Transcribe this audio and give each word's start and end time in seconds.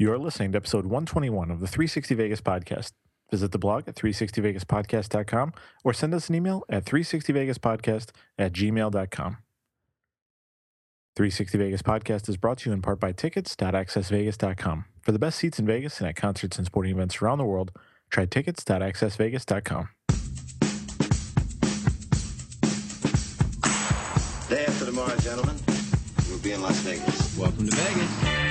You're 0.00 0.18
listening 0.18 0.52
to 0.52 0.56
episode 0.56 0.86
121 0.86 1.50
of 1.50 1.60
the 1.60 1.66
360 1.66 2.14
Vegas 2.14 2.40
podcast. 2.40 2.92
Visit 3.30 3.52
the 3.52 3.58
blog 3.58 3.86
at 3.86 3.96
360vegaspodcast.com 3.96 5.52
or 5.84 5.92
send 5.92 6.14
us 6.14 6.30
an 6.30 6.36
email 6.36 6.64
at 6.70 6.86
360vegaspodcast 6.86 8.08
at 8.38 8.54
gmail.com. 8.54 9.36
360 11.16 11.58
Vegas 11.58 11.82
podcast 11.82 12.30
is 12.30 12.38
brought 12.38 12.56
to 12.56 12.70
you 12.70 12.72
in 12.72 12.80
part 12.80 12.98
by 12.98 13.12
tickets.accessvegas.com. 13.12 14.86
For 15.02 15.12
the 15.12 15.18
best 15.18 15.38
seats 15.38 15.58
in 15.58 15.66
Vegas 15.66 16.00
and 16.00 16.08
at 16.08 16.16
concerts 16.16 16.56
and 16.56 16.64
sporting 16.64 16.92
events 16.92 17.20
around 17.20 17.36
the 17.36 17.44
world, 17.44 17.70
try 18.08 18.24
tickets.accessvegas.com. 18.24 19.90
Day 24.48 24.64
after 24.64 24.86
tomorrow, 24.86 25.16
gentlemen, 25.18 25.56
we'll 26.30 26.38
be 26.38 26.52
in 26.52 26.62
Las 26.62 26.78
Vegas. 26.78 27.36
Welcome 27.36 27.68
to 27.68 27.76
Vegas. 27.76 28.50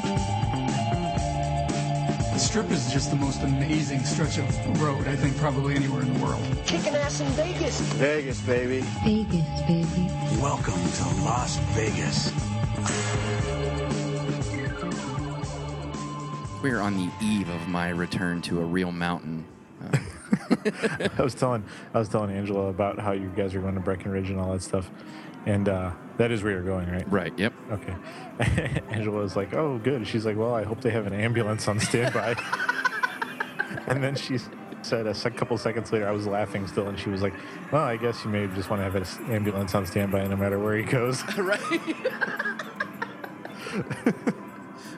The 2.31 2.39
strip 2.39 2.71
is 2.71 2.89
just 2.91 3.09
the 3.09 3.17
most 3.17 3.41
amazing 3.41 4.05
stretch 4.05 4.37
of 4.37 4.81
road, 4.81 5.05
I 5.05 5.17
think, 5.17 5.35
probably 5.35 5.75
anywhere 5.75 6.01
in 6.01 6.13
the 6.13 6.23
world. 6.23 6.41
Kicking 6.65 6.95
ass 6.95 7.19
in 7.19 7.27
Vegas. 7.31 7.81
Vegas, 7.81 8.39
baby. 8.39 8.79
Vegas, 9.03 9.61
baby. 9.67 10.09
Welcome 10.39 10.73
to 10.73 11.03
Las 11.25 11.57
Vegas. 11.75 12.31
We're 16.63 16.79
on 16.79 16.95
the 16.95 17.11
eve 17.21 17.49
of 17.49 17.67
my 17.67 17.89
return 17.89 18.41
to 18.43 18.61
a 18.61 18.63
real 18.63 18.93
mountain. 18.93 19.43
Uh, 19.83 19.97
I 21.17 21.21
was 21.21 21.35
telling 21.35 21.65
I 21.93 21.99
was 21.99 22.07
telling 22.07 22.31
Angela 22.31 22.67
about 22.67 22.97
how 22.97 23.11
you 23.11 23.29
guys 23.35 23.53
are 23.55 23.59
going 23.59 23.75
to 23.75 23.81
Breckenridge 23.81 24.29
and 24.29 24.39
all 24.39 24.53
that 24.53 24.61
stuff, 24.61 24.89
and 25.45 25.67
uh, 25.67 25.91
that 26.21 26.31
is 26.31 26.43
where 26.43 26.53
you're 26.53 26.61
going, 26.61 26.87
right? 26.87 27.11
right. 27.11 27.33
Yep. 27.35 27.53
Okay. 27.71 27.95
Angela 28.91 29.21
was 29.21 29.35
like, 29.35 29.55
"Oh, 29.55 29.79
good." 29.79 30.07
She's 30.07 30.23
like, 30.23 30.37
"Well, 30.37 30.53
I 30.53 30.63
hope 30.63 30.81
they 30.81 30.91
have 30.91 31.07
an 31.07 31.13
ambulance 31.13 31.67
on 31.67 31.79
standby." 31.79 32.35
and 33.87 34.03
then 34.03 34.15
she 34.15 34.37
said 34.83 35.07
a 35.07 35.15
sec- 35.15 35.35
couple 35.35 35.57
seconds 35.57 35.91
later, 35.91 36.07
I 36.07 36.11
was 36.11 36.27
laughing 36.27 36.67
still, 36.67 36.87
and 36.87 36.99
she 36.99 37.09
was 37.09 37.23
like, 37.23 37.33
"Well, 37.71 37.81
I 37.81 37.97
guess 37.97 38.23
you 38.23 38.29
may 38.29 38.45
just 38.53 38.69
want 38.69 38.81
to 38.81 38.83
have 38.83 38.95
an 38.95 39.31
ambulance 39.31 39.73
on 39.73 39.87
standby 39.87 40.27
no 40.27 40.35
matter 40.35 40.59
where 40.59 40.77
he 40.77 40.83
goes." 40.83 41.23
right. 41.37 41.59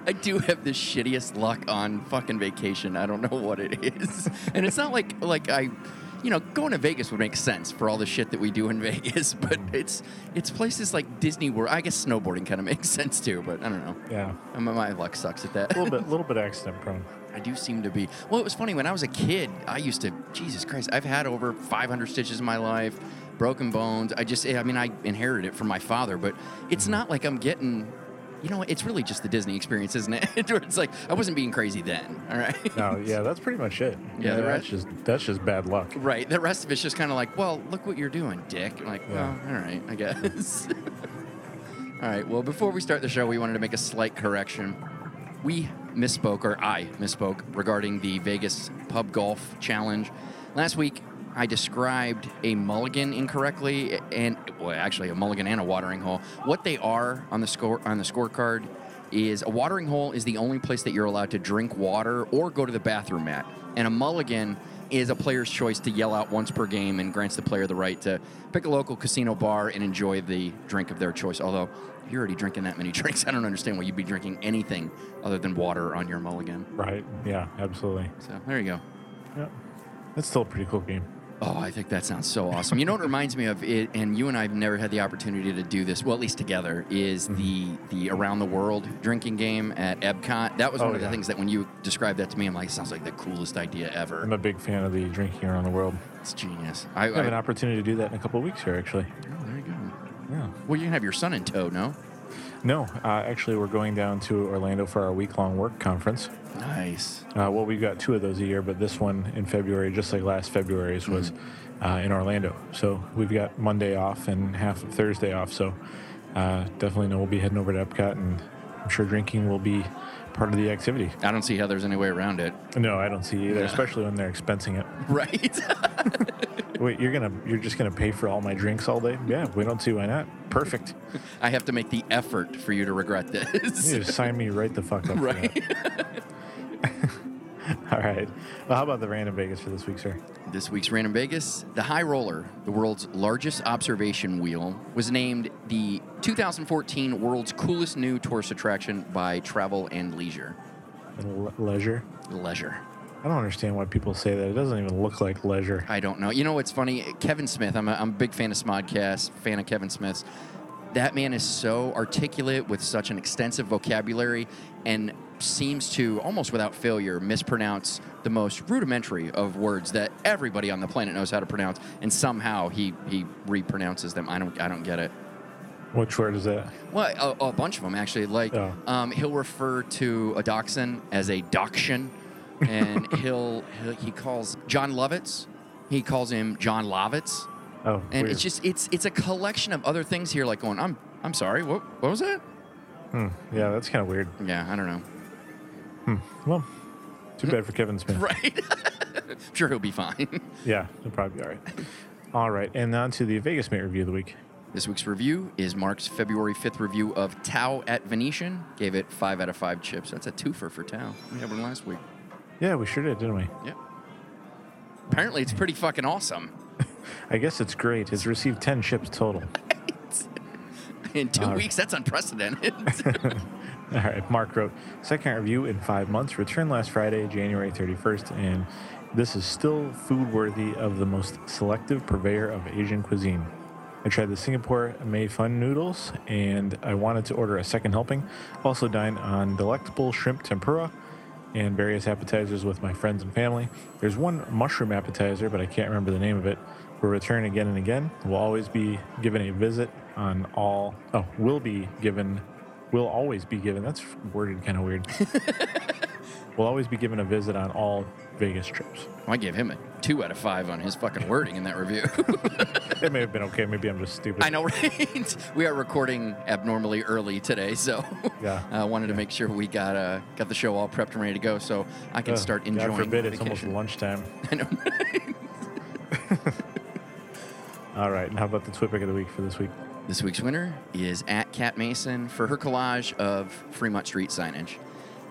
I 0.06 0.12
do 0.12 0.40
have 0.40 0.66
the 0.66 0.72
shittiest 0.72 1.38
luck 1.38 1.64
on 1.70 2.04
fucking 2.04 2.38
vacation. 2.38 2.98
I 2.98 3.06
don't 3.06 3.22
know 3.22 3.38
what 3.38 3.62
it 3.62 3.82
is, 3.82 4.30
and 4.54 4.66
it's 4.66 4.76
not 4.76 4.92
like 4.92 5.22
like 5.22 5.50
I, 5.50 5.70
you 6.24 6.30
know, 6.30 6.40
going 6.40 6.72
to 6.72 6.78
Vegas 6.78 7.12
would 7.12 7.20
make 7.20 7.36
sense 7.36 7.72
for 7.72 7.90
all 7.90 7.98
the 7.98 8.06
shit 8.06 8.32
that 8.32 8.40
we 8.40 8.50
do 8.50 8.70
in 8.70 8.82
Vegas, 8.82 9.34
but 9.34 9.60
mm. 9.60 9.74
it's 9.74 10.02
it's 10.34 10.50
places 10.50 10.94
like 10.94 11.20
Disney 11.20 11.50
World. 11.50 11.70
I 11.72 11.82
guess 11.82 12.06
snowboarding 12.06 12.46
kind 12.46 12.60
of 12.60 12.66
makes 12.74 12.90
sense 12.90 13.20
too, 13.20 13.44
but 13.46 13.62
I 13.62 13.70
don't 13.70 13.86
know. 13.86 13.96
yeah, 14.10 14.34
My, 14.56 14.72
my 14.72 14.92
luck 14.92 15.16
sucks 15.16 15.46
at 15.46 15.54
that. 15.54 15.76
a 15.76 15.80
little 15.80 15.92
bit, 15.92 16.08
a 16.08 16.10
little 16.10 16.26
bit 16.26 16.38
accident 16.38 16.82
prone. 16.82 17.06
I 17.34 17.40
do 17.40 17.56
seem 17.56 17.84
to 17.84 17.90
be. 17.90 18.08
Well, 18.30 18.40
it 18.40 18.44
was 18.44 18.54
funny 18.54 18.74
when 18.74 18.86
I 18.86 18.92
was 18.92 19.04
a 19.04 19.08
kid. 19.08 19.50
I 19.68 19.78
used 19.78 20.02
to. 20.02 20.12
Jesus 20.34 20.66
Christ, 20.66 20.90
I've 20.94 21.04
had 21.04 21.28
over 21.28 21.54
500 21.54 22.08
stitches 22.08 22.40
in 22.40 22.46
my 22.46 22.58
life, 22.58 22.98
broken 23.38 23.72
bones. 23.72 24.14
I 24.14 24.24
just. 24.24 24.46
I 24.48 24.64
mean, 24.64 24.78
I 24.78 24.92
inherited 25.04 25.50
it 25.50 25.56
from 25.56 25.68
my 25.68 25.80
father, 25.80 26.18
but 26.18 26.36
it's 26.70 26.84
mm-hmm. 26.84 26.92
not 26.92 27.10
like 27.10 27.26
I'm 27.26 27.38
getting. 27.38 27.92
You 28.44 28.50
know, 28.50 28.58
what, 28.60 28.70
it's 28.70 28.84
really 28.84 29.04
just 29.04 29.24
the 29.24 29.30
Disney 29.30 29.56
experience, 29.56 29.96
isn't 29.96 30.14
it? 30.14 30.30
It's 30.36 30.78
like 30.78 30.92
I 31.10 31.14
wasn't 31.14 31.36
being 31.36 31.52
crazy 31.52 31.82
then. 31.82 32.22
All 32.30 32.38
right. 32.38 32.56
No, 32.78 33.02
yeah, 33.04 33.22
that's 33.22 33.40
pretty 33.40 33.58
much 33.58 33.82
it. 33.82 33.98
Yeah, 34.20 34.36
the 34.36 34.42
that's 34.42 34.66
just 34.68 34.88
that's 35.06 35.24
just 35.24 35.44
bad 35.46 35.66
luck. 35.66 35.92
Right. 35.96 36.28
The 36.30 36.40
rest 36.40 36.66
of 36.66 36.72
it's 36.72 36.82
just 36.82 36.96
kind 36.98 37.10
of 37.12 37.16
like, 37.16 37.38
well, 37.38 37.62
look 37.72 37.88
what 37.88 37.98
you're 37.98 38.10
doing, 38.10 38.44
Dick. 38.50 38.80
I'm 38.82 38.86
like, 38.88 39.02
Yeah. 39.10 39.34
well, 39.34 39.56
all 39.56 39.62
right, 39.62 39.82
I 39.88 39.96
guess. 39.96 40.68
all 42.02 42.10
right. 42.10 42.28
Well, 42.28 42.44
before 42.44 42.72
we 42.72 42.82
start 42.82 43.02
the 43.02 43.10
show, 43.10 43.26
we 43.26 43.38
wanted 43.38 43.54
to 43.54 43.60
make 43.60 43.74
a 43.74 43.78
slight 43.78 44.16
correction. 44.16 44.76
We 45.44 45.70
misspoke, 45.96 46.44
or 46.44 46.62
I 46.64 46.86
misspoke, 47.00 47.42
regarding 47.56 48.00
the 48.02 48.20
Vegas 48.20 48.70
Pub 48.90 49.12
Golf 49.12 49.58
Challenge. 49.60 50.12
Last 50.56 50.76
week, 50.78 51.02
I 51.36 51.46
described 51.46 52.30
a 52.44 52.56
mulligan 52.56 53.14
incorrectly, 53.14 54.00
and 54.12 54.38
well, 54.60 54.72
actually 54.72 55.10
a 55.10 55.16
mulligan 55.16 55.48
and 55.48 55.60
a 55.60 55.64
watering 55.64 56.02
hole. 56.02 56.20
What 56.46 56.64
they 56.64 56.78
are 56.78 57.26
on 57.32 57.42
the 57.42 57.48
score 57.48 57.82
on 57.86 57.98
the 57.98 58.04
scorecard 58.04 58.68
is 59.12 59.44
a 59.44 59.50
watering 59.50 59.88
hole 59.88 60.12
is 60.12 60.26
the 60.26 60.38
only 60.38 60.60
place 60.60 60.84
that 60.84 60.92
you're 60.92 61.06
allowed 61.06 61.32
to 61.32 61.40
drink 61.40 61.78
water 61.78 62.24
or 62.26 62.50
go 62.50 62.66
to 62.66 62.72
the 62.72 62.80
bathroom 62.80 63.28
at, 63.28 63.46
and 63.76 63.88
a 63.88 63.90
mulligan 63.90 64.58
is 64.90 65.10
a 65.10 65.16
player's 65.16 65.50
choice 65.50 65.80
to 65.80 65.90
yell 65.90 66.14
out 66.14 66.32
once 66.32 66.52
per 66.52 66.68
game 66.68 67.00
and 67.00 67.14
grants 67.14 67.36
the 67.36 67.42
player 67.42 67.66
the 67.66 67.76
right 67.76 68.00
to 68.02 68.20
pick 68.52 68.66
a 68.66 68.70
local 68.70 68.96
casino 68.96 69.34
bar 69.34 69.70
and 69.70 69.84
enjoy 69.84 70.22
the 70.22 70.52
drink 70.68 70.92
of 70.92 71.00
their 71.00 71.12
choice. 71.12 71.42
Although 71.42 71.68
you're 72.10 72.20
already 72.20 72.36
drinking 72.36 72.64
that 72.66 72.78
many 72.78 72.92
drinks, 73.02 73.26
I 73.26 73.32
don't 73.32 73.46
understand 73.46 73.78
why 73.78 73.84
you'd 73.84 73.96
be 73.96 74.04
drinking 74.04 74.38
anything 74.44 74.92
other 75.24 75.40
than 75.40 75.56
water 75.56 75.96
on 75.96 76.08
your 76.08 76.20
mulligan. 76.20 76.66
Right? 76.76 77.04
Yeah, 77.26 77.48
absolutely. 77.58 78.12
So 78.20 78.40
there 78.46 78.60
you 78.60 78.66
go. 78.66 78.80
Yeah, 79.36 79.48
it's 80.16 80.28
still 80.28 80.44
a 80.44 80.46
pretty 80.46 80.66
cool 80.66 80.82
game. 80.82 81.04
Oh, 81.42 81.58
I 81.58 81.72
think 81.72 81.90
that 81.90 82.06
sounds 82.06 82.26
so 82.30 82.50
awesome. 82.50 82.80
You 82.80 82.86
know 82.86 82.94
what 82.94 83.02
it 83.02 83.06
reminds 83.12 83.36
me 83.36 83.46
of 83.46 83.64
it, 83.64 83.90
and 83.94 84.18
you 84.18 84.30
and 84.30 84.38
I 84.38 84.44
have 84.44 84.54
never 84.54 84.78
had 84.78 84.92
the 84.92 85.02
opportunity 85.02 85.52
to 85.52 85.64
do 85.64 85.84
this, 85.84 86.04
well, 86.04 86.14
at 86.16 86.22
least 86.22 86.38
together, 86.38 86.86
is 86.90 87.28
the 87.28 87.68
the 87.90 88.10
around 88.12 88.40
the 88.40 88.46
world 88.46 88.88
drinking 89.02 89.36
game 89.38 89.74
at 89.76 90.00
Epcot. 90.02 90.58
That 90.58 90.72
was 90.72 90.82
Oh, 90.82 90.86
one 90.86 90.96
of 90.96 91.02
the 91.02 91.10
things 91.10 91.28
that 91.28 91.38
when 91.38 91.50
you 91.50 91.68
described 91.82 92.20
that 92.20 92.30
to 92.30 92.38
me, 92.40 92.46
I'm 92.46 92.54
like, 92.54 92.70
it 92.70 92.72
sounds 92.72 92.92
like 92.92 93.04
the 93.04 93.12
coolest 93.12 93.58
idea 93.58 93.92
ever. 93.94 94.22
I'm 94.24 94.32
a 94.34 94.38
big 94.38 94.60
fan 94.60 94.84
of 94.86 94.94
the 94.94 95.04
drinking 95.06 95.50
around 95.50 95.66
the 95.66 95.70
world. 95.72 95.96
It's 96.22 96.34
genius. 96.34 96.86
I, 96.96 97.06
I 97.06 97.16
have 97.18 97.26
an 97.26 97.34
opportunity 97.34 97.78
to 97.78 97.84
do 97.84 97.96
that 97.98 98.12
in 98.12 98.18
a 98.18 98.22
couple 98.22 98.40
of 98.40 98.44
weeks 98.46 98.64
here, 98.64 98.76
actually. 98.76 99.06
oh, 99.10 99.44
there 99.46 99.58
you 99.58 99.64
go. 99.64 99.74
Yeah. 100.32 100.48
Well, 100.68 100.78
you 100.80 100.86
can 100.86 100.94
have 100.94 101.04
your 101.04 101.12
son 101.12 101.34
in 101.34 101.44
tow, 101.44 101.68
no? 101.70 101.94
No, 102.64 102.84
uh, 103.04 103.08
actually, 103.08 103.58
we're 103.58 103.68
going 103.68 103.94
down 103.94 104.22
to 104.22 104.48
Orlando 104.48 104.86
for 104.86 105.04
our 105.04 105.12
week-long 105.12 105.58
work 105.58 105.78
conference. 105.80 106.30
Nice. 106.76 107.24
Uh, 107.30 107.50
well, 107.52 107.66
we've 107.66 107.82
got 107.82 108.00
two 108.00 108.14
of 108.16 108.22
those 108.22 108.40
a 108.40 108.46
year, 108.46 108.62
but 108.62 108.80
this 108.80 109.00
one 109.00 109.32
in 109.36 109.46
February, 109.46 109.92
just 109.92 110.12
like 110.14 110.24
last 110.24 110.50
February's, 110.52 111.08
was 111.08 111.32
uh, 111.82 112.02
in 112.04 112.12
Orlando. 112.12 112.56
So 112.72 113.04
we've 113.16 113.32
got 113.32 113.58
Monday 113.60 113.96
off 113.96 114.28
and 114.28 114.56
half 114.56 114.84
of 114.84 114.94
Thursday 114.94 115.34
off. 115.34 115.52
So 115.54 115.74
uh, 116.36 116.64
definitely 116.80 117.08
know 117.08 117.18
we'll 117.18 117.28
be 117.28 117.40
heading 117.40 117.58
over 117.58 117.74
to 117.74 117.86
Epcot, 117.86 118.14
and 118.14 118.42
I'm 118.82 118.90
sure 118.90 119.06
drinking 119.06 119.50
will 119.50 119.60
be 119.60 119.84
part 120.34 120.50
of 120.50 120.58
the 120.58 120.72
activity. 120.72 121.12
I 121.22 121.32
don't 121.32 121.44
see 121.44 121.58
how 121.58 121.68
there's 121.68 121.86
any 121.86 121.96
way 121.96 122.08
around 122.08 122.40
it. 122.40 122.54
No, 122.76 122.98
I 122.98 123.08
don't 123.08 123.24
see 123.24 123.38
either, 123.50 123.60
Yeah. 123.62 123.66
especially 123.68 124.04
when 124.06 124.16
they're 124.16 124.32
expensing 124.32 124.80
it. 124.80 124.86
Right? 125.08 125.60
Wait, 126.80 127.00
you're 127.00 127.14
gonna 127.14 127.32
you're 127.46 127.60
just 127.60 127.78
gonna 127.78 127.92
pay 127.92 128.12
for 128.12 128.28
all 128.28 128.42
my 128.42 128.54
drinks 128.56 128.90
all 128.90 129.00
day? 129.00 129.18
Yeah, 129.28 129.46
we 129.56 129.64
don't 129.64 129.82
see 129.82 129.94
why 129.94 130.08
not. 130.08 130.28
Perfect. 130.50 130.96
I 131.42 131.50
have 131.50 131.66
to 131.66 131.72
make 131.72 131.90
the 131.92 132.04
effort 132.10 132.56
for 132.56 132.74
you 132.74 132.84
to 132.86 132.94
regret 132.94 133.28
this. 133.28 133.92
You 133.92 134.00
just 134.00 134.16
sign 134.16 134.36
me 134.36 134.50
right 134.50 134.74
the 134.74 134.82
fuck 134.82 135.08
up. 135.10 135.18
for 135.18 135.24
right? 135.24 135.64
All 137.92 138.00
right. 138.00 138.28
Well, 138.68 138.78
how 138.78 138.84
about 138.84 139.00
the 139.00 139.08
random 139.08 139.36
Vegas 139.36 139.60
for 139.60 139.70
this 139.70 139.88
week, 139.88 140.00
sir? 140.00 140.18
This 140.52 140.70
week's 140.70 140.92
Random 140.92 141.14
Vegas, 141.14 141.66
the 141.76 141.84
High 141.84 142.02
Roller, 142.02 142.46
the 142.66 142.72
world's 142.72 143.08
largest 143.14 143.64
observation 143.66 144.40
wheel, 144.42 144.80
was 144.94 145.12
named 145.12 145.50
the 145.68 146.02
2014 146.22 147.22
world's 147.22 147.54
coolest 147.54 147.96
new 147.96 148.20
tourist 148.20 148.52
attraction 148.52 149.06
by 149.14 149.40
Travel 149.40 149.88
and 149.92 150.16
Leisure. 150.16 150.56
And 151.18 151.46
le- 151.46 151.54
leisure. 151.58 152.04
Leisure. 152.30 152.78
I 153.24 153.30
don't 153.30 153.38
understand 153.38 153.76
why 153.78 153.86
people 153.86 154.14
say 154.14 154.36
that. 154.36 154.50
It 154.50 154.54
doesn't 154.54 154.78
even 154.78 155.02
look 155.02 155.22
like 155.22 155.46
leisure. 155.46 155.86
I 155.88 156.02
don't 156.02 156.20
know. 156.20 156.30
You 156.30 156.44
know 156.44 156.54
what's 156.54 156.72
funny? 156.74 157.06
Kevin 157.22 157.48
Smith. 157.48 157.78
I'm 157.78 157.88
a, 157.88 157.94
I'm 157.94 158.10
a 158.10 158.14
big 158.14 158.34
fan 158.34 158.52
of 158.52 158.58
Smodcast, 158.58 159.32
fan 159.32 159.60
of 159.60 159.66
Kevin 159.66 159.90
Smith's. 159.90 160.26
That 160.94 161.16
man 161.16 161.34
is 161.34 161.44
so 161.44 161.94
articulate 161.94 162.68
with 162.68 162.84
such 162.84 163.12
an 163.12 163.18
extensive 163.18 163.68
vocabulary 163.68 164.48
and 164.86 165.14
seems 165.40 165.90
to, 165.92 166.20
almost 166.22 166.52
without 166.52 166.74
failure, 166.76 167.20
mispronounce 167.20 168.02
the 168.24 168.30
most 168.30 168.70
rudimentary 168.70 169.32
of 169.32 169.58
words 169.58 169.92
that 169.94 170.12
everybody 170.24 170.72
on 170.72 170.80
the 170.80 170.88
planet 170.88 171.14
knows 171.14 171.32
how 171.32 171.40
to 171.40 171.46
pronounce, 171.46 171.80
and 172.02 172.12
somehow 172.12 172.70
he, 172.70 172.94
he 173.10 173.26
repronounces 173.48 174.14
them. 174.14 174.30
I 174.30 174.40
don't 174.40 174.60
I 174.62 174.68
don't 174.68 174.84
get 174.84 175.00
it. 175.00 175.12
Which 175.94 176.18
word 176.18 176.36
is 176.36 176.46
that? 176.46 176.68
Well, 176.92 177.36
a, 177.40 177.46
a 177.50 177.52
bunch 177.52 177.78
of 177.78 177.84
them 177.84 177.94
actually. 177.96 178.26
Like, 178.26 178.54
Oh. 178.56 178.74
um, 178.88 179.12
he'll 179.12 179.32
refer 179.32 179.84
to 179.84 180.34
a 180.38 180.42
dachshund 180.44 181.02
as 181.12 181.30
a 181.30 181.42
dachshund, 181.42 182.10
and 182.62 183.12
he'll, 183.20 183.64
he'll 183.84 183.94
he 183.96 184.12
calls 184.12 184.58
Jon 184.68 184.94
Lovitz. 184.94 185.48
He 185.90 186.02
calls 186.02 186.32
him 186.32 186.58
Jon 186.58 186.86
Lovitz, 186.86 187.48
Oh, 187.86 187.96
and 188.12 188.24
weird. 188.24 188.30
it's 188.30 188.42
just 188.42 188.64
it's 188.66 188.90
it's 188.92 189.06
a 189.06 189.12
collection 189.12 189.74
of 189.74 189.84
other 189.86 190.04
things 190.04 190.32
here. 190.32 190.46
Like 190.46 190.62
going, 190.62 190.80
I'm 190.80 190.98
I'm 191.24 191.34
sorry, 191.34 191.62
what 191.64 191.82
what 192.02 192.10
was 192.10 192.22
that? 192.22 192.40
Hmm. 193.12 193.28
Yeah, 193.54 193.70
that's 193.70 193.90
kind 193.90 194.02
of 194.02 194.08
weird. 194.08 194.28
Yeah, 194.44 194.66
I 194.68 194.76
don't 194.76 194.88
know. 194.88 195.02
Hmm. 196.06 196.16
Well, 196.46 196.64
too 197.38 197.48
bad 197.48 197.66
for 197.66 197.72
Kevin 197.72 197.98
Smith. 198.00 198.18
Right. 198.18 198.60
I'm 199.30 199.38
sure 199.54 199.70
he'll 199.70 199.80
be 199.80 199.92
fine. 199.92 200.42
Yeah, 200.66 200.88
he'll 201.02 201.12
probably 201.12 201.38
be 201.40 201.44
all 201.44 201.50
right. 201.50 201.60
All 202.34 202.52
right, 202.52 202.72
and 202.74 202.96
on 202.96 203.12
to 203.12 203.26
the 203.26 203.38
Vegas 203.40 203.70
Mate 203.70 203.82
review 203.82 204.02
of 204.02 204.08
the 204.08 204.14
week. 204.14 204.36
This 204.74 204.88
week's 204.88 205.06
review 205.06 205.52
is 205.58 205.76
Mark's 205.76 206.08
February 206.08 206.54
5th 206.56 206.80
review 206.80 207.14
of 207.16 207.42
Tao 207.44 207.84
at 207.86 208.06
Venetian. 208.06 208.64
Gave 208.78 208.96
it 208.96 209.12
5 209.12 209.42
out 209.42 209.50
of 209.50 209.56
5 209.58 209.82
chips. 209.82 210.10
That's 210.12 210.26
a 210.26 210.32
twofer 210.32 210.72
for 210.72 210.84
Tao. 210.84 211.14
We 211.32 211.40
had 211.40 211.50
one 211.50 211.62
last 211.62 211.86
week. 211.86 212.00
Yeah, 212.60 212.76
we 212.76 212.86
sure 212.86 213.04
did, 213.04 213.20
didn't 213.20 213.36
we? 213.36 213.48
Yep. 213.66 213.78
Apparently, 215.12 215.42
it's 215.44 215.54
pretty 215.54 215.74
fucking 215.74 216.06
awesome. 216.06 216.52
I 217.30 217.38
guess 217.38 217.62
it's 217.62 217.76
great. 217.76 218.12
It's 218.14 218.26
received 218.26 218.62
10 218.62 218.82
chips 218.82 219.10
total. 219.10 219.44
In 221.14 221.30
two 221.30 221.44
All 221.44 221.50
right. 221.50 221.58
weeks, 221.58 221.76
that's 221.76 221.94
unprecedented. 221.94 222.74
All 223.94 224.00
right, 224.00 224.32
Mark 224.32 224.56
wrote, 224.56 224.72
second 225.04 225.36
review 225.36 225.66
in 225.66 225.80
five 225.80 226.10
months, 226.10 226.40
returned 226.40 226.72
last 226.72 226.90
Friday, 226.90 227.28
January 227.28 227.72
31st, 227.72 228.32
and 228.32 228.66
this 229.14 229.36
is 229.36 229.46
still 229.46 229.92
food 229.94 230.34
worthy 230.34 230.74
of 230.74 230.98
the 230.98 231.06
most 231.06 231.38
selective 231.46 232.04
purveyor 232.08 232.50
of 232.50 232.66
Asian 232.68 233.04
cuisine. 233.04 233.46
I 234.04 234.10
tried 234.10 234.30
the 234.30 234.38
Singapore 234.38 234.96
Mei 235.06 235.28
Fun 235.28 235.60
noodles, 235.60 236.12
and 236.28 236.76
I 236.82 236.96
wanted 236.96 237.26
to 237.26 237.36
order 237.36 237.58
a 237.58 237.64
second 237.64 237.92
helping. 237.92 238.28
Also 238.64 238.88
dined 238.88 239.20
on 239.20 239.56
delectable 239.58 240.12
shrimp 240.12 240.42
tempura 240.42 240.92
and 241.54 241.78
various 241.78 242.08
appetizers 242.08 242.66
with 242.66 242.82
my 242.82 242.94
friends 242.94 243.22
and 243.22 243.32
family. 243.32 243.70
There's 244.00 244.18
one 244.18 244.44
mushroom 244.50 244.92
appetizer, 244.92 245.52
but 245.52 245.62
I 245.62 245.68
can't 245.68 245.88
remember 245.88 246.10
the 246.10 246.20
name 246.20 246.38
of 246.38 246.48
it. 246.48 246.58
We'll 247.00 247.12
return 247.12 247.46
again 247.46 247.68
and 247.68 247.78
again. 247.78 248.10
We'll 248.26 248.40
always 248.40 248.68
be 248.68 249.00
given 249.22 249.44
a 249.44 249.52
visit 249.52 249.90
on 250.16 250.48
all. 250.56 250.96
Oh, 251.14 251.26
will 251.38 251.60
be 251.60 251.88
given. 252.02 252.42
Will 252.94 253.08
always 253.08 253.44
be 253.44 253.58
given. 253.58 253.84
That's 253.84 254.02
worded 254.34 254.64
kind 254.64 254.78
of 254.78 254.84
weird. 254.84 255.08
we'll 256.58 256.68
always 256.68 256.88
be 256.88 256.96
given 256.96 257.20
a 257.20 257.24
visit 257.24 257.56
on 257.56 257.72
all 257.72 258.06
Vegas 258.38 258.68
trips. 258.68 259.08
I 259.28 259.36
gave 259.38 259.56
him 259.56 259.72
a 259.72 259.78
2 260.02 260.24
out 260.24 260.30
of 260.32 260.38
5 260.38 260.70
on 260.70 260.80
his 260.80 260.94
fucking 260.96 261.28
wording 261.28 261.56
in 261.56 261.64
that 261.64 261.76
review. 261.76 262.04
It 263.04 263.12
may 263.12 263.20
have 263.20 263.34
been 263.34 263.42
okay. 263.44 263.66
Maybe 263.66 263.90
I'm 263.90 264.00
just 264.00 264.16
stupid. 264.16 264.42
I 264.46 264.50
know, 264.50 264.64
right? 264.64 265.38
we 265.56 265.66
are 265.66 265.74
recording 265.74 266.38
abnormally 266.48 267.04
early 267.04 267.42
today, 267.42 267.76
so 267.76 268.06
Yeah. 268.42 268.64
I 268.72 268.86
wanted 268.86 269.08
to 269.08 269.14
make 269.14 269.30
sure 269.30 269.50
we 269.50 269.68
got 269.68 269.98
uh, 269.98 270.22
got 270.38 270.48
the 270.48 270.56
show 270.56 270.74
all 270.78 270.88
prepped 270.88 271.12
and 271.12 271.20
ready 271.22 271.34
to 271.34 271.40
go, 271.40 271.60
so 271.60 271.86
I 272.14 272.22
can 272.22 272.36
Ugh, 272.36 272.40
start 272.40 272.66
enjoying. 272.66 272.92
God 272.92 272.98
forbid 272.98 273.26
my 273.26 273.32
it's 273.32 273.42
almost 273.42 273.64
lunchtime. 273.66 274.24
I 274.52 274.56
know. 274.56 274.68
All 277.98 278.10
right. 278.10 278.30
And 278.30 278.40
how 278.40 278.46
about 278.46 278.64
the 278.64 278.72
Twitpic 278.72 279.02
of 279.02 279.08
the 279.10 279.14
week 279.14 279.28
for 279.30 279.42
this 279.42 279.60
week? 279.60 279.70
This 280.06 280.22
week's 280.22 280.42
winner 280.42 280.74
is 280.94 281.24
at 281.30 281.54
Cat 281.54 281.78
Mason 281.78 282.28
for 282.28 282.46
her 282.48 282.58
collage 282.58 283.14
of 283.14 283.50
Fremont 283.72 284.06
Street 284.06 284.32
signage. 284.32 284.76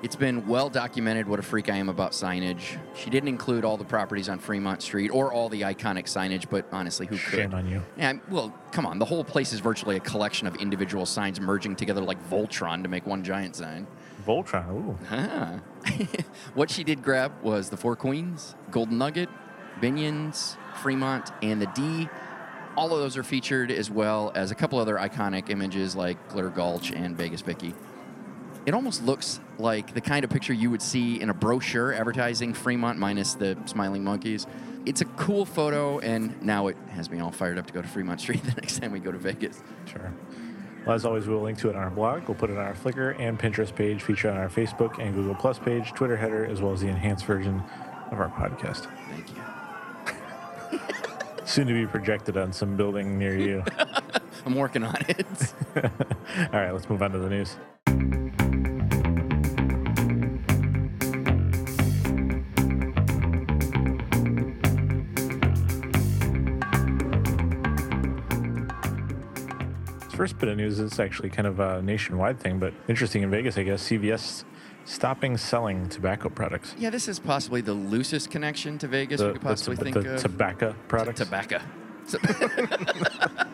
It's 0.03 0.17
been 0.17 0.47
well 0.49 0.71
documented 0.71 1.29
what 1.29 1.39
a 1.39 1.43
freak 1.43 1.69
I 1.69 1.77
am 1.77 1.91
about 1.91 2.13
signage. 2.13 2.79
She 2.95 3.11
didn't 3.11 3.29
include 3.29 3.67
all 3.67 3.77
the 3.77 3.85
properties 3.85 4.31
on 4.31 4.39
Fremont 4.39 4.81
Street 4.81 5.11
or 5.11 5.31
all 5.31 5.51
the 5.51 5.61
iconic 5.61 6.05
signage, 6.05 6.49
but 6.49 6.65
honestly, 6.73 7.07
who 7.07 7.19
could? 7.19 7.39
Shame 7.39 7.55
on 7.55 7.69
you. 7.69 7.83
Yeah, 7.99 8.15
well, 8.31 8.51
come 8.73 8.87
on. 8.87 8.99
The 8.99 9.05
whole 9.05 9.23
place 9.25 9.53
is 9.53 9.61
virtually 9.61 9.97
a 9.97 10.01
collection 10.01 10.47
of 10.47 10.57
individual 10.57 11.05
signs 11.05 11.39
merging 11.39 11.77
together 11.77 12.01
like 12.01 12.19
Voltron 12.31 12.83
to 12.83 12.89
make 12.89 13.07
one 13.07 13.23
giant 13.23 13.57
sign. 13.57 13.87
Voltron. 14.27 14.71
Ooh. 14.71 14.99
Ah. 15.11 15.61
what 16.55 16.71
she 16.71 16.83
did 16.83 17.03
grab 17.03 17.31
was 17.43 17.69
the 17.69 17.77
Four 17.77 17.95
Queens, 17.95 18.55
Golden 18.71 18.97
Nugget, 18.97 19.29
Binions, 19.83 20.57
Fremont, 20.81 21.31
and 21.43 21.61
the 21.61 21.67
D. 21.67 22.09
All 22.77 22.93
of 22.93 23.01
those 23.01 23.17
are 23.17 23.23
featured 23.23 23.71
as 23.71 23.91
well 23.91 24.33
as 24.35 24.51
a 24.51 24.55
couple 24.55 24.79
other 24.79 24.97
iconic 24.97 25.51
images 25.51 25.95
like 25.95 26.29
Glitter 26.31 26.49
Gulch 26.49 26.91
and 26.91 27.17
Vegas 27.17 27.43
Vicky. 27.43 27.75
It 28.65 28.75
almost 28.75 29.05
looks 29.05 29.41
like 29.59 29.93
the 29.93 30.01
kind 30.01 30.25
of 30.25 30.31
picture 30.31 30.53
you 30.53 30.71
would 30.71 30.83
see 30.83 31.21
in 31.21 31.29
a 31.29 31.35
brochure 31.35 31.93
advertising 31.93 32.55
Fremont 32.55 32.99
minus 32.99 33.35
the 33.35 33.59
smiling 33.67 34.05
monkeys. 34.05 34.47
It's 34.87 35.01
a 35.01 35.05
cool 35.05 35.45
photo, 35.45 35.99
and 35.99 36.41
now 36.43 36.69
it 36.69 36.77
has 36.91 37.11
me 37.11 37.21
all 37.21 37.31
fired 37.31 37.59
up 37.59 37.67
to 37.67 37.73
go 37.73 37.83
to 37.83 37.89
Fremont 37.89 38.21
Street 38.21 38.43
the 38.45 38.53
next 38.53 38.81
time 38.81 38.93
we 38.93 39.01
go 39.01 39.13
to 39.13 39.19
Vegas. 39.19 39.63
Sure. 39.85 40.13
Well, 40.87 40.97
as 40.97 41.05
always, 41.05 41.27
we'll 41.27 41.41
link 41.41 41.59
to 41.59 41.71
it 41.71 41.77
on 41.77 41.83
our 41.83 41.91
blog. 41.91 42.27
We'll 42.27 42.37
put 42.37 42.51
it 42.51 42.57
on 42.57 42.65
our 42.65 42.75
Flickr 42.75 43.19
and 43.21 43.39
Pinterest 43.39 43.75
page, 43.75 44.03
feature 44.03 44.31
on 44.31 44.37
our 44.37 44.49
Facebook 44.49 44.99
and 44.99 45.15
Google 45.15 45.35
Plus 45.35 45.59
page, 45.59 45.93
Twitter 45.93 46.17
header, 46.17 46.45
as 46.47 46.61
well 46.61 46.73
as 46.73 46.81
the 46.81 46.89
enhanced 46.89 47.25
version 47.25 47.63
of 48.11 48.19
our 48.19 48.29
podcast. 48.29 48.89
Thank 49.11 49.29
you. 49.31 50.81
Soon 51.45 51.67
to 51.67 51.75
be 51.75 51.87
projected 51.87 52.37
on 52.37 52.53
some 52.53 52.77
building 52.77 53.19
near 53.19 53.37
you. 53.37 53.65
I'm 54.47 54.55
working 54.55 54.85
on 54.85 54.97
it. 55.09 55.55
All 55.77 56.61
right, 56.61 56.71
let's 56.73 56.89
move 56.89 57.03
on 57.03 57.11
to 57.13 57.19
the 57.19 57.29
news. 57.29 57.57
First 70.17 70.39
bit 70.39 70.49
of 70.49 70.57
news 70.57 70.79
is 70.79 71.01
actually 71.01 71.31
kind 71.31 71.49
of 71.49 71.59
a 71.59 71.83
nationwide 71.83 72.39
thing, 72.39 72.59
but 72.59 72.73
interesting 72.87 73.23
in 73.23 73.31
Vegas, 73.31 73.59
I 73.59 73.65
guess. 73.65 73.83
CVS 73.83 74.45
stopping 74.85 75.37
selling 75.37 75.89
tobacco 75.89 76.29
products. 76.29 76.75
Yeah, 76.79 76.91
this 76.91 77.09
is 77.09 77.19
possibly 77.19 77.61
the 77.61 77.75
loosest 77.75 78.31
connection 78.31 78.79
to 78.79 78.89
Vegas 78.89 79.21
The, 79.21 79.29
we 79.29 79.33
could 79.35 79.43
possibly 79.43 79.77
the, 79.77 79.85
think 79.85 79.95
the 79.95 80.15
of. 80.15 80.21
tobacco 80.23 80.75
products. 80.89 81.21
Tobacco. 81.21 81.61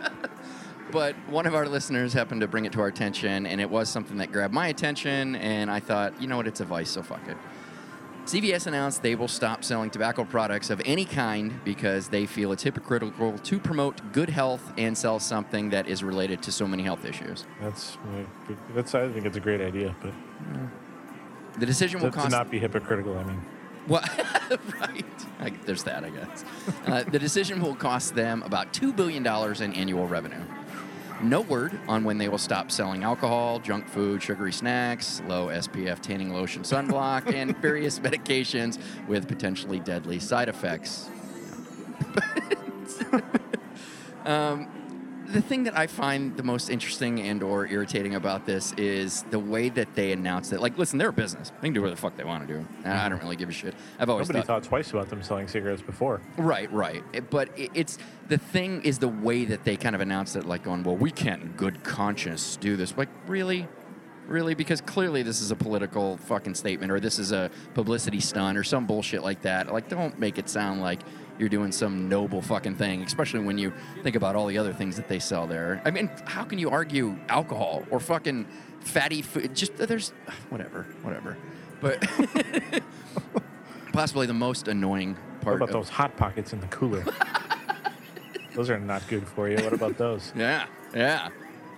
But 0.91 1.15
one 1.29 1.47
of 1.47 1.55
our 1.55 1.69
listeners 1.69 2.13
happened 2.15 2.41
to 2.41 2.49
bring 2.49 2.65
it 2.65 2.73
to 2.73 2.81
our 2.81 2.87
attention, 2.87 3.47
and 3.47 3.61
it 3.61 3.69
was 3.69 3.89
something 3.89 4.17
that 4.19 4.33
grabbed 4.33 4.55
my 4.55 4.69
attention, 4.69 5.37
and 5.37 5.71
I 5.71 5.81
thought, 5.81 6.21
you 6.21 6.27
know 6.27 6.39
what, 6.39 6.47
it's 6.47 6.61
a 6.61 6.65
vice, 6.65 6.91
so 6.91 7.03
fuck 7.03 7.27
it. 7.29 7.37
CVS 8.25 8.67
announced 8.67 9.03
they 9.03 9.15
will 9.15 9.29
stop 9.29 9.65
selling 9.65 9.89
tobacco 9.89 10.25
products 10.25 10.69
of 10.69 10.83
any 10.85 11.07
kind 11.07 11.61
because 11.65 12.09
they 12.09 12.27
feel 12.27 12.53
it's 12.53 12.63
hypocritical 12.63 13.39
to 13.39 13.59
promote 13.59 14.13
good 14.13 14.29
health 14.29 14.73
and 14.77 14.97
sell 14.97 15.19
something 15.19 15.71
that 15.71 15.87
is 15.87 16.05
related 16.05 16.43
to 16.43 16.53
so 16.53 16.67
many 16.67 16.83
health 16.83 17.07
issues. 17.07 17.47
That's 17.61 17.97
uh, 17.97 18.55
that's. 18.75 18.95
I 18.95 19.09
think 19.11 19.25
it's 19.25 19.39
a 19.39 19.41
great 19.41 19.63
idea, 19.63 19.97
but 20.03 20.13
The 21.59 21.67
decision 21.67 22.01
will 22.01 22.11
to, 22.11 22.21
to 22.21 22.29
not 22.29 22.51
be 22.51 22.59
hypocritical. 22.59 23.17
I 23.19 23.25
mean, 23.25 23.43
Well, 23.89 24.03
right. 24.81 25.05
I, 25.41 25.51
there's 25.67 25.83
that, 25.85 26.05
I 26.05 26.11
guess. 26.11 26.45
Uh, 26.87 27.03
the 27.05 27.19
decision 27.19 27.61
will 27.61 27.75
cost 27.75 28.15
them 28.15 28.43
about 28.43 28.73
$2 28.73 28.95
billion 28.95 29.27
in 29.27 29.73
annual 29.75 30.07
revenue. 30.07 30.43
No 31.21 31.41
word 31.41 31.79
on 31.89 32.05
when 32.05 32.19
they 32.19 32.29
will 32.29 32.39
stop 32.39 32.71
selling 32.71 33.03
alcohol, 33.03 33.59
junk 33.59 33.89
food, 33.89 34.23
sugary 34.23 34.53
snacks, 34.53 35.21
low 35.27 35.49
SPF 35.49 36.01
tanning 36.01 36.33
lotion, 36.33 36.63
sunblock, 36.63 37.35
and 37.35 37.57
various 37.59 37.99
medications 37.99 38.79
with 39.09 39.27
potentially 39.27 39.81
deadly 39.81 40.21
side 40.21 40.49
effects. 40.49 41.09
um, 44.25 44.69
the 45.33 45.43
thing 45.43 45.65
that 45.65 45.77
I 45.77 45.87
find 45.87 46.37
the 46.37 46.43
most 46.43 46.71
interesting 46.71 47.21
and 47.21 47.43
or 47.43 47.67
irritating 47.67 48.15
about 48.15 48.47
this 48.47 48.73
is 48.75 49.25
the 49.31 49.39
way 49.39 49.69
that 49.71 49.95
they 49.95 50.13
announce 50.13 50.53
it. 50.53 50.61
Like, 50.61 50.79
listen, 50.79 50.99
they're 50.99 51.11
a 51.11 51.13
business. 51.13 51.51
They 51.61 51.69
can 51.69 51.75
do 51.75 51.83
whatever 51.83 51.97
the 51.97 52.01
fuck 52.01 52.17
they 52.17 52.25
want 52.25 52.47
to 52.47 52.55
do. 52.55 52.67
And 52.85 52.95
I 52.95 53.09
don't 53.09 53.23
really 53.23 53.37
give 53.37 53.49
a 53.49 53.53
shit. 53.53 53.75
I've 53.99 54.09
always 54.09 54.29
nobody 54.29 54.47
thought, 54.47 54.63
thought 54.63 54.69
twice 54.69 54.91
about 54.91 55.11
them 55.11 55.23
selling 55.23 55.47
cigarettes 55.49 55.83
before. 55.83 56.21
Right, 56.37 56.73
right. 56.73 57.03
It- 57.13 57.31
but 57.31 57.51
it, 57.59 57.71
it's 57.75 57.99
the 58.29 58.39
thing 58.39 58.83
is 58.83 58.99
the 58.99 59.09
way 59.09 59.45
that 59.45 59.65
they 59.65 59.77
kind 59.77 59.95
of 59.95 60.01
announced 60.01 60.35
it, 60.37 60.47
like 60.47 60.63
going, 60.65 60.83
well, 60.83 60.97
we 60.97 61.11
can't 61.11 61.43
in 61.43 61.49
good 61.53 61.85
conscience 61.85 62.57
do 62.57 62.77
this. 62.77 62.97
Like, 62.97 63.09
really? 63.27 63.69
Really? 64.27 64.55
Because 64.55 64.83
clearly 64.83 65.23
this 65.23 65.41
is 65.41 65.51
a 65.51 65.57
political 65.57 66.19
fucking 66.19 66.55
statement 66.55 66.93
or 66.93 67.01
this 67.01 67.19
is 67.19 67.33
a 67.33 67.51
publicity 67.75 68.21
stunt 68.21 68.59
or 68.59 68.65
some 68.65 68.87
bullshit 68.87 69.23
like 69.23 69.43
that. 69.43 69.73
Like, 69.73 69.89
don't 69.89 70.19
make 70.19 70.39
it 70.39 70.49
sound 70.51 70.83
like 70.83 71.01
you're 71.39 71.49
doing 71.49 71.73
some 71.73 72.09
noble 72.09 72.43
fucking 72.43 72.75
thing, 72.75 73.03
especially 73.03 73.41
when 73.41 73.59
you 73.59 73.73
think 74.03 74.17
about 74.17 74.37
all 74.37 74.47
the 74.47 74.59
other 74.59 74.73
things 74.73 74.97
that 74.97 75.09
they 75.09 75.19
sell 75.19 75.47
there. 75.47 75.81
I 75.85 75.91
mean, 75.91 76.11
how 76.25 76.45
can 76.45 76.59
you 76.59 76.71
argue 76.71 77.17
alcohol 77.29 77.85
or 77.91 78.01
fucking 78.01 78.47
fatty 78.81 79.23
food? 79.23 79.55
Just, 79.55 79.77
there's, 79.77 80.11
whatever, 80.51 80.87
whatever. 81.03 81.37
But 81.81 82.05
possibly 83.93 84.27
the 84.27 84.35
most 84.35 84.69
annoying 84.69 85.15
What 85.15 85.41
part 85.43 85.57
about 85.57 85.69
of 85.69 85.75
those 85.75 85.89
hot 85.89 86.17
pockets 86.17 86.53
in 86.53 86.61
the 86.61 86.67
cooler? 86.67 87.05
those 88.55 88.71
are 88.71 88.79
not 88.79 89.07
good 89.09 89.27
for 89.27 89.49
you. 89.49 89.57
What 89.57 89.73
about 89.73 89.97
those? 89.97 90.33
Yeah, 90.37 90.67
yeah. 90.95 91.29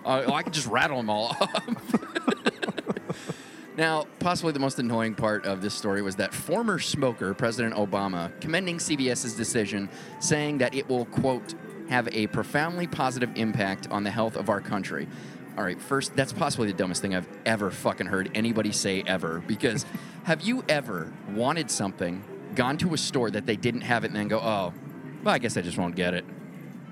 Uh, 0.05 0.23
oh, 0.26 0.33
I 0.33 0.43
could 0.43 0.55
just 0.55 0.67
rattle 0.67 0.97
them 0.97 1.11
all 1.11 1.25
off. 1.40 1.89
Now, 3.81 4.05
possibly 4.19 4.53
the 4.53 4.59
most 4.59 4.79
annoying 4.79 5.15
part 5.15 5.47
of 5.47 5.63
this 5.63 5.73
story 5.73 6.03
was 6.03 6.17
that 6.17 6.35
former 6.35 6.79
smoker, 6.79 7.33
President 7.33 7.75
Obama, 7.75 8.31
commending 8.39 8.77
CVS's 8.77 9.35
decision, 9.35 9.89
saying 10.19 10.59
that 10.59 10.75
it 10.75 10.87
will, 10.87 11.07
quote, 11.07 11.55
have 11.89 12.07
a 12.09 12.27
profoundly 12.27 12.87
positive 12.87 13.31
impact 13.37 13.89
on 13.91 14.05
the 14.05 14.11
health 14.11 14.37
of 14.37 14.51
our 14.51 14.61
country. 14.61 15.09
All 15.57 15.65
right, 15.65 15.81
first, 15.81 16.15
that's 16.15 16.31
possibly 16.31 16.67
the 16.67 16.77
dumbest 16.77 17.01
thing 17.01 17.15
I've 17.15 17.27
ever 17.47 17.71
fucking 17.71 18.09
heard 18.09 18.31
anybody 18.35 18.71
say 18.71 19.03
ever. 19.07 19.43
Because 19.47 19.87
have 20.25 20.43
you 20.43 20.63
ever 20.69 21.11
wanted 21.31 21.71
something, 21.71 22.23
gone 22.55 22.77
to 22.77 22.93
a 22.93 22.99
store 22.99 23.31
that 23.31 23.47
they 23.47 23.57
didn't 23.57 23.81
have 23.81 24.05
it, 24.05 24.09
and 24.09 24.17
then 24.17 24.29
go, 24.29 24.41
oh, 24.41 24.75
well, 25.25 25.35
I 25.35 25.39
guess 25.39 25.57
I 25.57 25.63
just 25.63 25.79
won't 25.79 25.97
get 25.97 26.13
it? 26.13 26.27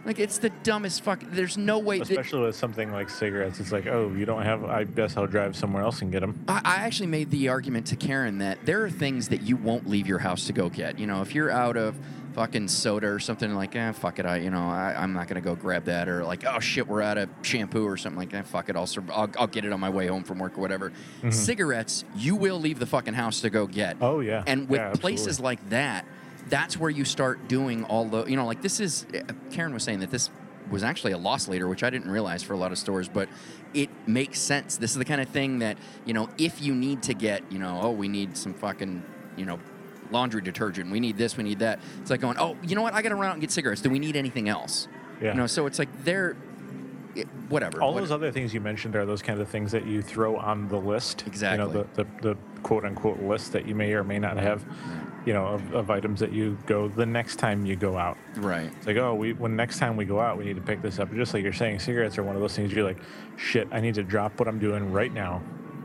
Like 0.08 0.18
it's 0.18 0.38
the 0.38 0.48
dumbest 0.62 1.02
fuck. 1.02 1.22
There's 1.22 1.58
no 1.58 1.78
way. 1.78 1.98
that- 1.98 2.08
Especially 2.08 2.40
with 2.40 2.56
something 2.56 2.90
like 2.90 3.10
cigarettes, 3.10 3.60
it's 3.60 3.72
like, 3.72 3.86
oh, 3.86 4.10
you 4.16 4.24
don't 4.24 4.42
have. 4.42 4.64
I 4.64 4.84
guess 4.84 5.18
I'll 5.18 5.26
drive 5.26 5.54
somewhere 5.54 5.82
else 5.82 6.00
and 6.00 6.10
get 6.10 6.20
them. 6.20 6.42
I, 6.48 6.62
I 6.64 6.74
actually 6.76 7.08
made 7.08 7.30
the 7.30 7.50
argument 7.50 7.86
to 7.88 7.96
Karen 7.96 8.38
that 8.38 8.64
there 8.64 8.82
are 8.82 8.88
things 8.90 9.28
that 9.28 9.42
you 9.42 9.56
won't 9.56 9.86
leave 9.86 10.06
your 10.06 10.18
house 10.18 10.46
to 10.46 10.54
go 10.54 10.70
get. 10.70 10.98
You 10.98 11.06
know, 11.06 11.20
if 11.20 11.34
you're 11.34 11.50
out 11.50 11.76
of 11.76 11.94
fucking 12.32 12.68
soda 12.68 13.08
or 13.08 13.18
something 13.18 13.54
like, 13.54 13.76
eh, 13.76 13.92
fuck 13.92 14.18
it, 14.18 14.24
I, 14.24 14.36
you 14.38 14.50
know, 14.50 14.62
I, 14.70 14.94
I'm 14.96 15.12
not 15.12 15.28
gonna 15.28 15.42
go 15.42 15.54
grab 15.54 15.84
that, 15.84 16.08
or 16.08 16.24
like, 16.24 16.46
oh 16.46 16.58
shit, 16.58 16.86
we're 16.88 17.02
out 17.02 17.18
of 17.18 17.28
shampoo 17.42 17.84
or 17.86 17.98
something 17.98 18.18
like 18.18 18.30
that. 18.30 18.46
Fuck 18.46 18.70
it, 18.70 18.76
I'll, 18.76 18.86
sur- 18.86 19.02
I'll, 19.12 19.28
I'll 19.38 19.46
get 19.46 19.66
it 19.66 19.72
on 19.72 19.80
my 19.80 19.90
way 19.90 20.06
home 20.06 20.24
from 20.24 20.38
work 20.38 20.56
or 20.56 20.62
whatever. 20.62 20.90
Cigarettes, 21.30 22.04
you 22.16 22.34
will 22.34 22.58
leave 22.58 22.78
the 22.78 22.86
fucking 22.86 23.14
house 23.14 23.40
to 23.42 23.50
go 23.50 23.66
get. 23.66 23.96
Mm-hmm. 23.96 24.04
Oh, 24.04 24.20
yeah. 24.20 24.42
And 24.46 24.68
with 24.70 24.80
Yeah, 24.80 24.92
places 24.94 25.38
like 25.40 25.68
that, 25.70 26.06
that's 26.48 26.76
where 26.76 26.90
you 26.90 27.04
start 27.04 27.48
doing 27.48 27.84
all 27.84 28.04
the, 28.04 28.24
you 28.26 28.36
know, 28.36 28.46
like 28.46 28.62
this 28.62 28.80
is. 28.80 29.06
Karen 29.50 29.72
was 29.74 29.82
saying 29.82 30.00
that 30.00 30.10
this 30.10 30.30
was 30.70 30.82
actually 30.82 31.12
a 31.12 31.18
loss 31.18 31.48
leader, 31.48 31.68
which 31.68 31.82
I 31.82 31.90
didn't 31.90 32.10
realize 32.10 32.42
for 32.42 32.52
a 32.52 32.56
lot 32.56 32.72
of 32.72 32.78
stores, 32.78 33.08
but 33.08 33.28
it 33.74 33.88
makes 34.06 34.38
sense. 34.38 34.76
This 34.76 34.90
is 34.92 34.98
the 34.98 35.04
kind 35.04 35.20
of 35.20 35.28
thing 35.28 35.60
that, 35.60 35.78
you 36.04 36.12
know, 36.12 36.28
if 36.36 36.60
you 36.60 36.74
need 36.74 37.02
to 37.04 37.14
get, 37.14 37.42
you 37.50 37.58
know, 37.58 37.80
oh, 37.82 37.90
we 37.90 38.08
need 38.08 38.36
some 38.36 38.52
fucking, 38.52 39.02
you 39.36 39.46
know, 39.46 39.58
laundry 40.10 40.42
detergent, 40.42 40.90
we 40.90 41.00
need 41.00 41.16
this, 41.16 41.36
we 41.36 41.44
need 41.44 41.60
that. 41.60 41.80
It's 42.00 42.10
like 42.10 42.20
going, 42.20 42.36
oh, 42.38 42.56
you 42.62 42.74
know 42.74 42.82
what? 42.82 42.92
I 42.94 43.02
got 43.02 43.10
to 43.10 43.14
run 43.14 43.28
out 43.28 43.32
and 43.32 43.40
get 43.40 43.50
cigarettes. 43.50 43.80
Do 43.80 43.90
we 43.90 43.98
need 43.98 44.16
anything 44.16 44.48
else? 44.48 44.88
Yeah. 45.22 45.32
You 45.32 45.38
know, 45.38 45.46
so 45.46 45.66
it's 45.66 45.78
like 45.78 46.04
they're, 46.04 46.36
it, 47.14 47.26
whatever. 47.48 47.80
All 47.82 47.94
what- 47.94 48.00
those 48.00 48.10
other 48.10 48.30
things 48.30 48.52
you 48.52 48.60
mentioned 48.60 48.94
are 48.94 49.06
those 49.06 49.22
kind 49.22 49.40
of 49.40 49.48
things 49.48 49.72
that 49.72 49.86
you 49.86 50.02
throw 50.02 50.36
on 50.36 50.68
the 50.68 50.78
list. 50.78 51.24
Exactly. 51.26 51.66
You 51.66 51.72
know, 51.72 51.86
the, 51.94 52.04
the, 52.04 52.34
the 52.34 52.38
quote 52.62 52.84
unquote 52.84 53.20
list 53.22 53.52
that 53.52 53.66
you 53.66 53.74
may 53.74 53.92
or 53.94 54.04
may 54.04 54.18
not 54.18 54.36
have, 54.36 54.64
you 55.28 55.34
know, 55.34 55.46
of, 55.46 55.74
of 55.74 55.90
items 55.90 56.20
that 56.20 56.32
you 56.32 56.56
go 56.64 56.88
the 56.88 57.04
next 57.04 57.36
time 57.36 57.66
you 57.66 57.76
go 57.76 57.98
out. 57.98 58.16
Right. 58.36 58.72
It's 58.78 58.86
like, 58.86 58.96
oh, 58.96 59.14
we 59.14 59.34
when 59.34 59.54
next 59.56 59.78
time 59.78 59.94
we 59.94 60.06
go 60.06 60.18
out, 60.18 60.38
we 60.38 60.44
need 60.46 60.56
to 60.56 60.62
pick 60.62 60.80
this 60.80 60.98
up. 60.98 61.14
Just 61.14 61.34
like 61.34 61.42
you're 61.42 61.52
saying, 61.52 61.80
cigarettes 61.80 62.16
are 62.16 62.22
one 62.22 62.34
of 62.34 62.40
those 62.40 62.56
things 62.56 62.72
you're 62.72 62.82
like, 62.82 62.96
shit, 63.36 63.68
I 63.70 63.82
need 63.82 63.94
to 63.96 64.02
drop 64.02 64.38
what 64.38 64.48
I'm 64.48 64.58
doing 64.58 64.90
right 64.90 65.12
now 65.12 65.42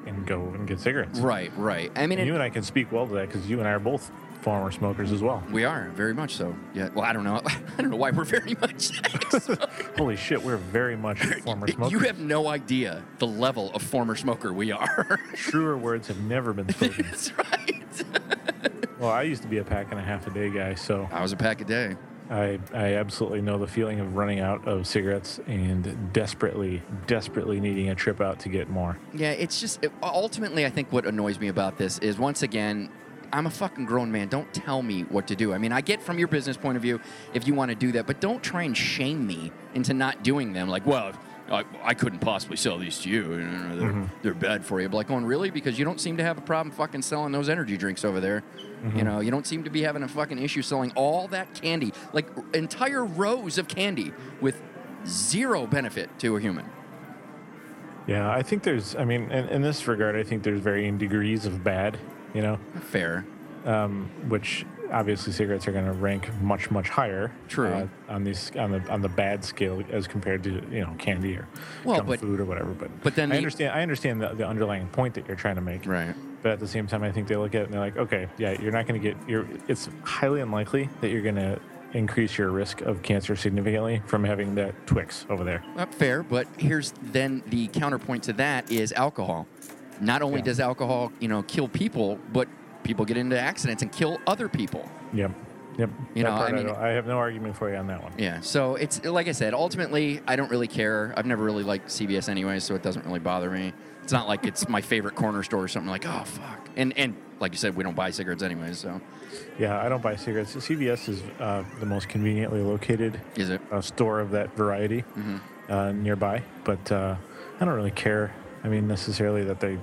and 0.08 0.26
go 0.26 0.40
and 0.40 0.66
get 0.66 0.80
cigarettes. 0.80 1.20
Right, 1.20 1.52
right. 1.58 1.92
I 1.94 2.08
mean, 2.08 2.20
And 2.20 2.22
it, 2.22 2.28
you 2.28 2.36
and 2.36 2.42
I 2.42 2.50
can 2.50 2.64
speak 2.64 2.90
well 2.94 3.06
to 3.06 3.14
that 3.16 3.28
because 3.28 3.50
you 3.50 3.60
and 3.60 3.68
I 3.68 3.72
are 3.72 3.80
both 3.80 4.14
former 4.40 4.72
smokers 4.72 5.12
as 5.12 5.22
well. 5.22 5.44
we 5.52 5.66
are 5.66 5.90
very 5.90 6.14
much 6.14 6.36
so. 6.36 6.56
Yeah. 6.74 6.88
Well, 6.94 7.04
I 7.04 7.12
don't 7.12 7.26
know. 7.26 7.42
I 7.46 7.82
don't 7.82 7.92
know 7.92 7.98
why 7.98 8.12
we're 8.12 8.24
very 8.24 8.56
much. 8.62 9.02
Holy 9.98 10.16
shit, 10.16 10.42
we're 10.42 10.56
very 10.56 10.96
much 10.96 11.20
former 11.44 11.68
smokers. 11.68 11.92
You 11.92 12.00
have 12.00 12.20
no 12.20 12.48
idea 12.48 13.04
the 13.20 13.28
level 13.28 13.74
of 13.74 13.82
former 13.82 14.16
smoker 14.16 14.54
we 14.54 14.72
are. 14.72 15.20
Truer 15.34 15.76
words 15.78 16.08
have 16.08 16.22
never 16.22 16.54
been 16.54 16.70
spoken. 16.70 17.06
That's 17.10 17.38
right. 17.38 17.83
Well, 19.04 19.12
I 19.12 19.24
used 19.24 19.42
to 19.42 19.50
be 19.50 19.58
a 19.58 19.64
pack 19.66 19.92
and 19.92 20.00
a 20.00 20.04
half 20.04 20.28
a 20.28 20.30
day 20.30 20.50
guy, 20.50 20.76
so 20.76 21.10
I 21.12 21.22
was 21.22 21.34
a 21.34 21.36
pack 21.36 21.60
a 21.60 21.66
day. 21.66 21.98
I, 22.30 22.58
I 22.74 22.94
absolutely 22.94 23.42
know 23.42 23.58
the 23.58 23.68
feeling 23.68 24.00
of 24.00 24.16
running 24.16 24.40
out 24.40 24.66
of 24.66 24.88
cigarettes 24.88 25.42
and 25.46 26.14
desperately, 26.14 26.82
desperately 27.06 27.60
needing 27.60 27.90
a 27.90 27.96
trip 27.96 28.22
out 28.22 28.40
to 28.40 28.50
get 28.50 28.70
more. 28.70 28.98
Yeah, 29.14 29.32
it's 29.32 29.60
just 29.60 29.84
it, 29.84 29.92
ultimately, 30.02 30.66
I 30.66 30.70
think 30.70 30.94
what 30.94 31.06
annoys 31.06 31.38
me 31.38 31.50
about 31.50 31.78
this 31.78 32.00
is 32.00 32.18
once 32.18 32.44
again, 32.44 32.90
I'm 33.34 33.46
a 33.46 33.50
fucking 33.50 33.86
grown 33.86 34.10
man. 34.10 34.30
Don't 34.30 34.52
tell 34.54 34.82
me 34.82 35.02
what 35.02 35.28
to 35.28 35.36
do. 35.36 35.54
I 35.54 35.58
mean, 35.58 35.74
I 35.74 35.82
get 35.82 36.02
from 36.02 36.18
your 36.18 36.30
business 36.30 36.56
point 36.56 36.78
of 36.78 36.82
view 36.82 37.02
if 37.34 37.46
you 37.46 37.54
want 37.54 37.70
to 37.70 37.76
do 37.76 37.92
that, 37.92 38.08
but 38.08 38.22
don't 38.22 38.42
try 38.42 38.64
and 38.64 38.76
shame 38.76 39.28
me 39.28 39.52
into 39.74 39.94
not 39.94 40.24
doing 40.24 40.54
them. 40.54 40.70
Like, 40.70 40.86
well, 40.86 41.12
I, 41.52 41.66
I 41.84 41.94
couldn't 41.94 42.20
possibly 42.20 42.56
sell 42.56 42.78
these 42.78 43.00
to 43.00 43.10
you. 43.10 43.24
They're, 43.24 43.38
mm-hmm. 43.38 44.06
they're 44.22 44.34
bad 44.34 44.64
for 44.64 44.80
you. 44.80 44.88
But 44.88 44.98
like, 44.98 45.08
going 45.08 45.26
really 45.26 45.50
because 45.50 45.78
you 45.78 45.84
don't 45.84 46.00
seem 46.00 46.16
to 46.18 46.24
have 46.24 46.38
a 46.38 46.42
problem 46.42 46.74
fucking 46.74 47.02
selling 47.02 47.34
those 47.34 47.50
energy 47.50 47.76
drinks 47.76 48.06
over 48.06 48.22
there. 48.22 48.44
You 48.96 49.04
know, 49.04 49.22
you 49.22 49.32
don't 49.32 49.48
seem 49.48 49.64
to 49.64 49.70
be 49.70 49.82
having 49.84 50.04
a 50.04 50.08
fucking 50.10 50.38
issue 50.40 50.62
selling 50.62 50.92
all 50.96 51.28
that 51.30 51.54
candy, 51.62 51.94
like 52.12 52.28
entire 52.54 53.06
rows 53.06 53.58
of 53.58 53.68
candy 53.70 54.12
with 54.42 54.62
zero 55.06 55.66
benefit 55.66 56.10
to 56.20 56.36
a 56.36 56.40
human. 56.42 56.66
Yeah, 58.08 58.30
I 58.30 58.42
think 58.44 58.64
there's, 58.64 58.96
I 58.96 59.06
mean, 59.06 59.32
in, 59.32 59.48
in 59.48 59.62
this 59.62 59.88
regard, 59.88 60.16
I 60.18 60.24
think 60.24 60.44
there's 60.44 60.60
varying 60.60 60.98
degrees 60.98 61.46
of 61.46 61.64
bad, 61.64 61.98
you 62.34 62.42
know, 62.42 62.60
Fair. 62.82 63.22
which 64.28 64.66
obviously 64.92 65.32
cigarettes 65.32 65.66
are 65.68 65.72
going 65.72 65.86
to 65.86 65.94
rank 65.94 66.30
much, 66.42 66.70
much 66.70 66.90
higher. 66.90 67.32
True. 67.48 67.70
uh, 67.70 67.88
on 68.10 68.26
these 68.26 68.52
on 68.58 68.72
the 68.72 68.92
on 68.92 69.02
the 69.02 69.08
bad 69.10 69.44
scale 69.46 69.82
as 69.92 70.06
compared 70.08 70.44
to 70.44 70.62
you 70.70 70.82
know 70.82 70.94
candy 71.00 71.36
or 71.38 71.48
Well, 71.86 71.96
junk 71.98 72.10
but- 72.10 72.20
food 72.20 72.40
or 72.42 72.46
whatever. 72.46 72.72
But 72.74 73.02
but 73.02 73.16
then 73.16 73.32
I 73.32 73.36
the- 73.36 73.38
understand 73.38 73.72
I 73.74 73.82
understand 73.82 74.22
the, 74.22 74.30
the 74.34 74.46
underlying 74.46 74.88
point 74.90 75.14
that 75.14 75.26
you're 75.28 75.38
trying 75.38 75.56
to 75.56 75.62
make. 75.62 75.86
Right. 75.88 76.14
But 76.44 76.52
at 76.52 76.60
the 76.60 76.68
same 76.68 76.86
time, 76.88 77.04
I 77.04 77.12
think 77.12 77.28
they 77.28 77.36
look 77.38 77.56
at 77.56 77.62
it 77.62 77.66
and 77.66 77.74
they're 77.74 77.80
like, 77.80 77.98
okay, 77.98 78.28
yeah, 78.38 78.60
you're 78.62 78.72
not 78.74 78.86
going 78.86 79.02
to 79.02 79.08
get. 79.12 79.18
You're. 79.28 79.48
It's 79.68 79.90
highly 80.04 80.42
unlikely 80.42 80.90
that 81.02 81.10
you're 81.10 81.22
going 81.22 81.36
to 81.38 81.60
increase 81.94 82.38
your 82.38 82.50
risk 82.52 82.82
of 82.82 83.02
cancer 83.02 83.36
significantly 83.36 84.02
from 84.08 84.24
having 84.24 84.56
that 84.56 84.76
Twix 84.86 85.26
over 85.30 85.44
there. 85.44 85.64
Fair, 85.92 86.22
but 86.24 86.48
here's 86.58 86.92
then 87.02 87.44
the 87.48 87.68
counterpoint 87.68 88.24
to 88.24 88.34
that 88.34 88.70
is 88.72 88.92
alcohol. 88.94 89.48
Not 90.02 90.22
only 90.22 90.40
Yeah. 90.40 90.46
does 90.46 90.60
alcohol, 90.60 91.12
you 91.20 91.28
know, 91.28 91.44
kill 91.44 91.68
people, 91.68 92.20
but 92.34 92.48
people 92.84 93.06
get 93.06 93.16
into 93.16 93.40
accidents 93.40 93.82
and 93.84 93.92
kill 93.92 94.20
other 94.28 94.50
people. 94.50 94.90
Yep. 95.14 95.32
Yep. 95.78 95.90
You 96.14 96.24
know, 96.24 96.32
I 96.32 96.52
mean- 96.52 96.66
don't- 96.68 96.78
I 96.78 96.90
have 96.90 97.08
no 97.08 97.18
argument 97.18 97.56
for 97.56 97.70
you 97.70 97.76
on 97.78 97.88
that 97.88 98.04
one. 98.04 98.12
Yeah. 98.18 98.42
So 98.42 98.76
it's 98.76 99.04
like 99.06 99.28
I 99.28 99.32
said, 99.32 99.54
ultimately, 99.54 100.22
I 100.28 100.36
don't 100.36 100.52
really 100.52 100.68
care. 100.68 101.14
I've 101.18 101.26
never 101.26 101.44
really 101.44 101.64
liked 101.64 101.90
CVS 101.90 102.30
anyway, 102.30 102.60
so 102.60 102.76
it 102.76 102.84
doesn't 102.84 103.06
really 103.06 103.20
bother 103.20 103.50
me. 103.50 103.74
It's 104.04 104.12
not 104.14 104.28
like 104.28 104.46
it's 104.46 104.68
my 104.68 104.82
favorite 104.82 105.16
corner 105.16 105.44
store 105.44 105.64
or 105.64 105.68
something 105.68 105.90
like, 105.90 106.06
oh 106.06 106.24
fuck. 106.26 106.70
And 106.76 106.96
and 106.98 107.16
like 107.40 107.52
you 107.54 107.58
said, 107.58 107.76
we 107.76 107.84
don't 107.84 107.96
buy 107.96 108.12
cigarettes 108.12 108.44
anyway, 108.44 108.74
so 108.74 109.02
Yeah, 109.60 109.80
I 109.84 109.90
don't 109.90 110.02
buy 110.02 110.16
cigarettes. 110.16 110.56
CVS 110.56 111.10
is 111.10 111.24
uh, 111.40 111.64
the 111.80 111.86
most 111.86 112.08
conveniently 112.10 112.62
located 112.62 113.20
is 113.36 113.50
it? 113.50 113.62
uh, 113.72 113.82
store 113.82 114.20
of 114.20 114.32
that 114.32 114.56
variety 114.56 115.02
Mm-hmm. 115.18 115.38
uh, 115.72 115.92
nearby. 115.94 116.44
But 116.64 116.92
uh, 116.92 117.16
I 117.60 117.66
don't 117.66 117.74
really 117.76 117.92
care. 117.92 118.32
I 118.64 118.68
mean, 118.70 118.88
necessarily 118.88 119.44
that 119.46 119.60
they 119.60 119.78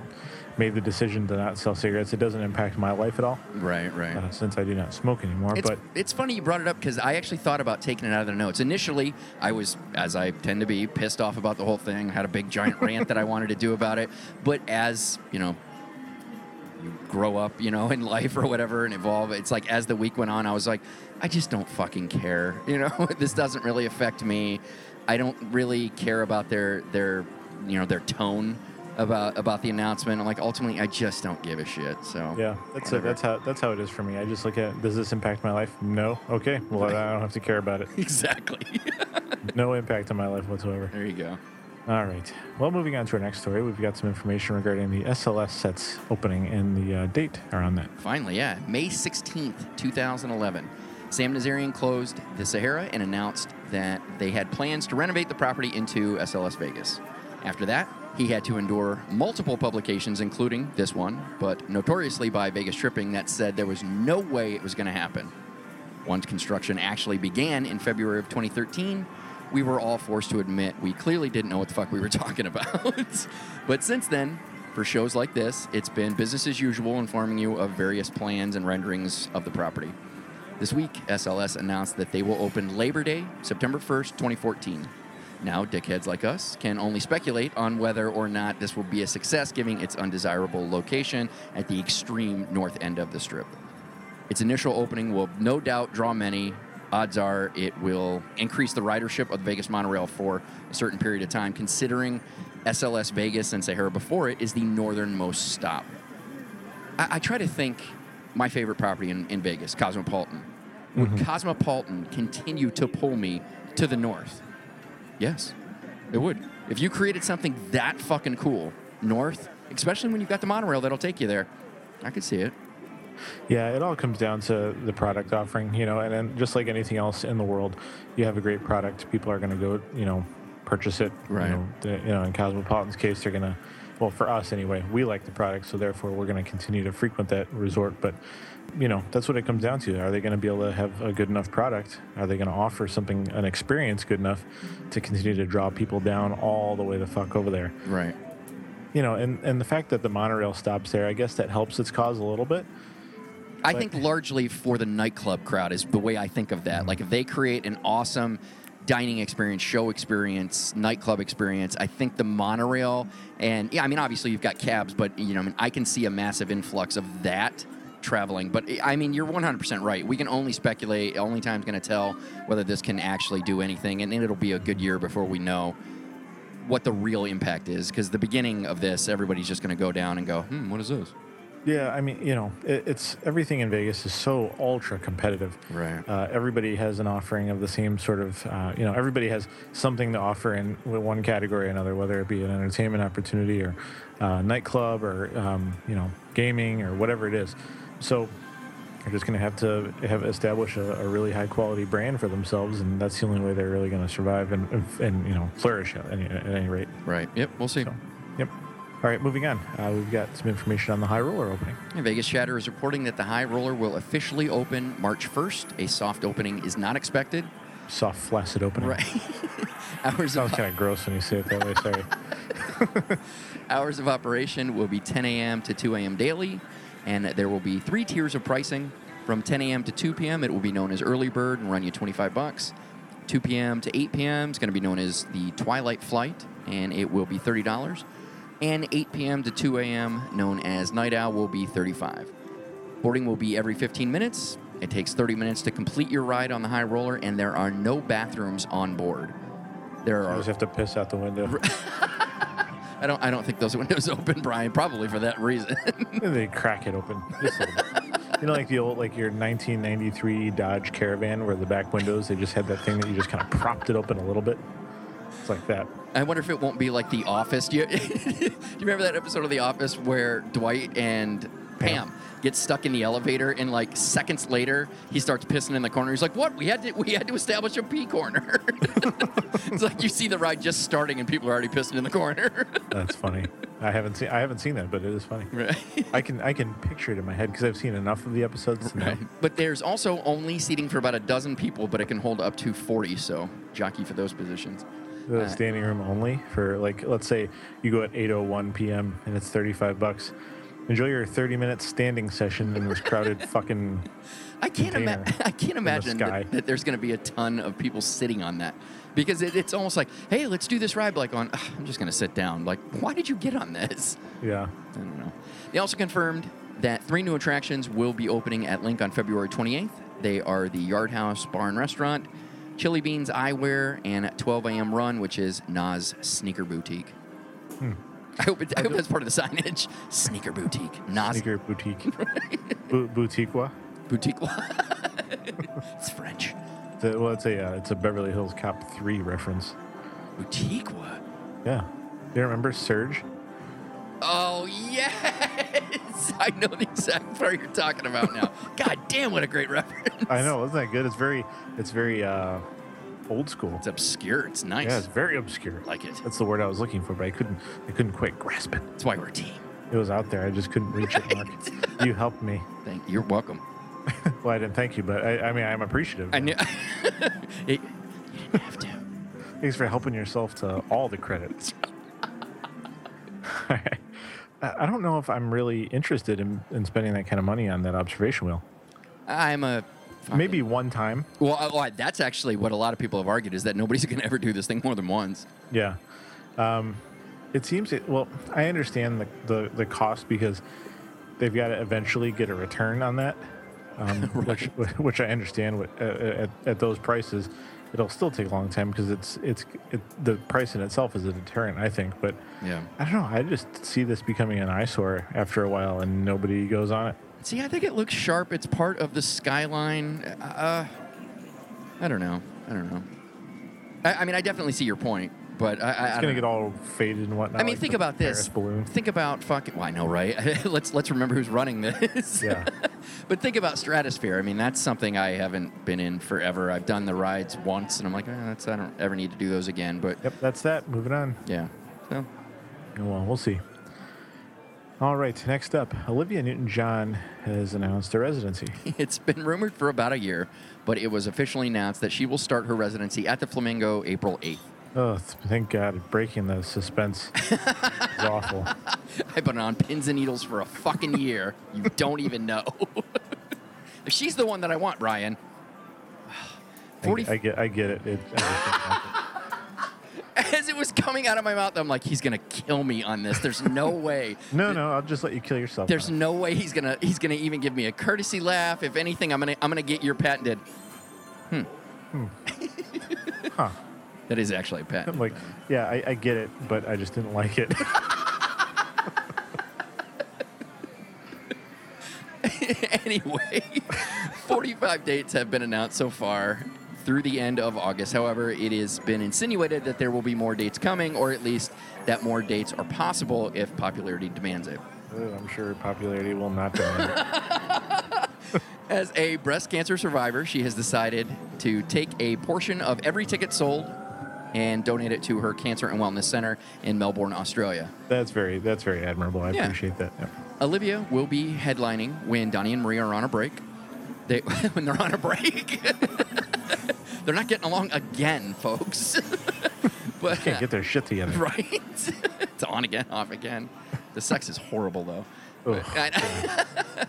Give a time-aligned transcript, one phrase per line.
[0.57, 2.13] made the decision to not sell cigarettes.
[2.13, 4.15] It doesn't impact my life at all Right, right.
[4.15, 5.57] uh, since I do not smoke anymore.
[5.57, 8.13] It's, but it's funny you brought it up because I actually thought about taking it
[8.13, 8.59] out of the notes.
[8.59, 12.09] Initially, I was, as I tend to be, pissed off about the whole thing.
[12.09, 14.09] Had a big giant rant that I wanted to do about it.
[14.43, 15.55] But as you know,
[16.83, 19.31] you grow up, you know, in life or whatever, and evolve.
[19.31, 20.81] It's like as the week went on, I was like,
[21.21, 22.55] I just don't fucking care.
[22.67, 24.59] You know, this doesn't really affect me.
[25.07, 27.25] I don't really care about their their
[27.67, 28.57] you know their tone
[28.97, 30.19] about about the announcement.
[30.19, 31.97] I'm like ultimately, I just don't give a shit.
[32.03, 32.95] So yeah, that's it.
[32.95, 33.07] whatever.
[33.07, 34.17] That's how that's how it is for me.
[34.17, 35.81] I just look at does this impact my life?
[35.81, 36.19] No.
[36.29, 36.59] Okay.
[36.69, 37.89] Well, I don't have to care about it.
[37.97, 38.59] exactly.
[39.55, 40.89] No impact on my life whatsoever.
[40.93, 41.37] there you go.
[41.87, 42.31] All right.
[42.59, 45.97] Well, moving on to our next story, we've got some information regarding the SLS sets
[46.11, 47.89] opening and the uh, date around that.
[47.99, 48.59] Finally, yeah.
[48.67, 50.69] May 16th, 2011.
[51.09, 55.71] Sam Nazarian closed the Sahara and announced that they had plans to renovate the property
[55.75, 57.01] into SLS Vegas.
[57.43, 62.75] After that, he had to endure multiple publications, including this one, but notoriously by Vegas
[62.75, 65.31] Tripping, that said there was no way it was going to happen.
[66.05, 69.05] Once construction actually began in February of 2013,
[69.51, 72.09] we were all forced to admit we clearly didn't know what the fuck we were
[72.23, 72.93] talking about.
[73.67, 74.39] but since then,
[74.73, 78.65] for shows like this, it's been business as usual, informing you of various plans and
[78.65, 79.91] renderings of the property.
[80.59, 84.87] This week, SLS announced that they will open Labor Day, September 1st, 2014.
[85.43, 89.07] Now, dickheads like us can only speculate on whether or not this will be a
[89.07, 93.47] success, given its undesirable location at the extreme north end of the strip.
[94.29, 96.53] Its initial opening will no doubt draw many.
[96.91, 101.23] Odds are it will increase the ridership of the Vegas monorail for a certain period
[101.23, 102.21] of time, considering
[102.65, 105.85] SLS Vegas and Sahara before it is the northernmost stop.
[106.99, 107.81] I, I try to think
[108.35, 110.43] my favorite property in, in Vegas, Cosmopolitan.
[110.95, 111.23] Would Mm-hmm.
[111.23, 113.41] Cosmopolitan continue to pull me
[113.75, 114.41] to the north?
[115.21, 115.53] Yes,
[116.11, 116.39] it would.
[116.67, 118.73] If you created something that fucking cool
[119.03, 121.47] north, especially when you've got the monorail that'll take you there,
[122.01, 122.51] I could see it.
[123.47, 126.67] Yeah, it all comes down to the product offering, you know, and then just like
[126.67, 127.75] anything else in the world,
[128.15, 130.25] you have a great product, people are going to go, you know,
[130.65, 131.11] purchase it.
[131.29, 131.51] Right.
[131.51, 133.55] You know, the, you know in Cosmopolitan's case, they're going to,
[133.99, 136.91] well, for us anyway, we like the product, so therefore we're going to continue to
[136.91, 137.93] frequent that resort.
[138.01, 138.15] But,
[138.79, 139.99] you know, that's what it comes down to.
[139.99, 141.99] Are they going to be able to have a good enough product?
[142.15, 144.43] Are they going to offer something, an experience good enough
[144.91, 147.73] to continue to draw people down all the way the fuck over there?
[147.85, 148.15] Right.
[148.93, 151.79] You know, and, and the fact that the monorail stops there, I guess that helps
[151.79, 152.65] its cause a little bit.
[153.63, 156.85] I But- think largely for the nightclub crowd is the way I think of that.
[156.87, 158.39] Like if they create an awesome
[158.85, 163.07] dining experience, show experience, nightclub experience, I think the monorail
[163.39, 165.85] and yeah, I mean obviously you've got cabs, but you know, I mean I can
[165.85, 167.63] see a massive influx of that
[168.01, 168.49] traveling.
[168.49, 170.05] But I mean you're 100% right.
[170.05, 171.17] We can only speculate.
[171.17, 172.13] Only time's going to tell
[172.47, 175.39] whether this can actually do anything and then it'll be a good year before we
[175.39, 175.75] know
[176.67, 179.91] what the real impact is because the beginning of this everybody's just going to go
[179.91, 181.13] down and go, "Hmm, what is this?"
[181.63, 185.55] Yeah, I mean, you know, it, it's everything in Vegas is so ultra competitive.
[185.69, 186.07] Right.
[186.07, 189.47] Uh, everybody has an offering of the same sort of, uh, you know, everybody has
[189.71, 193.75] something to offer in one category or another, whether it be an entertainment opportunity or
[194.19, 197.55] uh, nightclub or, um, you know, gaming or whatever it is.
[198.01, 198.27] So
[199.03, 202.27] they're just going to have to have establish a, a really high quality brand for
[202.27, 205.49] themselves, and that's the only way they're really going to survive and, and, you know,
[205.55, 206.87] flourish at any, at any rate.
[207.05, 207.29] Right.
[207.35, 207.83] Yep, we'll see.
[207.83, 207.93] So,
[208.37, 208.49] yep.
[209.03, 209.57] All right, moving on.
[209.79, 211.75] Uh, we've got some information on the high roller opening.
[211.95, 215.83] Vegas Chatter is reporting that the High Roller will officially open March 1st.
[215.83, 217.43] A soft opening is not expected.
[217.87, 218.89] Soft, flaccid opening.
[218.89, 219.03] Right.
[220.03, 221.73] hours Sounds kind of gross when you say it that way.
[221.81, 223.17] Sorry.
[223.71, 225.63] hours of operation will be 10 a.m.
[225.63, 226.15] to 2 a.m.
[226.15, 226.59] daily,
[227.05, 228.91] and there will be three tiers of pricing.
[229.25, 229.83] From 10 a.m.
[229.83, 232.73] to 2 p.m., it will be known as early bird and run you 25 bucks.
[233.27, 233.79] 2 p.m.
[233.81, 234.51] to 8 p.m.
[234.51, 238.03] is going to be known as the Twilight Flight, and it will be $30.
[238.61, 239.43] And 8 p.m.
[239.43, 242.31] to 2 a.m., known as Night Owl, will be 35.
[243.01, 244.57] Boarding will be every 15 minutes.
[244.81, 247.71] It takes 30 minutes to complete your ride on the high roller, and there are
[247.71, 249.33] no bathrooms on board.
[250.05, 250.31] There are.
[250.31, 251.47] You just have to piss out the window.
[253.01, 253.21] I don't.
[253.21, 254.71] I don't think those windows open, Brian.
[254.71, 255.75] Probably for that reason.
[256.21, 257.21] they crack it open.
[257.41, 258.41] Just a little bit.
[258.41, 262.35] You know, like the old, like your 1993 Dodge Caravan, where the back windows they
[262.35, 264.57] just had that thing that you just kind of propped it open a little bit.
[265.39, 265.87] It's like that.
[266.13, 267.67] I wonder if it won't be like The Office.
[267.67, 271.49] Do you, do you remember that episode of The Office where Dwight and
[271.81, 275.89] Pam gets stuck in the elevator, and like seconds later, he starts pissing in the
[275.89, 276.11] corner.
[276.11, 276.55] He's like, "What?
[276.55, 278.61] We had to we had to establish a pee corner."
[279.67, 282.09] it's like you see the ride just starting, and people are already pissing in the
[282.09, 282.67] corner.
[282.89, 283.45] That's funny.
[283.79, 285.45] I haven't seen I haven't seen that, but it is funny.
[285.51, 285.75] right.
[286.13, 288.43] I can I can picture it in my head because I've seen enough of the
[288.43, 288.95] episodes.
[288.95, 289.17] Right.
[289.41, 292.55] But there's also only seating for about a dozen people, but it can hold up
[292.57, 293.15] to 40.
[293.17, 294.85] So jockey for those positions.
[295.27, 297.49] The Uh, standing room only for like let's say
[297.83, 299.19] you go at 8:01 p.m.
[299.25, 300.31] and it's 35 bucks.
[300.89, 304.01] Enjoy your 30 minute standing session in this crowded fucking.
[304.61, 305.35] I can't imagine.
[305.45, 306.43] I can't imagine sky.
[306.43, 308.75] that, that there's going to be a ton of people sitting on that
[309.15, 311.15] because it, it's almost like, hey, let's do this ride.
[311.15, 312.65] Like, on, "Ugh, I'm just going to sit down.
[312.65, 314.17] Like, why did you get on this?
[314.41, 314.67] Yeah.
[314.93, 315.31] I don't know.
[315.71, 316.49] They also confirmed
[316.81, 319.89] that three new attractions will be opening at LINQ on February 28th.
[320.21, 322.27] They are the Yard House Bar and Restaurant,
[322.75, 324.93] Chilli Beans Eyewear, and at 12 a.m.
[324.93, 327.09] Run, which is Nas Sneaker Boutique.
[327.79, 327.93] Hmm.
[328.39, 329.87] I hope, it, I hope that's part of the signage.
[330.09, 331.07] Sneaker Boutique.
[331.07, 332.05] Nas Sneaker boutique.
[332.89, 333.71] Bu- boutique what?
[334.07, 334.37] Boutique.
[335.97, 336.53] it's French.
[337.01, 339.75] The, well, it's a uh, it's a Beverly Hills Cop three reference.
[340.37, 341.21] Boutique what?
[341.65, 341.83] Yeah,
[342.35, 343.23] you remember Serge?
[344.21, 348.51] Oh yes, I know the exact part you're talking about now.
[348.77, 350.25] God damn, what a great reference!
[350.29, 351.05] I know, isn't that good?
[351.05, 351.43] It's very
[351.77, 352.59] it's very uh,
[353.31, 353.73] old school.
[353.77, 354.47] It's obscure.
[354.47, 354.87] It's nice.
[354.87, 355.81] Yeah, it's very obscure.
[355.85, 356.13] like it.
[356.23, 358.81] That's the word I was looking for, but I couldn't I couldn't quite grasp it.
[358.91, 359.53] That's why we're a team.
[359.91, 360.45] It was out there.
[360.45, 361.47] I just couldn't reach it, Mark.
[362.05, 362.61] you helped me.
[362.85, 363.13] Thank you.
[363.13, 363.59] You're welcome.
[364.43, 366.33] Well, I didn't thank you, but I, I mean, I'm appreciative.
[366.33, 366.55] I knew.
[367.67, 367.79] it, you
[368.51, 368.87] didn't have to.
[369.61, 371.75] Thanks for helping yourself to all the credits.
[373.69, 373.79] I
[374.63, 377.83] I don't know if I'm really interested in, in spending that kind of money on
[377.83, 378.63] that observation wheel.
[379.27, 379.83] I'm a.
[380.33, 381.25] Maybe one time.
[381.39, 384.05] Well, uh, well, that's actually what a lot of people have argued is that nobody's
[384.11, 385.45] going to ever do this thing more than once.
[385.71, 385.95] Yeah.
[386.57, 386.95] Um,
[387.53, 390.61] it seems it, well, I understand the, the, the cost because
[391.39, 393.35] they've got to eventually get a return on that,
[393.97, 394.65] um, which,
[394.97, 397.49] which I understand what, uh, at, at those prices.
[397.93, 401.25] it'll still take a long time because it's it's it, the price in itself is
[401.25, 402.13] a deterrent, I think.
[402.21, 402.81] But Yeah.
[402.99, 403.27] I don't know.
[403.29, 407.15] I just see this becoming an eyesore after a while, and nobody goes on it.
[407.43, 408.53] See, I think it looks sharp.
[408.53, 410.23] It's part of the skyline.
[410.23, 410.87] Uh,
[411.99, 412.41] I don't know.
[412.67, 413.03] I don't know.
[414.03, 416.43] I, I mean, I definitely see your point, but I, I, It's I gonna get
[416.43, 417.61] all faded and whatnot.
[417.61, 418.47] I mean, like think about this.
[418.47, 418.85] Balloon.
[418.85, 419.75] Think about fucking.
[419.75, 420.65] Well, I know, right?
[420.65, 422.41] let's let's remember who's running this.
[422.43, 422.65] Yeah.
[423.27, 424.37] but think about Stratosphere.
[424.37, 426.71] I mean, that's something I haven't been in forever.
[426.71, 429.37] I've done the rides once, and I'm like, eh, that's I don't ever need to
[429.37, 429.99] do those again.
[429.99, 430.87] But Yep, that's that.
[430.89, 431.35] Moving on.
[431.47, 431.67] yeah,
[432.09, 432.25] so
[432.97, 433.59] Well, we'll see.
[435.01, 438.67] All right, next up, Olivia Newton-John has announced a residency.
[438.99, 440.47] it's been rumored for about a year,
[440.85, 444.37] but it was officially announced that she will start her residency at the Flamingo April
[444.43, 444.59] 8th.
[444.95, 446.11] Oh, thank God!
[446.11, 447.57] Breaking the suspense is
[448.19, 448.67] awful.
[449.35, 451.55] I've been on pins and needles for a fucking year.
[451.73, 452.63] You don't even know.
[454.05, 455.35] if she's the one that I want, Brian.
[457.01, 458.19] I, 40, I get, I get I just it.
[458.19, 459.00] it
[461.01, 463.39] coming out of my mouth, I'm like, he's gonna kill me on this.
[463.39, 464.37] There's no way.
[464.51, 465.87] No, no, I'll just let you kill yourself.
[465.87, 466.13] There's it.
[466.13, 468.83] no way he's gonna he's gonna even give me a courtesy laugh.
[468.83, 470.59] If anything, I'm gonna I'm gonna get your patented.
[471.49, 471.63] Hmm.
[473.57, 473.69] Huh.
[474.29, 475.09] That is actually a patent.
[475.09, 475.33] I'm like,
[475.67, 477.73] yeah, I, I get it, but I just didn't like it.
[483.05, 483.61] anyway,
[484.45, 486.63] 45 dates have been announced so far
[487.05, 488.13] through the end of August.
[488.13, 491.71] However, it has been insinuated that there will be more dates coming, or at least
[492.05, 494.79] that more dates are possible if popularity demands it.
[495.13, 497.11] I'm sure popularity will not demand
[498.53, 498.61] it.
[498.89, 501.27] As a breast cancer survivor, she has decided
[501.59, 503.85] to take a portion of every ticket sold
[504.53, 507.89] and donate it to her cancer and wellness center in Melbourne, Australia.
[508.09, 509.41] That's very, that's very admirable.
[509.41, 509.63] I Yeah.
[509.63, 510.11] appreciate that.
[510.19, 510.25] Yeah.
[510.59, 513.53] Olivia will be headlining when Donnie and Maria are on a break.
[514.31, 514.39] They
[514.73, 515.81] when they're on a break.
[517.25, 519.19] they're not getting along again, folks.
[520.21, 521.37] but Can't get their shit together.
[521.37, 521.67] right.
[522.39, 523.67] it's on again, off again.
[524.13, 525.25] The sex is horrible though.
[525.65, 525.83] Ugh.
[525.95, 527.05] I-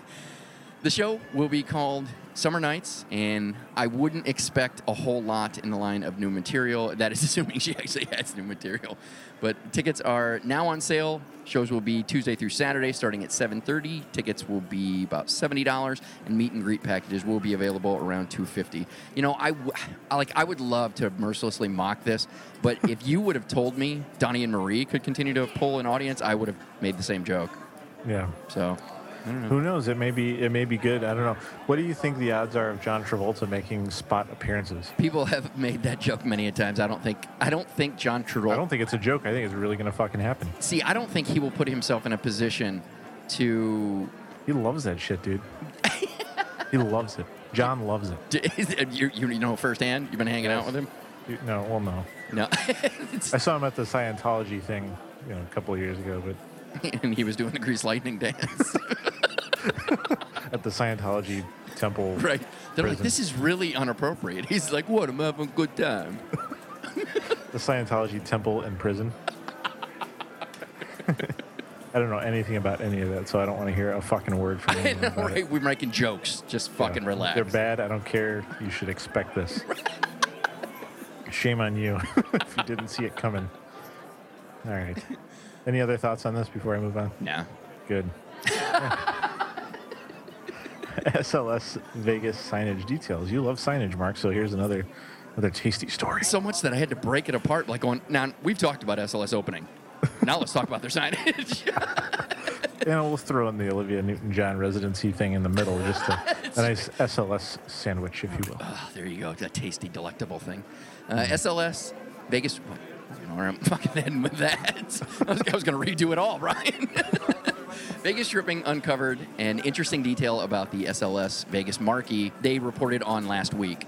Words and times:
the 0.83 0.91
show 0.91 1.21
will 1.33 1.49
be 1.49 1.63
called 1.63 2.07
Summer 2.35 2.59
Nights, 2.59 3.05
and 3.11 3.55
I 3.77 3.87
wouldn't 3.87 4.27
expect 4.27 4.83
a 4.89 4.95
whole 4.95 5.23
lot 5.23 5.59
in 5.59 5.71
the 5.71 5.77
line 5.77 6.03
of 6.03 6.19
new 6.19 6.31
material. 6.31 6.95
That 6.97 7.13
is 7.13 7.23
assuming 7.25 7.59
she 7.61 7.77
actually 7.77 8.07
has 8.07 8.37
new 8.37 8.43
material. 8.43 8.97
But 9.41 9.73
tickets 9.73 10.01
are 10.01 10.41
now 10.45 10.69
on 10.69 10.81
sale. 10.81 11.21
Shows 11.45 11.71
will 11.71 11.81
be 11.81 12.03
Tuesday 12.03 12.37
through 12.37 12.51
Saturday, 12.51 12.93
starting 12.93 13.23
at 13.25 13.31
7:30. 13.31 14.05
Tickets 14.13 14.49
will 14.49 14.61
be 14.61 15.05
about 15.05 15.27
$70, 15.27 16.01
and 16.27 16.37
meet 16.37 16.53
and 16.53 16.63
greet 16.63 16.83
packages 16.83 17.25
will 17.25 17.41
be 17.41 17.53
available 17.53 17.97
around 17.97 18.31
250. 18.31 18.87
You 19.15 19.23
know, 19.23 19.35
I, 19.39 19.53
I 20.11 20.17
like 20.17 20.33
I 20.37 20.45
would 20.45 20.61
love 20.61 20.95
to 20.97 21.11
mercilessly 21.11 21.69
mock 21.69 22.05
this, 22.05 22.27
but 22.63 22.79
if 22.89 23.07
you 23.07 23.21
would 23.21 23.37
have 23.37 23.49
told 23.49 23.77
me 23.77 24.03
Donnie 24.19 24.45
and 24.45 24.53
Marie 24.53 24.85
could 24.85 25.03
continue 25.03 25.35
to 25.35 25.47
pull 25.47 25.81
an 25.81 25.87
audience, 25.87 26.23
I 26.23 26.35
would 26.35 26.49
have 26.49 26.59
made 26.81 26.97
the 26.97 27.03
same 27.03 27.25
joke. 27.25 27.51
Yeah. 28.07 28.29
So, 28.49 28.77
Who 29.25 29.61
knows? 29.61 29.89
It 29.89 29.97
may 29.97 30.11
be, 30.11 30.43
it 30.43 30.51
may 30.51 30.65
be 30.65 30.77
good. 30.77 31.05
I 31.05 31.15
don't 31.15 31.25
know. 31.25 31.37
What 31.67 31.77
do 31.77 31.83
you 31.83 31.95
think 31.95 32.19
the 32.19 32.33
odds 32.33 32.57
are 32.57 32.71
of 32.71 32.81
John 32.83 33.05
Travolta 33.05 33.49
making 33.49 33.91
spot 33.91 34.27
appearances? 34.33 34.91
People 34.99 35.25
have 35.27 35.57
made 35.57 35.83
that 35.85 36.01
joke 36.01 36.25
many 36.25 36.49
a 36.49 36.53
times. 36.53 36.81
I 36.81 36.87
don't 36.87 37.03
think 37.03 37.19
I 37.41 37.49
don't 37.51 37.69
think 37.71 37.97
John 37.97 38.25
Travolta. 38.25 38.53
I 38.53 38.57
don't 38.57 38.69
think 38.69 38.83
it's 38.83 38.93
a 38.95 38.99
joke. 38.99 39.23
I 39.27 39.33
think 39.33 39.45
it's 39.47 39.55
really 39.55 39.77
going 39.77 39.87
to 39.91 39.97
fucking 39.97 40.21
happen. 40.21 40.49
see. 40.61 40.83
I 40.83 40.93
don't 40.93 41.11
think 41.11 41.27
he 41.29 41.39
will 41.41 41.51
put 41.53 41.69
himself 41.69 42.05
in 42.07 42.13
a 42.13 42.19
position 42.19 42.83
to. 43.31 44.09
He 44.47 44.53
loves 44.53 44.85
that 44.85 44.99
shit, 44.99 45.23
dude. 45.23 45.41
he 46.73 46.77
loves 46.79 47.19
it. 47.19 47.27
John 47.53 47.87
loves 47.87 48.11
it. 48.11 48.93
you, 48.93 49.11
you 49.15 49.39
know 49.39 49.55
firsthand. 49.57 50.09
You've 50.11 50.19
been 50.19 50.27
hanging 50.27 50.51
out 50.51 50.67
with 50.67 50.75
him. 50.75 50.89
You- 51.29 51.39
No, 51.47 51.63
well, 51.65 51.81
no. 51.81 52.05
No, 52.33 52.49
It's- 53.13 53.35
I 53.35 53.37
saw 53.39 53.57
him 53.57 53.65
at 53.65 53.77
the 53.77 53.83
Scientology 53.83 54.61
thing, 54.61 54.97
you 55.29 55.35
know, 55.35 55.41
a 55.43 55.55
couple 55.55 55.75
of 55.75 55.81
years 55.81 55.99
ago, 55.99 56.23
but 56.25 56.35
and 57.03 57.15
he 57.15 57.25
was 57.25 57.37
doing 57.37 57.51
the 57.53 57.59
grease 57.59 57.85
lightning 57.85 58.19
dance. 58.19 58.77
at 60.53 60.63
the 60.63 60.71
Scientology 60.71 61.45
temple. 61.77 62.15
right? 62.17 62.43
They're 62.75 62.89
like, 62.89 62.99
this 62.99 63.19
is 63.19 63.35
really 63.35 63.75
inappropriate. 63.75 64.47
He's 64.47 64.73
like, 64.73 64.89
what? 64.89 65.09
I'm 65.09 65.19
having 65.19 65.49
a 65.49 65.53
good 65.53 65.75
time. 65.77 66.19
The 67.53 67.59
Scientology 67.59 68.23
temple 68.25 68.63
in 68.63 68.77
prison. 68.77 69.13
I 71.95 71.99
don't 71.99 72.09
know 72.09 72.19
anything 72.19 72.57
about 72.57 72.81
any 72.81 73.03
of 73.03 73.11
that, 73.11 73.29
so 73.29 73.39
I 73.39 73.45
don't 73.45 73.59
want 73.59 73.69
to 73.69 73.75
hear 73.75 73.93
a 73.93 74.01
fucking 74.01 74.39
word 74.39 74.63
from 74.63 74.77
you. 74.85 74.93
about 75.07 75.37
it. 75.37 75.51
We're 75.51 75.61
making 75.61 75.91
jokes. 75.91 76.43
Just 76.49 76.71
fucking 76.71 77.03
Yeah. 77.03 77.09
relax. 77.09 77.35
They're 77.35 77.45
bad. 77.45 77.81
I 77.81 77.89
don't 77.89 78.05
care. 78.05 78.45
You 78.63 78.71
should 78.71 78.89
expect 78.89 79.35
this. 79.35 79.61
Shame 81.31 81.61
on 81.61 81.77
you 81.77 81.99
if 82.33 82.57
you 82.57 82.63
didn't 82.65 82.89
see 82.89 83.05
it 83.05 83.15
coming. 83.17 83.49
All 84.67 84.73
right. 84.73 84.97
Any 85.67 85.81
other 85.81 85.97
thoughts 85.97 86.27
on 86.27 86.35
this 86.35 86.49
before 86.49 86.75
I 86.75 86.81
move 86.81 86.97
on? 86.97 87.11
Nah. 87.21 87.45
Good. 87.89 88.09
SLS 91.07 91.81
Vegas 91.95 92.37
signage 92.51 92.85
details. 92.87 93.31
You 93.31 93.43
love 93.43 93.59
signage, 93.59 93.97
Mark. 93.97 94.17
So 94.17 94.31
here's 94.31 94.53
another 94.53 94.87
another 95.35 95.51
tasty 95.51 95.89
story. 95.89 96.25
So 96.25 96.41
much 96.41 96.61
that 96.63 96.73
I 96.73 96.77
had 96.77 96.91
to 96.91 96.97
break 96.97 97.29
it 97.29 97.35
apart. 97.35 97.69
Like 97.69 97.81
going 97.81 98.01
now, 98.09 98.33
we've 98.43 98.59
talked 98.59 98.83
about 98.83 98.99
SLS 98.99 99.33
opening. 99.33 99.67
Now 100.25 100.39
let's 100.39 100.53
talk 100.53 100.69
about 100.69 100.83
their 100.83 100.91
signage. 100.91 101.69
You 102.85 102.91
know, 102.91 103.05
we'll 103.07 103.17
throw 103.17 103.49
in 103.49 103.59
the 103.59 103.71
Olivia 103.71 104.03
Newton-John 104.03 104.59
residency 104.59 105.13
thing 105.13 105.35
in 105.35 105.45
the 105.45 105.49
middle, 105.49 105.79
just 105.83 106.09
a, 106.09 106.15
a 106.57 106.63
nice 106.63 106.89
SLS 106.89 107.59
sandwich, 107.71 108.25
if 108.25 108.33
you 108.33 108.41
will. 108.51 108.57
Oh, 108.61 108.91
there 108.93 109.07
you 109.07 109.21
go. 109.21 109.33
That 109.35 109.55
tasty, 109.55 109.89
delectable 109.89 110.41
thing. 110.41 110.65
Uh, 111.09 111.19
SLS, 111.19 111.95
Vegas. 112.29 112.61
You 113.21 113.27
know 113.29 113.43
I'm 113.43 113.57
fucking 113.59 113.93
heading 113.93 114.23
with 114.23 114.39
that. 114.39 115.03
I 115.27 115.33
was, 115.33 115.43
was 115.53 115.65
going 115.65 115.85
to 115.85 115.93
redo 115.93 116.13
it 116.13 116.19
all, 116.19 116.39
Brian. 116.41 116.89
Vegas 118.03 118.27
Stripping 118.27 118.63
uncovered 118.65 119.19
an 119.39 119.61
interesting 119.61 120.03
detail 120.03 120.41
about 120.41 120.73
the 120.73 120.85
SLS 120.87 121.47
Vegas 121.47 121.81
marquee 121.81 122.33
they 122.41 122.59
reported 122.59 123.03
on 123.03 123.29
last 123.29 123.55
week. 123.55 123.87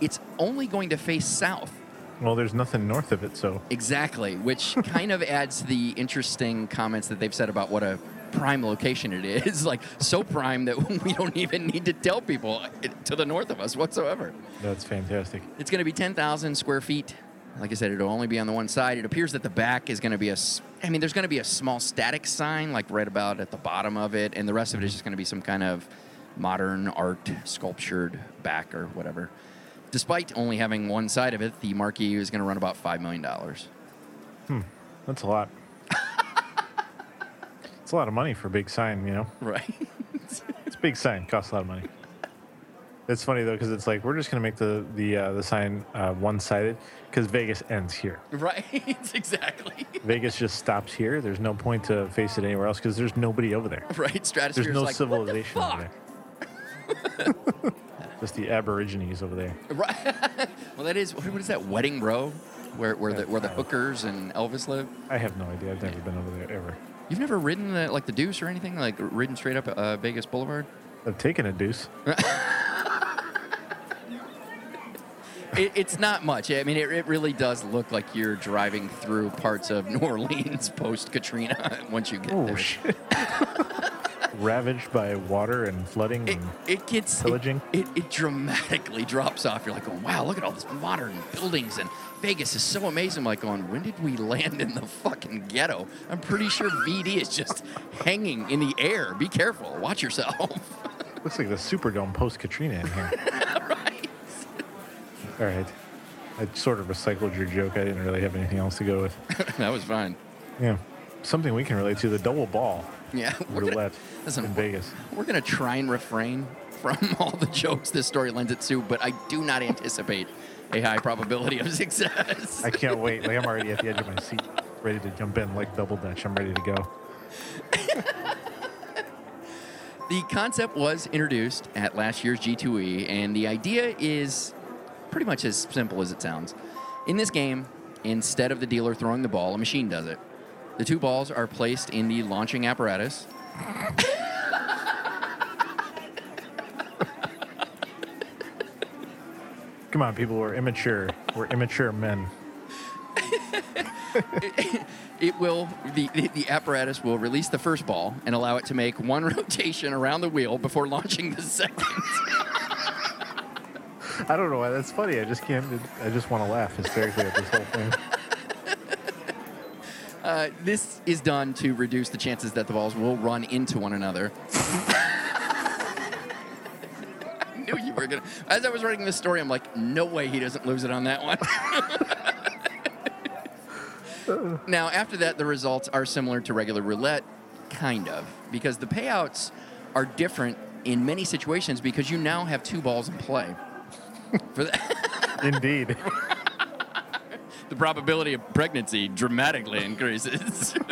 It's 0.00 0.20
only 0.38 0.66
going 0.66 0.90
to 0.90 0.96
face 0.96 1.26
south. 1.26 1.72
Well, 2.20 2.34
there's 2.36 2.54
nothing 2.54 2.86
north 2.86 3.12
of 3.12 3.22
it, 3.24 3.36
so 3.36 3.60
Exactly, 3.70 4.36
which 4.36 4.74
kind 4.84 5.12
of 5.12 5.22
adds 5.22 5.60
to 5.60 5.66
the 5.66 5.90
interesting 5.90 6.66
comments 6.68 7.08
that 7.08 7.18
they've 7.20 7.34
said 7.34 7.48
about 7.48 7.70
what 7.70 7.82
a 7.82 7.98
prime 8.32 8.64
location 8.64 9.12
it 9.12 9.24
is. 9.24 9.64
Like, 9.66 9.80
so 9.98 10.22
prime 10.22 10.64
that 10.66 11.02
we 11.02 11.12
don't 11.12 11.36
even 11.36 11.66
need 11.66 11.84
to 11.86 11.92
tell 11.92 12.20
people 12.20 12.58
uh, 12.62 12.68
to 13.04 13.16
the 13.16 13.26
north 13.26 13.50
of 13.50 13.60
us 13.60 13.76
whatsoever. 13.76 14.32
that's 14.62 14.84
fantastic. 14.84 15.42
It's 15.58 15.70
going 15.70 15.78
to 15.80 15.84
be 15.84 15.92
10,000 15.92 16.54
square 16.54 16.80
feet. 16.80 17.14
Like 17.60 17.72
I 17.72 17.74
said, 17.74 17.90
it'll 17.90 18.10
only 18.10 18.26
be 18.28 18.38
on 18.38 18.46
the 18.46 18.52
one 18.52 18.68
side. 18.68 18.98
It 18.98 19.04
appears 19.04 19.32
that 19.32 19.42
the 19.42 19.50
back 19.50 19.90
is 19.90 19.98
going 20.00 20.12
to 20.12 20.18
be 20.18 20.28
a, 20.28 20.36
I 20.82 20.90
mean, 20.90 21.00
there's 21.00 21.12
going 21.12 21.24
to 21.24 21.28
be 21.28 21.40
a 21.40 21.44
small 21.44 21.80
static 21.80 22.26
sign, 22.26 22.72
like 22.72 22.86
right 22.90 23.08
about 23.08 23.40
at 23.40 23.50
the 23.50 23.56
bottom 23.56 23.96
of 23.96 24.14
it, 24.14 24.34
and 24.36 24.48
the 24.48 24.54
rest 24.54 24.74
of 24.74 24.80
it 24.82 24.86
is 24.86 24.92
just 24.92 25.02
going 25.04 25.12
to 25.12 25.16
be 25.16 25.24
some 25.24 25.42
kind 25.42 25.62
of 25.64 25.88
modern 26.36 26.86
art 26.88 27.30
sculptured 27.44 28.20
back 28.44 28.74
or 28.74 28.86
whatever. 28.88 29.28
Despite 29.90 30.36
only 30.36 30.58
having 30.58 30.88
one 30.88 31.08
side 31.08 31.34
of 31.34 31.42
it, 31.42 31.60
the 31.60 31.74
marquee 31.74 32.14
is 32.14 32.30
going 32.30 32.40
to 32.40 32.44
run 32.44 32.56
about 32.58 32.80
$5 32.80 33.00
million. 33.00 33.24
Hmm, 34.46 34.60
That's 35.06 35.22
a 35.22 35.26
lot. 35.26 35.48
it's 37.82 37.92
a 37.92 37.96
lot 37.96 38.06
of 38.06 38.14
money 38.14 38.34
for 38.34 38.46
a 38.48 38.50
big 38.50 38.70
sign, 38.70 39.06
you 39.06 39.14
know. 39.14 39.26
Right. 39.40 39.64
It's 40.66 40.76
a 40.76 40.78
big 40.80 40.96
sign, 40.96 41.26
costs 41.26 41.50
a 41.50 41.54
lot 41.56 41.60
of 41.62 41.66
money. 41.66 41.82
It's 43.08 43.24
funny 43.24 43.42
though 43.42 43.52
because 43.54 43.70
it's 43.70 43.86
like 43.86 44.04
we're 44.04 44.14
just 44.16 44.30
gonna 44.30 44.42
make 44.42 44.56
the 44.56 44.84
the 44.94 45.16
uh, 45.16 45.32
the 45.32 45.42
sign 45.42 45.82
uh, 45.94 46.12
one 46.12 46.38
sided 46.38 46.76
because 47.10 47.26
Vegas 47.26 47.62
ends 47.70 47.94
here. 47.94 48.20
Right? 48.30 48.64
exactly. 49.14 49.86
Vegas 50.04 50.36
just 50.36 50.58
stops 50.58 50.92
here. 50.92 51.20
There's 51.20 51.40
no 51.40 51.54
point 51.54 51.84
to 51.84 52.08
face 52.08 52.38
it 52.38 52.44
anywhere 52.44 52.66
else 52.66 52.78
because 52.78 52.96
there's 52.96 53.16
nobody 53.16 53.54
over 53.54 53.68
there. 53.68 53.84
Right? 53.96 54.24
Stratosphere 54.26 54.64
There's 54.64 54.74
no 54.74 54.82
like, 54.82 54.94
civilization 54.94 55.60
What 55.60 55.74
over 55.74 55.90
there. 57.18 57.34
just 58.20 58.34
the 58.34 58.50
Aborigines 58.50 59.22
over 59.22 59.34
there. 59.34 59.56
Right. 59.70 60.48
well, 60.76 60.86
that 60.86 60.96
is 60.96 61.14
what 61.14 61.40
is 61.40 61.48
that 61.48 61.66
wedding 61.66 62.00
row, 62.00 62.30
where 62.76 62.94
where 62.96 63.12
the 63.12 63.22
where 63.24 63.40
the 63.40 63.48
hookers 63.48 64.04
and 64.04 64.32
Elvis 64.34 64.68
live. 64.68 64.88
I 65.08 65.18
have 65.18 65.36
no 65.36 65.44
idea. 65.46 65.72
I've 65.72 65.82
never 65.82 66.00
been 66.00 66.18
over 66.18 66.30
there 66.30 66.50
ever. 66.50 66.76
You've 67.08 67.20
never 67.20 67.38
ridden 67.38 67.72
the, 67.72 67.90
like 67.90 68.06
the 68.06 68.12
Deuce 68.12 68.42
or 68.42 68.48
anything, 68.48 68.76
like 68.76 68.96
ridden 68.98 69.34
straight 69.36 69.56
up 69.56 69.66
uh, 69.68 69.96
Vegas 69.96 70.26
Boulevard. 70.26 70.66
I've 71.06 71.18
taken 71.18 71.46
a 71.46 71.52
deuce. 71.52 71.88
It, 75.58 75.72
it's 75.74 75.98
not 75.98 76.24
much. 76.24 76.50
I 76.50 76.62
mean, 76.62 76.76
it, 76.76 76.90
it 76.92 77.06
really 77.06 77.32
does 77.32 77.64
look 77.64 77.90
like 77.90 78.14
you're 78.14 78.36
driving 78.36 78.88
through 78.88 79.30
parts 79.30 79.70
of 79.70 79.86
New 79.90 79.98
Orleans 79.98 80.68
post 80.70 81.10
Katrina 81.12 81.84
once 81.90 82.12
you 82.12 82.18
get 82.20 82.32
Oh 82.32 82.46
there. 82.46 82.56
shit! 82.56 82.96
Ravaged 84.38 84.92
by 84.92 85.16
water 85.16 85.64
and 85.64 85.88
flooding. 85.88 86.28
It, 86.28 86.36
and 86.36 86.48
it 86.68 86.86
gets 86.86 87.20
Pillaging? 87.20 87.60
It, 87.72 87.88
it, 87.96 88.08
dramatically 88.08 89.04
drops 89.04 89.44
off. 89.44 89.66
You're 89.66 89.74
like, 89.74 89.88
oh, 89.88 90.00
wow, 90.04 90.24
look 90.24 90.38
at 90.38 90.44
all 90.44 90.52
these 90.52 90.66
modern 90.80 91.18
buildings 91.32 91.78
and 91.78 91.90
Vegas 92.22 92.54
is 92.54 92.62
so 92.62 92.86
amazing. 92.86 93.22
I'm 93.22 93.24
like, 93.24 93.40
going, 93.40 93.68
when 93.68 93.82
did 93.82 94.00
we 94.00 94.16
land 94.16 94.60
in 94.60 94.74
the 94.74 94.82
fucking 94.82 95.46
ghetto? 95.48 95.88
I'm 96.08 96.20
pretty 96.20 96.48
sure 96.50 96.70
VD 96.70 97.20
is 97.20 97.28
just 97.30 97.64
hanging 98.04 98.48
in 98.48 98.60
the 98.60 98.74
air. 98.78 99.14
Be 99.14 99.28
careful. 99.28 99.76
Watch 99.80 100.02
yourself. 100.04 100.38
looks 101.24 101.38
like 101.40 101.48
the 101.48 101.56
Superdome 101.56 102.14
post 102.14 102.38
Katrina 102.38 102.74
in 102.74 102.86
here. 102.92 103.10
All 105.40 105.46
right. 105.46 105.66
I 106.38 106.46
sort 106.54 106.78
of 106.80 106.86
recycled 106.86 107.36
your 107.36 107.46
joke. 107.46 107.72
I 107.76 107.84
didn't 107.84 108.04
really 108.04 108.20
have 108.22 108.36
anything 108.36 108.58
else 108.58 108.78
to 108.78 108.84
go 108.84 109.02
with. 109.02 109.56
that 109.58 109.70
was 109.70 109.84
fine. 109.84 110.16
Yeah. 110.60 110.78
Something 111.22 111.52
we 111.54 111.64
can 111.64 111.76
relate 111.76 111.98
to 111.98 112.08
the 112.08 112.18
double 112.18 112.46
ball 112.46 112.84
Yeah. 113.12 113.34
we're 113.50 113.60
gonna- 113.62 113.70
roulette 113.72 113.92
listen, 114.24 114.44
in 114.44 114.52
Vegas. 114.52 114.90
We're 115.12 115.24
going 115.24 115.40
to 115.40 115.46
try 115.46 115.76
and 115.76 115.90
refrain 115.90 116.46
from 116.82 116.96
all 117.18 117.30
the 117.32 117.46
jokes 117.46 117.90
this 117.90 118.06
story 118.06 118.30
lends 118.30 118.52
it 118.52 118.60
to, 118.62 118.82
but 118.82 119.02
I 119.04 119.12
do 119.28 119.42
not 119.42 119.62
anticipate 119.62 120.28
a 120.72 120.80
high 120.80 120.98
probability 120.98 121.58
of 121.58 121.72
success. 121.74 122.62
I 122.64 122.70
can't 122.70 122.98
wait. 122.98 123.26
Like 123.26 123.36
I'm 123.36 123.46
already 123.46 123.72
at 123.72 123.80
the 123.80 123.88
edge 123.88 123.98
of 124.00 124.06
my 124.06 124.20
seat, 124.20 124.42
ready 124.82 124.98
to 125.00 125.10
jump 125.10 125.38
in 125.38 125.54
like 125.54 125.76
double 125.76 125.96
dutch. 125.96 126.24
I'm 126.24 126.34
ready 126.34 126.52
to 126.54 126.60
go. 126.62 126.88
The 130.08 130.22
concept 130.30 130.74
was 130.76 131.06
introduced 131.08 131.68
at 131.74 131.94
last 131.94 132.24
year's 132.24 132.40
G2E, 132.40 133.10
and 133.10 133.36
the 133.36 133.46
idea 133.46 133.94
is 133.98 134.54
pretty 135.10 135.26
much 135.26 135.44
as 135.44 135.66
simple 135.70 136.00
as 136.00 136.12
it 136.12 136.22
sounds. 136.22 136.54
In 137.06 137.16
this 137.16 137.30
game, 137.30 137.66
instead 138.04 138.52
of 138.52 138.60
the 138.60 138.66
dealer 138.66 138.94
throwing 138.94 139.22
the 139.22 139.28
ball, 139.28 139.54
a 139.54 139.58
machine 139.58 139.88
does 139.88 140.06
it. 140.06 140.18
The 140.78 140.84
two 140.84 140.98
balls 140.98 141.30
are 141.30 141.46
placed 141.46 141.90
in 141.90 142.08
the 142.08 142.22
launching 142.22 142.66
apparatus. 142.66 143.26
Come 149.90 150.02
on, 150.02 150.14
people. 150.14 150.36
We're 150.36 150.54
immature. 150.54 151.08
We're 151.34 151.46
immature 151.46 151.92
men. 151.92 152.28
It 155.20 155.38
will 155.40 155.68
the, 155.94 156.08
the 156.14 156.28
the 156.28 156.48
apparatus 156.48 157.02
will 157.02 157.18
release 157.18 157.48
the 157.48 157.58
first 157.58 157.86
ball 157.86 158.14
and 158.24 158.34
allow 158.34 158.56
it 158.56 158.66
to 158.66 158.74
make 158.74 159.00
one 159.00 159.24
rotation 159.36 159.92
around 159.92 160.20
the 160.20 160.28
wheel 160.28 160.58
before 160.58 160.86
launching 160.86 161.34
the 161.34 161.42
second. 161.42 161.84
I 164.28 164.36
don't 164.36 164.50
know 164.50 164.58
why 164.58 164.70
that's 164.70 164.90
funny. 164.90 165.20
I 165.20 165.24
just 165.24 165.42
can't. 165.42 165.64
I 166.02 166.10
just 166.10 166.30
want 166.30 166.44
to 166.44 166.50
laugh 166.50 166.76
hysterically 166.76 167.24
at 167.24 167.34
this 167.34 167.48
whole 167.48 167.64
thing. 167.66 167.92
Uh, 170.20 170.50
this 170.62 171.00
is 171.06 171.22
done 171.22 171.54
to 171.54 171.72
reduce 171.74 172.10
the 172.10 172.18
chances 172.18 172.52
that 172.52 172.66
the 172.66 172.72
balls 172.74 172.94
will 172.94 173.16
run 173.16 173.44
into 173.44 173.78
one 173.78 173.94
another. 173.94 174.30
I 174.52 175.86
knew 177.56 177.78
you 177.78 177.94
were 177.94 178.06
gonna. 178.06 178.22
As 178.46 178.66
I 178.66 178.68
was 178.68 178.84
writing 178.84 179.06
this 179.06 179.16
story, 179.16 179.40
I'm 179.40 179.48
like, 179.48 179.74
no 179.74 180.04
way 180.04 180.28
he 180.28 180.38
doesn't 180.38 180.66
lose 180.66 180.84
it 180.84 180.90
on 180.90 181.04
that 181.04 181.22
one. 181.22 181.38
now, 184.66 184.90
after 184.90 185.16
that, 185.18 185.38
the 185.38 185.46
results 185.46 185.88
are 185.88 186.04
similar 186.04 186.42
to 186.42 186.52
regular 186.52 186.82
roulette, 186.82 187.24
kind 187.70 188.06
of, 188.08 188.26
because 188.52 188.76
the 188.76 188.86
payouts 188.86 189.50
are 189.94 190.04
different 190.04 190.58
in 190.84 191.06
many 191.06 191.24
situations 191.24 191.80
because 191.80 192.10
you 192.10 192.18
now 192.18 192.44
have 192.44 192.62
two 192.62 192.82
balls 192.82 193.08
in 193.08 193.16
play. 193.16 193.56
For 194.54 194.64
that. 194.64 195.40
Indeed. 195.42 195.96
the 197.68 197.76
probability 197.76 198.34
of 198.34 198.54
pregnancy 198.54 199.08
dramatically 199.08 199.84
increases. 199.84 200.74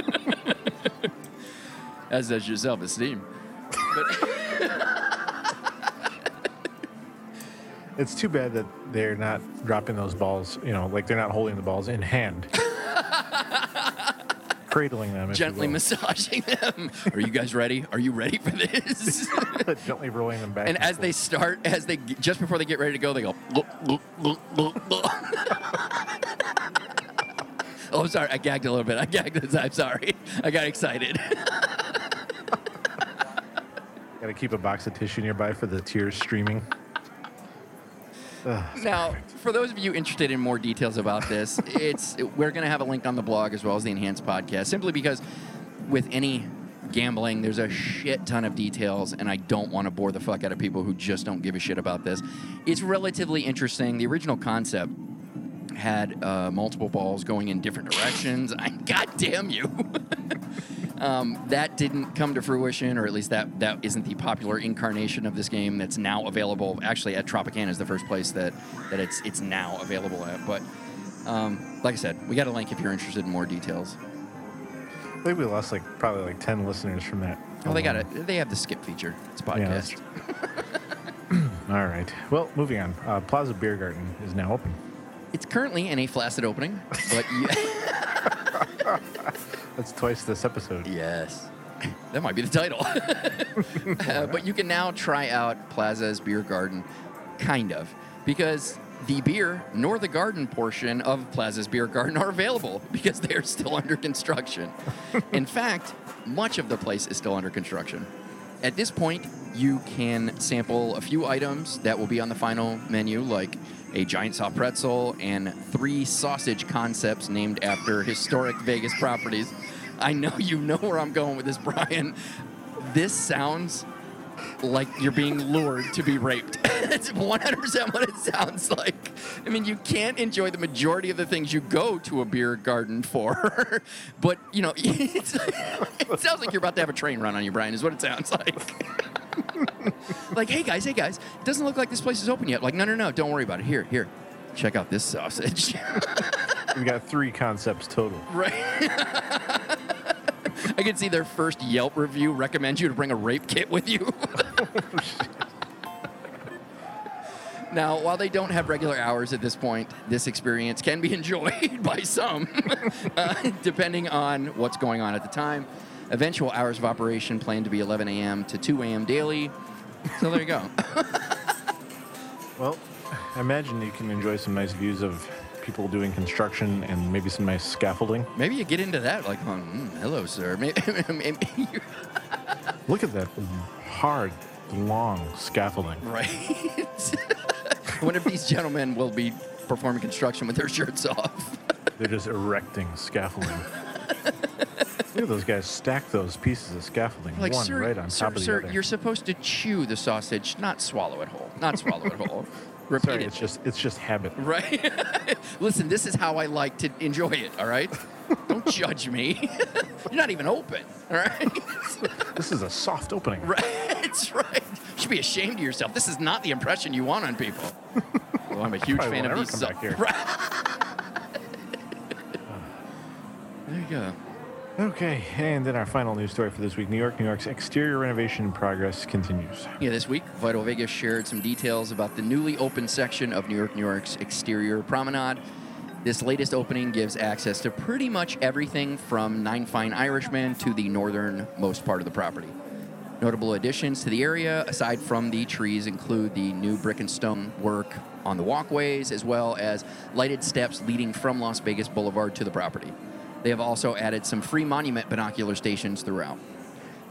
As 2.11 2.29
does 2.29 2.47
your 2.47 2.57
self 2.57 2.83
esteem. 2.83 3.23
It's 7.99 8.15
too 8.15 8.29
bad 8.29 8.53
that 8.53 8.67
they're 8.93 9.17
not 9.17 9.41
dropping 9.65 9.97
those 9.97 10.15
balls. 10.15 10.59
You 10.63 10.73
know, 10.73 10.87
like 10.87 11.07
they're 11.07 11.17
not 11.17 11.31
holding 11.31 11.57
the 11.57 11.63
balls 11.63 11.89
in 11.89 12.03
hand, 12.03 12.47
cradling 14.77 15.15
them. 15.15 15.33
Gently 15.33 15.67
massaging 15.67 16.43
them. 16.43 16.91
Are 17.15 17.21
you 17.21 17.29
guys 17.29 17.55
ready? 17.55 17.87
Are 17.93 17.99
you 17.99 18.13
ready 18.13 18.37
for 18.37 18.51
this? 18.51 19.27
gently 19.87 20.11
rolling 20.11 20.39
them 20.43 20.53
back. 20.53 20.69
and 20.69 20.77
as 20.77 20.99
they 20.99 21.13
start, 21.13 21.61
as 21.65 21.87
they 21.87 21.97
just 21.97 22.41
before 22.41 22.59
they 22.59 22.67
get 22.67 22.79
ready 22.79 22.93
to 22.93 22.99
go, 22.99 23.15
they 23.15 23.23
go. 23.23 23.35
"Look, 23.55 23.67
look, 23.87 24.03
look, 24.19 24.39
look, 24.55 24.75
look." 24.91 25.07
oh, 27.91 28.03
I'm 28.03 28.09
sorry. 28.09 28.29
I 28.31 28.37
gagged 28.37 28.67
a 28.67 28.71
little 28.71 28.85
bit. 28.85 28.99
I 28.99 29.07
gagged. 29.07 29.57
I'm 29.57 29.71
sorry. 29.71 30.15
I 30.45 30.51
got 30.51 30.67
excited. 30.67 31.19
got 34.21 34.27
to 34.27 34.35
keep 34.35 34.53
a 34.53 34.59
box 34.59 34.87
of 34.87 34.93
tissue 34.93 35.23
nearby 35.23 35.55
for 35.55 35.67
the 35.67 35.81
tears 35.81 36.17
streaming. 36.17 36.61
Ugh, 38.47 38.65
Now, 38.85 39.09
perfect. 39.09 39.31
for 39.33 39.51
those 39.53 39.71
of 39.73 39.79
you 39.79 39.93
interested 39.93 40.31
in 40.31 40.39
more 40.41 40.59
details 40.59 40.97
about 40.97 41.29
this, 41.29 41.59
it's 41.67 42.17
we're 42.37 42.53
going 42.53 42.63
to 42.65 42.71
have 42.71 42.81
a 42.81 42.85
link 42.85 43.05
on 43.07 43.17
the 43.17 43.23
blog 43.23 43.53
as 43.55 43.65
well 43.65 43.77
as 43.77 43.83
the 43.85 43.91
enhanced 43.91 44.25
podcast. 44.25 44.67
Simply 44.67 44.93
because 44.93 45.21
with 45.89 46.09
any 46.13 46.47
gambling, 46.93 47.43
there's 47.43 47.59
a 47.59 47.69
shit 47.69 48.25
ton 48.25 48.45
of 48.45 48.55
details, 48.55 49.13
and 49.13 49.29
I 49.29 49.37
don't 49.37 49.71
want 49.71 49.87
to 49.87 49.91
bore 49.91 50.13
the 50.13 50.21
fuck 50.21 50.45
out 50.45 50.53
of 50.53 50.59
people 50.59 50.85
who 50.85 50.95
just 50.95 51.27
don't 51.27 51.43
give 51.43 51.55
a 51.57 51.59
shit 51.59 51.79
about 51.79 52.05
this. 52.05 52.23
It's 52.67 52.83
relatively 52.83 53.43
interesting. 53.43 53.99
The 53.99 54.07
original 54.07 54.37
concept 54.37 54.93
had 55.77 56.23
uh, 56.25 56.51
multiple 56.53 56.89
balls 56.89 57.25
going 57.25 57.49
in 57.49 57.61
different 57.61 57.91
directions. 57.91 58.55
I, 58.57 58.69
God 58.87 59.09
damn 59.17 59.51
you. 59.51 59.65
Um, 60.99 61.43
that 61.49 61.77
didn't 61.77 62.15
come 62.15 62.35
to 62.35 62.43
fruition, 62.43 62.97
or 62.99 63.07
at 63.07 63.13
least 63.13 63.31
that 63.31 63.61
that 63.61 63.79
isn't 63.83 64.05
the 64.07 64.15
popular 64.15 64.59
incarnation 64.59 65.27
of 65.27 65.35
this 65.37 65.49
game 65.49 65.77
that's 65.79 65.99
now 65.99 66.27
available. 66.27 66.79
Actually, 66.83 67.17
at 67.17 67.27
Tropicana 67.27 67.69
is 67.69 67.79
the 67.79 67.85
first 67.87 68.07
place 68.07 68.31
that 68.33 68.53
that 68.91 68.99
it's 69.01 69.21
it's 69.25 69.41
now 69.41 69.79
available 69.83 70.25
at. 70.25 70.45
But 70.47 70.63
um, 71.27 71.81
like 71.85 71.95
I 71.95 71.97
said, 71.99 72.29
we 72.29 72.35
got 72.37 72.47
a 72.47 72.51
link 72.51 72.73
if 72.73 72.81
you're 72.81 72.93
interested 72.93 73.25
in 73.25 73.31
more 73.31 73.45
details. 73.47 73.97
I 74.01 75.23
think 75.23 75.39
we 75.39 75.45
lost 75.45 75.73
like 75.73 75.83
probably 75.99 76.23
like 76.25 76.41
ten 76.41 76.65
listeners 76.67 77.03
from 77.05 77.21
that. 77.21 77.39
Well, 77.65 77.75
they 77.75 77.83
got 77.83 77.97
it. 77.97 78.27
They 78.27 78.37
have 78.37 78.49
the 78.49 78.57
skip 78.57 78.85
feature. 78.85 79.15
It's 79.33 79.43
a 79.43 79.59
Yeah, 79.59 79.81
podcast. 79.81 80.01
All 81.69 81.87
right. 81.87 82.11
Well, 82.31 82.49
moving 82.55 82.79
on. 82.81 82.95
Uh, 83.05 83.21
Plaza 83.21 83.53
Beer 83.53 83.77
Garden 83.77 84.15
is 84.25 84.35
now 84.35 84.53
open. 84.53 84.73
it's 85.33 85.45
currently 85.45 85.89
in 85.89 85.99
a 85.99 86.07
flaccid 86.07 86.45
opening, 86.45 86.81
but 87.11 87.25
you, 87.33 87.49
That's 89.77 89.93
twice 89.93 90.25
this 90.25 90.45
episode. 90.45 90.87
Yes. 90.87 91.49
That 92.13 92.23
might 92.23 92.35
be 92.35 92.43
the 92.43 92.59
title. 92.59 92.87
Uh, 94.09 94.27
but 94.33 94.47
you 94.47 94.53
can 94.53 94.69
now 94.69 94.91
try 94.91 95.31
out 95.31 95.71
Plaza's 95.71 96.21
Beer 96.21 96.43
Garden, 96.43 96.85
kind 97.39 97.73
of, 97.73 97.93
because 98.27 98.79
the 99.07 99.21
beer 99.23 99.63
nor 99.73 99.99
the 99.99 100.09
garden 100.09 100.47
portion 100.47 101.01
of 101.01 101.31
Plaza's 101.33 101.69
Beer 101.69 101.87
Garden 101.87 102.17
are 102.17 102.29
available 102.29 102.83
because 102.93 103.21
they 103.21 103.35
are 103.35 103.43
still 103.43 103.75
under 103.75 103.97
construction. 103.97 104.71
In 105.33 105.47
fact, 105.47 105.95
much 106.27 106.59
of 106.59 106.69
the 106.69 106.77
place 106.77 107.07
is 107.07 107.17
still 107.17 107.35
under 107.35 107.49
construction. 107.49 108.07
At 108.63 108.77
this 108.77 108.91
point, 108.91 109.27
you 109.55 109.81
can 109.87 110.39
sample 110.39 110.97
a 110.97 111.01
few 111.01 111.25
items 111.25 111.79
that 111.79 111.99
will 111.99 112.07
be 112.07 112.21
on 112.21 112.29
the 112.29 112.35
final 112.35 112.79
menu, 112.91 113.21
like 113.21 113.57
a 113.95 114.05
giant 114.05 114.35
soft 114.35 114.57
pretzel 114.57 115.17
and 115.21 115.55
three 115.55 116.05
sausage 116.05 116.69
concepts 116.69 117.29
named 117.29 117.63
after 117.65 118.03
historic 118.03 118.57
Vegas 118.57 118.93
properties. 118.99 119.53
I 119.99 120.13
know 120.13 120.33
you 120.39 120.59
know 120.59 120.77
where 120.77 120.99
I'm 120.99 121.13
going 121.13 121.37
with 121.37 121.47
this, 121.47 121.59
Brian. 121.59 122.15
This 122.93 123.13
sounds 123.13 123.85
like 124.63 124.89
you're 125.01 125.13
being 125.13 125.39
lured 125.53 125.93
to 125.95 126.03
be 126.03 126.19
raped. 126.19 126.63
That's 126.63 127.11
100% 127.11 127.95
what 127.95 128.03
it 128.03 128.17
sounds 128.17 128.71
like. 128.71 128.95
I 129.45 129.49
mean, 129.49 129.65
you 129.65 129.77
can't 129.77 130.19
enjoy 130.19 130.51
the 130.51 130.59
majority 130.59 131.11
of 131.11 131.17
the 131.17 131.27
things 131.27 131.53
you 131.53 131.61
go 131.61 131.99
to 132.01 132.21
a 132.21 132.25
beer 132.25 132.57
garden 132.57 133.03
for, 133.03 133.83
but 134.21 134.39
you 134.53 134.63
know, 134.63 134.73
it 134.77 135.27
sounds 135.27 136.41
like 136.41 136.53
you're 136.53 136.59
about 136.59 136.75
to 136.77 136.83
have 136.83 136.91
a 136.91 136.95
train 136.95 137.21
run 137.21 137.35
on 137.35 137.45
you, 137.45 137.53
Brian. 137.53 137.75
Is 137.75 137.83
what 137.83 137.93
it 137.93 138.01
sounds 138.01 138.31
like. 138.31 138.57
like, 140.35 140.51
hey 140.51 140.63
guys, 140.63 140.85
hey 140.85 140.93
guys, 140.93 141.19
it 141.19 141.45
doesn't 141.45 141.65
look 141.65 141.77
like 141.77 141.91
this 141.91 142.01
place 142.01 142.23
is 142.23 142.29
open 142.29 142.49
yet. 142.49 142.63
Like, 142.63 142.75
no, 142.75 142.85
no, 142.85 142.95
no, 142.95 143.13
don't 143.13 143.31
worry 143.31 143.45
about 143.45 143.61
it. 143.61 143.67
Here, 143.67 143.85
here, 143.85 144.09
check 144.55 144.77
out 144.77 144.91
this 144.91 145.05
sausage. 145.05 145.75
We 146.77 146.85
got 146.85 147.07
three 147.07 147.31
concepts 147.31 147.87
total. 147.87 148.21
right. 148.33 148.53
I 150.79 150.83
can 150.83 150.97
see 150.97 151.09
their 151.09 151.25
first 151.25 151.63
Yelp 151.63 151.97
review 151.97 152.33
recommends 152.33 152.81
you 152.81 152.89
to 152.89 152.95
bring 152.95 153.11
a 153.11 153.17
rape 153.17 153.47
kit 153.47 153.71
with 153.71 153.89
you. 153.89 154.13
now, 157.73 157.99
while 157.99 158.17
they 158.17 158.29
don't 158.29 158.51
have 158.51 158.69
regular 158.69 158.97
hours 158.97 159.33
at 159.33 159.41
this 159.41 159.57
point, 159.57 159.91
this 160.09 160.27
experience 160.27 160.83
can 160.83 161.01
be 161.01 161.13
enjoyed 161.21 161.83
by 161.83 162.01
some, 162.01 162.49
uh, 163.17 163.51
depending 163.63 164.09
on 164.09 164.49
what's 164.59 164.77
going 164.77 165.01
on 165.01 165.15
at 165.15 165.23
the 165.23 165.31
time. 165.31 165.67
Eventual 166.11 166.51
hours 166.53 166.79
of 166.79 166.85
operation 166.85 167.39
planned 167.39 167.65
to 167.65 167.71
be 167.71 167.81
11 167.81 168.07
a.m. 168.09 168.45
to 168.45 168.59
2 168.59 168.83
a.m. 168.83 169.05
daily. 169.05 169.51
So 170.21 170.31
there 170.31 170.41
you 170.41 170.47
go. 170.47 170.63
Well, 172.59 172.79
I 173.35 173.41
imagine 173.41 173.83
you 173.83 173.91
can 173.91 174.11
enjoy 174.11 174.37
some 174.37 174.55
nice 174.55 174.73
views 174.73 175.03
of 175.03 175.29
people 175.67 175.89
doing 175.89 176.13
construction 176.13 176.85
and 176.85 177.13
maybe 177.13 177.29
some 177.29 177.45
nice 177.45 177.65
scaffolding. 177.65 178.25
Maybe 178.37 178.55
you 178.55 178.65
get 178.65 178.79
into 178.79 179.01
that, 179.01 179.27
like, 179.27 179.39
oh, 179.47 179.51
mm, 179.61 179.91
hello, 179.99 180.25
sir. 180.25 180.57
Maybe, 180.61 180.81
maybe 181.13 181.49
you- 181.57 181.81
Look 182.89 183.03
at 183.03 183.13
that 183.13 183.27
hard, 183.89 184.33
long 184.73 185.29
scaffolding. 185.37 185.99
right. 186.09 186.27
One 188.01 188.15
of 188.15 188.23
these 188.25 188.47
gentlemen 188.49 188.95
will 188.95 189.11
be 189.11 189.33
performing 189.67 190.01
construction 190.01 190.47
with 190.47 190.55
their 190.57 190.69
shirts 190.69 191.05
off. 191.05 191.59
They're 191.99 192.07
just 192.07 192.29
erecting 192.29 192.89
scaffolding. 192.95 193.59
Look 195.15 195.23
at 195.23 195.29
those 195.29 195.45
guys 195.45 195.67
stack 195.67 196.09
those 196.11 196.37
pieces 196.37 196.77
of 196.77 196.85
scaffolding 196.85 197.39
Like, 197.41 197.55
one 197.55 197.65
sir, 197.65 197.81
right 197.81 197.97
on 197.99 198.11
sir, 198.11 198.27
top 198.27 198.35
of 198.35 198.39
the 198.39 198.45
sir, 198.45 198.59
other. 198.63 198.73
you're 198.73 198.83
supposed 198.83 199.25
to 199.27 199.35
chew 199.35 199.87
the 199.87 199.97
sausage, 199.97 200.57
not 200.59 200.81
swallow 200.83 201.23
it 201.23 201.29
whole. 201.29 201.51
Not 201.59 201.79
swallow 201.79 202.05
it 202.07 202.13
whole. 202.13 202.47
Sorry, 202.89 202.99
Repeatedly. 203.01 203.25
it's 203.27 203.39
just 203.39 203.61
it's 203.65 203.79
just 203.79 203.99
habit. 203.99 204.33
Right? 204.39 204.93
Listen, 205.61 205.89
this 205.89 206.07
is 206.07 206.15
how 206.15 206.37
I 206.37 206.47
like 206.47 206.79
to 206.79 206.91
enjoy 207.01 207.31
it, 207.31 207.51
all 207.59 207.67
right? 207.67 207.91
Don't 208.49 208.67
judge 208.71 209.09
me. 209.09 209.51
You're 210.11 210.21
not 210.21 210.31
even 210.31 210.47
open, 210.47 210.83
all 211.11 211.17
right? 211.17 211.51
This 212.37 212.53
is 212.53 212.63
a 212.63 212.71
soft 212.71 213.13
opening. 213.13 213.41
right? 213.47 213.65
It's 214.05 214.33
right. 214.35 214.63
You 214.95 215.01
should 215.01 215.11
be 215.11 215.19
ashamed 215.19 215.55
of 215.59 215.65
yourself. 215.65 215.95
This 215.95 216.07
is 216.09 216.21
not 216.21 216.43
the 216.43 216.51
impression 216.51 216.93
you 216.95 217.05
want 217.05 217.25
on 217.25 217.35
people. 217.37 217.65
Well, 218.51 218.63
I'm 218.63 218.75
a 218.75 218.79
huge 218.85 218.99
Probably 218.99 219.21
fan 219.21 219.31
of 219.31 219.39
these. 219.39 219.51
come 219.51 219.61
back 219.61 219.81
here. 219.81 219.97
there 223.69 223.81
you 223.81 223.87
go. 223.91 224.13
Okay, 224.79 225.25
and 225.39 225.65
then 225.65 225.75
our 225.75 225.87
final 225.87 226.15
news 226.15 226.33
story 226.33 226.51
for 226.51 226.61
this 226.61 226.77
week: 226.77 226.91
New 226.91 226.99
York, 226.99 227.19
New 227.19 227.25
York's 227.25 227.47
exterior 227.47 227.99
renovation 227.99 228.53
progress 228.53 229.07
continues. 229.07 229.67
Yeah, 229.81 229.89
this 229.89 230.07
week, 230.07 230.23
Vital 230.37 230.63
Vegas 230.63 230.91
shared 230.91 231.27
some 231.27 231.41
details 231.41 231.93
about 231.93 232.15
the 232.15 232.21
newly 232.21 232.59
opened 232.59 232.91
section 232.91 233.33
of 233.33 233.49
New 233.49 233.57
York, 233.57 233.75
New 233.75 233.87
York's 233.87 234.17
exterior 234.17 234.83
promenade. 234.83 235.39
This 236.05 236.21
latest 236.21 236.53
opening 236.53 236.93
gives 236.93 237.17
access 237.17 237.63
to 237.63 237.71
pretty 237.71 238.11
much 238.11 238.37
everything 238.43 238.99
from 238.99 239.43
Nine 239.43 239.65
Fine 239.65 239.95
Irishmen 239.95 240.55
to 240.57 240.75
the 240.75 240.91
northernmost 240.91 241.87
part 241.87 242.03
of 242.03 242.05
the 242.05 242.11
property. 242.11 242.49
Notable 243.23 243.55
additions 243.55 244.05
to 244.05 244.11
the 244.11 244.23
area, 244.23 244.63
aside 244.65 245.01
from 245.01 245.31
the 245.31 245.47
trees, 245.47 245.87
include 245.87 246.35
the 246.35 246.53
new 246.53 246.77
brick 246.77 247.01
and 247.01 247.11
stone 247.11 247.51
work 247.63 247.95
on 248.27 248.37
the 248.37 248.43
walkways, 248.43 249.11
as 249.11 249.25
well 249.25 249.57
as 249.59 249.87
lighted 250.15 250.45
steps 250.45 250.83
leading 250.83 251.15
from 251.15 251.41
Las 251.41 251.61
Vegas 251.61 251.89
Boulevard 251.89 252.35
to 252.35 252.45
the 252.45 252.51
property. 252.51 252.93
They 253.43 253.51
have 253.51 253.61
also 253.61 253.97
added 253.97 254.27
some 254.27 254.43
free 254.43 254.65
monument 254.65 255.09
binocular 255.09 255.55
stations 255.55 256.03
throughout. 256.03 256.39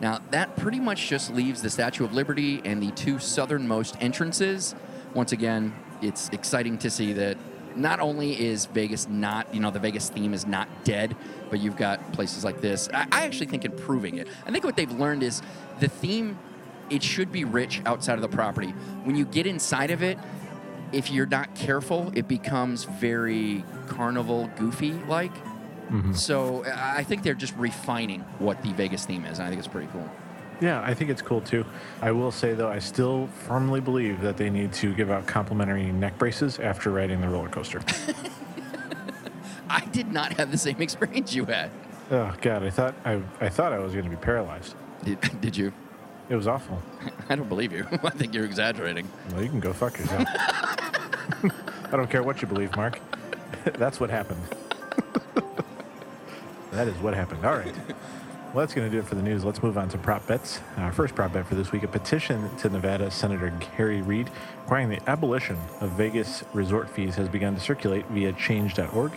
Now, 0.01 0.19
that 0.31 0.57
pretty 0.57 0.79
much 0.79 1.07
just 1.07 1.33
leaves 1.33 1.61
the 1.61 1.69
Statue 1.69 2.03
of 2.03 2.13
Liberty 2.13 2.61
and 2.65 2.83
the 2.83 2.91
two 2.91 3.19
southernmost 3.19 3.95
entrances. 4.01 4.75
Once 5.13 5.31
again, 5.31 5.73
it's 6.01 6.29
exciting 6.29 6.77
to 6.79 6.89
see 6.89 7.13
that 7.13 7.37
not 7.75 7.99
only 7.99 8.39
is 8.39 8.65
Vegas 8.67 9.07
not, 9.07 9.53
you 9.53 9.59
know, 9.59 9.71
the 9.71 9.79
Vegas 9.79 10.09
theme 10.09 10.33
is 10.33 10.45
not 10.45 10.67
dead, 10.83 11.15
but 11.49 11.59
you've 11.59 11.77
got 11.77 12.13
places 12.13 12.43
like 12.43 12.61
this. 12.61 12.89
I, 12.93 13.25
actually 13.25 13.47
think 13.47 13.65
improving 13.65 14.17
it. 14.17 14.27
I 14.45 14.51
think 14.51 14.63
what 14.63 14.75
they've 14.75 14.91
learned 14.91 15.23
is 15.23 15.41
the 15.79 15.87
theme, 15.87 16.37
it 16.89 17.03
should 17.03 17.31
be 17.31 17.43
rich 17.43 17.81
outside 17.85 18.15
of 18.15 18.21
the 18.21 18.29
property. 18.29 18.69
When 19.03 19.15
you 19.15 19.25
get 19.25 19.45
inside 19.45 19.91
of 19.91 20.03
it, 20.03 20.17
if 20.91 21.11
you're 21.11 21.25
not 21.25 21.55
careful, 21.55 22.11
it 22.15 22.27
becomes 22.27 22.85
very 22.85 23.63
carnival 23.87 24.49
goofy 24.55 24.91
like. 24.91 25.33
Mm-hmm. 25.89 26.13
So 26.13 26.63
I 26.65 26.97
I 26.97 27.03
think 27.03 27.23
they're 27.23 27.33
just 27.33 27.55
refining 27.57 28.21
what 28.39 28.61
the 28.63 28.73
Vegas 28.73 29.05
theme 29.05 29.25
is. 29.25 29.39
And 29.39 29.45
I 29.47 29.49
think 29.49 29.59
it's 29.59 29.67
pretty 29.67 29.87
cool. 29.91 30.09
Yeah, 30.61 30.81
I 30.81 30.93
think 30.93 31.09
it's 31.09 31.21
cool 31.21 31.41
too. 31.41 31.65
I 32.01 32.11
will 32.11 32.31
say 32.31 32.53
though, 32.53 32.69
I 32.69 32.79
still 32.79 33.27
firmly 33.47 33.81
believe 33.81 34.21
that 34.21 34.37
they 34.37 34.49
need 34.49 34.71
to 34.73 34.93
give 34.93 35.11
out 35.11 35.25
complimentary 35.27 35.91
neck 35.91 36.17
braces 36.17 36.59
after 36.59 36.91
riding 36.91 37.19
the 37.21 37.27
roller 37.27 37.49
coaster. 37.49 37.81
I 39.69 39.81
did 39.91 40.11
not 40.11 40.33
have 40.33 40.51
the 40.51 40.57
same 40.57 40.81
experience 40.81 41.33
you 41.35 41.45
had. 41.45 41.69
oh 42.11 42.33
God, 42.41 42.63
I 42.63 42.69
thought 42.69 42.95
I, 43.03 43.21
I 43.41 43.49
thought 43.49 43.73
I 43.73 43.79
was 43.79 43.93
going 43.93 44.05
to 44.05 44.09
be 44.09 44.15
paralyzed. 44.15 44.75
Did, 45.03 45.19
did 45.41 45.57
you? 45.57 45.73
It 46.29 46.35
was 46.35 46.47
awful. 46.47 46.81
I 47.29 47.35
don't 47.35 47.49
believe 47.49 47.71
you. 47.71 47.85
I 48.03 48.09
think 48.09 48.33
you're 48.33 48.45
exaggerating. 48.45 49.07
Well, 49.31 49.43
you 49.43 49.49
can 49.49 49.59
go 49.59 49.73
fuck 49.73 49.99
yourself. 49.99 50.25
I 50.27 51.91
don't 51.91 52.09
care 52.09 52.23
what 52.23 52.41
you 52.41 52.47
believe, 52.47 52.75
Mark. 52.75 52.99
That's 53.63 53.99
what 53.99 54.09
happened. 54.09 54.41
That 56.75 56.87
is 56.87 56.95
what 56.97 57.13
happened. 57.13 57.45
All 57.45 57.55
right. 57.55 57.75
Well, 58.55 58.61
that's 58.61 58.73
going 58.73 58.89
to 58.89 58.91
do 58.95 58.99
it 58.99 59.05
for 59.05 59.15
the 59.15 59.21
news. 59.21 59.43
Let's 59.43 59.61
move 59.61 59.77
on 59.77 59.89
to 59.89 59.97
prop 59.97 60.25
bets. 60.27 60.61
Our 60.77 60.93
first 60.93 61.13
prop 61.13 61.33
bet 61.33 61.45
for 61.45 61.55
this 61.55 61.73
week 61.73 61.83
a 61.83 61.89
petition 61.89 62.55
to 62.59 62.69
Nevada 62.69 63.11
Senator 63.11 63.49
Harry 63.75 64.01
Reid 64.01 64.29
requiring 64.61 64.87
the 64.87 65.09
abolition 65.09 65.57
of 65.81 65.89
Vegas 65.91 66.41
resort 66.53 66.89
fees 66.89 67.15
has 67.15 67.27
begun 67.27 67.55
to 67.55 67.59
circulate 67.59 68.05
via 68.05 68.31
change.org. 68.31 69.11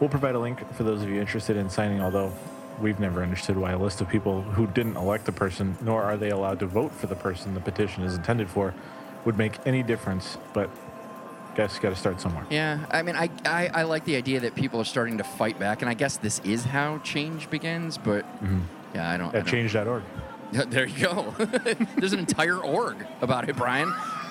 We'll 0.00 0.10
provide 0.10 0.34
a 0.34 0.40
link 0.40 0.68
for 0.74 0.82
those 0.82 1.02
of 1.02 1.08
you 1.08 1.20
interested 1.20 1.56
in 1.56 1.70
signing, 1.70 2.00
although 2.00 2.32
we've 2.80 2.98
never 2.98 3.22
understood 3.22 3.56
why 3.56 3.70
a 3.70 3.78
list 3.78 4.00
of 4.00 4.08
people 4.08 4.42
who 4.42 4.66
didn't 4.66 4.96
elect 4.96 5.24
the 5.24 5.30
person, 5.30 5.78
nor 5.80 6.02
are 6.02 6.16
they 6.16 6.30
allowed 6.30 6.58
to 6.58 6.66
vote 6.66 6.90
for 6.90 7.06
the 7.06 7.14
person 7.14 7.54
the 7.54 7.60
petition 7.60 8.02
is 8.02 8.16
intended 8.16 8.50
for, 8.50 8.74
would 9.24 9.38
make 9.38 9.64
any 9.66 9.84
difference. 9.84 10.36
But 10.52 10.68
guys, 11.54 11.78
got 11.78 11.90
to 11.90 11.96
start 11.96 12.20
somewhere. 12.20 12.46
Yeah, 12.50 12.84
I 12.90 13.02
mean, 13.02 13.16
I, 13.16 13.30
I, 13.44 13.70
I 13.72 13.82
like 13.84 14.04
the 14.04 14.16
idea 14.16 14.40
that 14.40 14.54
people 14.54 14.80
are 14.80 14.84
starting 14.84 15.18
to 15.18 15.24
fight 15.24 15.58
back, 15.58 15.82
and 15.82 15.90
I 15.90 15.94
guess 15.94 16.16
this 16.16 16.40
is 16.40 16.64
how 16.64 16.98
change 16.98 17.50
begins. 17.50 17.98
But 17.98 18.24
mm-hmm. 18.42 18.60
yeah, 18.94 19.10
I 19.10 19.16
don't. 19.16 19.34
At 19.34 19.46
change.org. 19.46 20.02
There 20.52 20.86
you 20.86 21.06
go. 21.06 21.34
There's 21.96 22.12
an 22.12 22.18
entire 22.18 22.58
org 22.58 23.06
about 23.20 23.48
it, 23.48 23.56
Brian. 23.56 23.94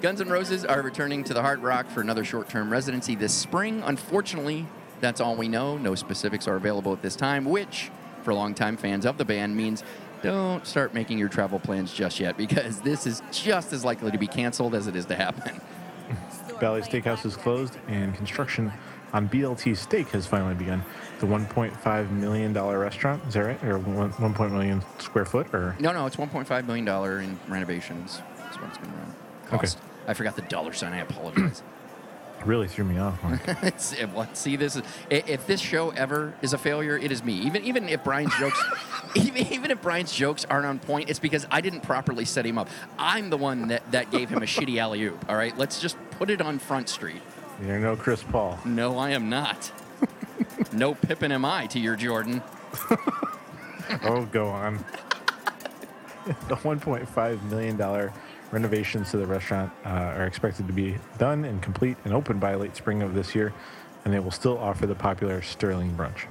Guns 0.00 0.20
N' 0.20 0.28
Roses 0.28 0.64
are 0.64 0.82
returning 0.82 1.22
to 1.24 1.34
the 1.34 1.42
Hard 1.42 1.60
Rock 1.60 1.88
for 1.88 2.00
another 2.00 2.24
short 2.24 2.48
term 2.48 2.72
residency 2.72 3.14
this 3.14 3.32
spring. 3.32 3.82
Unfortunately, 3.84 4.66
that's 5.00 5.20
all 5.20 5.36
we 5.36 5.46
know. 5.46 5.78
No 5.78 5.94
specifics 5.94 6.48
are 6.48 6.56
available 6.56 6.92
at 6.92 7.02
this 7.02 7.14
time, 7.14 7.44
which, 7.44 7.90
for 8.22 8.32
longtime 8.34 8.76
fans 8.78 9.04
of 9.06 9.18
the 9.18 9.24
band, 9.24 9.54
means 9.56 9.84
don't 10.22 10.66
start 10.66 10.94
making 10.94 11.18
your 11.18 11.28
travel 11.28 11.58
plans 11.58 11.92
just 11.92 12.20
yet 12.20 12.36
because 12.36 12.80
this 12.80 13.06
is 13.06 13.22
just 13.32 13.72
as 13.72 13.84
likely 13.84 14.10
to 14.10 14.18
be 14.18 14.26
canceled 14.26 14.74
as 14.74 14.86
it 14.86 14.96
is 14.96 15.06
to 15.06 15.14
happen. 15.14 15.60
Bally's 16.60 16.86
Steakhouse 16.86 17.26
is 17.26 17.36
closed, 17.36 17.76
and 17.88 18.14
construction 18.14 18.72
on 19.12 19.28
BLT 19.28 19.76
Steak 19.76 20.08
has 20.10 20.26
finally 20.26 20.54
begun. 20.54 20.82
The 21.18 21.26
1.5 21.26 22.10
million 22.10 22.52
dollar 22.52 22.78
restaurant 22.78 23.22
is 23.26 23.34
that 23.34 23.40
right, 23.40 23.64
or 23.64 23.78
one, 23.78 24.10
1. 24.10 24.52
million 24.52 24.82
square 24.98 25.24
foot, 25.24 25.52
or 25.52 25.76
No, 25.80 25.92
no, 25.92 26.06
it's 26.06 26.16
$1.5 26.16 26.66
million 26.66 26.88
in 27.22 27.40
renovations. 27.48 28.20
That's 28.38 28.56
what 28.58 28.68
it's 28.68 28.78
going 28.78 28.90
to 28.92 28.96
run. 28.98 29.14
Okay. 29.48 29.58
Cost. 29.58 29.78
I 30.06 30.14
forgot 30.14 30.36
the 30.36 30.42
dollar 30.42 30.72
sign. 30.72 30.92
I 30.92 30.98
apologize. 30.98 31.62
Really 32.46 32.68
threw 32.68 32.84
me 32.84 32.98
off. 32.98 33.18
See, 34.34 34.56
this 34.56 34.76
is 34.76 34.82
if 35.10 35.46
this 35.46 35.60
show 35.60 35.90
ever 35.90 36.34
is 36.42 36.52
a 36.52 36.58
failure, 36.58 36.96
it 36.96 37.12
is 37.12 37.24
me. 37.24 37.34
Even 37.34 37.64
even 37.64 37.88
if 37.88 38.02
Brian's 38.04 38.36
jokes, 38.38 38.62
even, 39.14 39.46
even 39.52 39.70
if 39.70 39.82
Brian's 39.82 40.12
jokes 40.12 40.44
aren't 40.44 40.66
on 40.66 40.78
point, 40.78 41.10
it's 41.10 41.18
because 41.18 41.46
I 41.50 41.60
didn't 41.60 41.80
properly 41.82 42.24
set 42.24 42.46
him 42.46 42.58
up. 42.58 42.68
I'm 42.98 43.30
the 43.30 43.36
one 43.36 43.68
that, 43.68 43.90
that 43.92 44.10
gave 44.10 44.28
him 44.28 44.42
a 44.42 44.46
shitty 44.46 44.78
alley 44.78 45.02
oop. 45.04 45.24
All 45.28 45.36
right, 45.36 45.56
let's 45.56 45.80
just 45.80 45.96
put 46.12 46.30
it 46.30 46.40
on 46.40 46.58
Front 46.58 46.88
Street. 46.88 47.22
You're 47.64 47.78
no 47.78 47.96
Chris 47.96 48.22
Paul. 48.22 48.58
No, 48.64 48.98
I 48.98 49.10
am 49.10 49.28
not. 49.28 49.70
no 50.72 50.94
Pippin 50.94 51.32
am 51.32 51.44
I 51.44 51.66
to 51.66 51.78
your 51.78 51.96
Jordan. 51.96 52.42
Oh, 54.04 54.24
go 54.32 54.48
on. 54.48 54.84
the 56.48 56.56
1.5 56.56 57.42
million 57.50 57.76
dollar 57.76 58.12
renovations 58.52 59.10
to 59.10 59.16
the 59.16 59.26
restaurant 59.26 59.72
uh, 59.84 59.88
are 59.88 60.26
expected 60.26 60.66
to 60.68 60.72
be 60.72 60.96
done 61.18 61.44
and 61.44 61.60
complete 61.62 61.96
and 62.04 62.14
open 62.14 62.38
by 62.38 62.54
late 62.54 62.76
spring 62.76 63.02
of 63.02 63.14
this 63.14 63.34
year, 63.34 63.52
and 64.04 64.14
they 64.14 64.20
will 64.20 64.30
still 64.30 64.58
offer 64.58 64.86
the 64.86 64.94
popular 64.94 65.42
Sterling 65.42 65.96
brunch. 65.96 66.26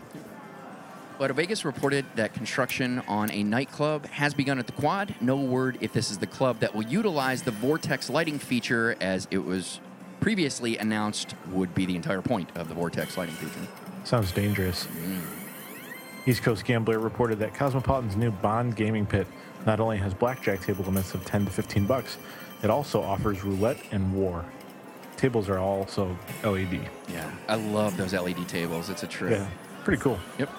But 1.17 1.32
Vegas 1.32 1.65
reported 1.65 2.05
that 2.15 2.34
construction 2.34 2.99
on 3.07 3.30
a 3.32 3.43
nightclub 3.43 4.07
has 4.07 4.34
begun 4.34 4.57
at 4.57 4.65
the 4.65 4.72
quad. 4.72 5.13
No 5.22 5.36
word 5.36 5.78
if 5.82 5.93
this 5.93 6.09
is 6.09 6.17
the 6.17 6.28
club 6.28 6.59
that 6.61 6.74
will 6.74 6.86
utilize 6.86 7.43
the 7.43 7.51
Vortex 7.51 8.09
lighting 8.09 8.39
feature, 8.39 8.95
as 8.99 9.28
it 9.30 9.39
was 9.39 9.80
previously 10.19 10.78
announced 10.78 11.36
would 11.51 11.76
be 11.76 11.86
the 11.86 11.95
entire 11.95 12.22
point 12.22 12.49
of 12.55 12.69
the 12.69 12.74
Vortex 12.74 13.17
lighting 13.17 13.36
feature. 13.36 13.67
Sounds 14.03 14.32
dangerous. 14.32 14.88
East 16.26 16.43
Coast 16.43 16.65
Gambler 16.65 16.99
reported 16.99 17.39
that 17.39 17.53
Cosmopolitan's 17.53 18.15
new 18.15 18.32
Bond 18.32 18.76
gaming 18.76 19.05
pit 19.05 19.28
not 19.66 19.80
only 19.80 19.97
has 19.97 20.14
blackjack 20.14 20.62
table 20.62 20.86
limits 20.86 21.14
of 21.14 21.26
10 21.26 21.45
to 21.45 21.51
15 21.51 21.86
bucks, 21.86 22.18
it 22.64 22.70
also 22.70 23.01
offers 23.01 23.43
roulette 23.43 23.78
and 23.91 24.14
war. 24.14 24.45
Tables 25.18 25.49
are 25.49 25.59
also 25.59 26.18
LED. 26.43 26.89
Yeah, 27.09 27.30
I 27.47 27.55
love 27.55 27.97
those 27.97 28.14
LED 28.14 28.47
tables. 28.47 28.89
It's 28.89 29.03
a 29.03 29.07
trip. 29.07 29.32
Yeah, 29.32 29.47
pretty 29.84 30.01
cool. 30.01 30.20
Yep. 30.39 30.49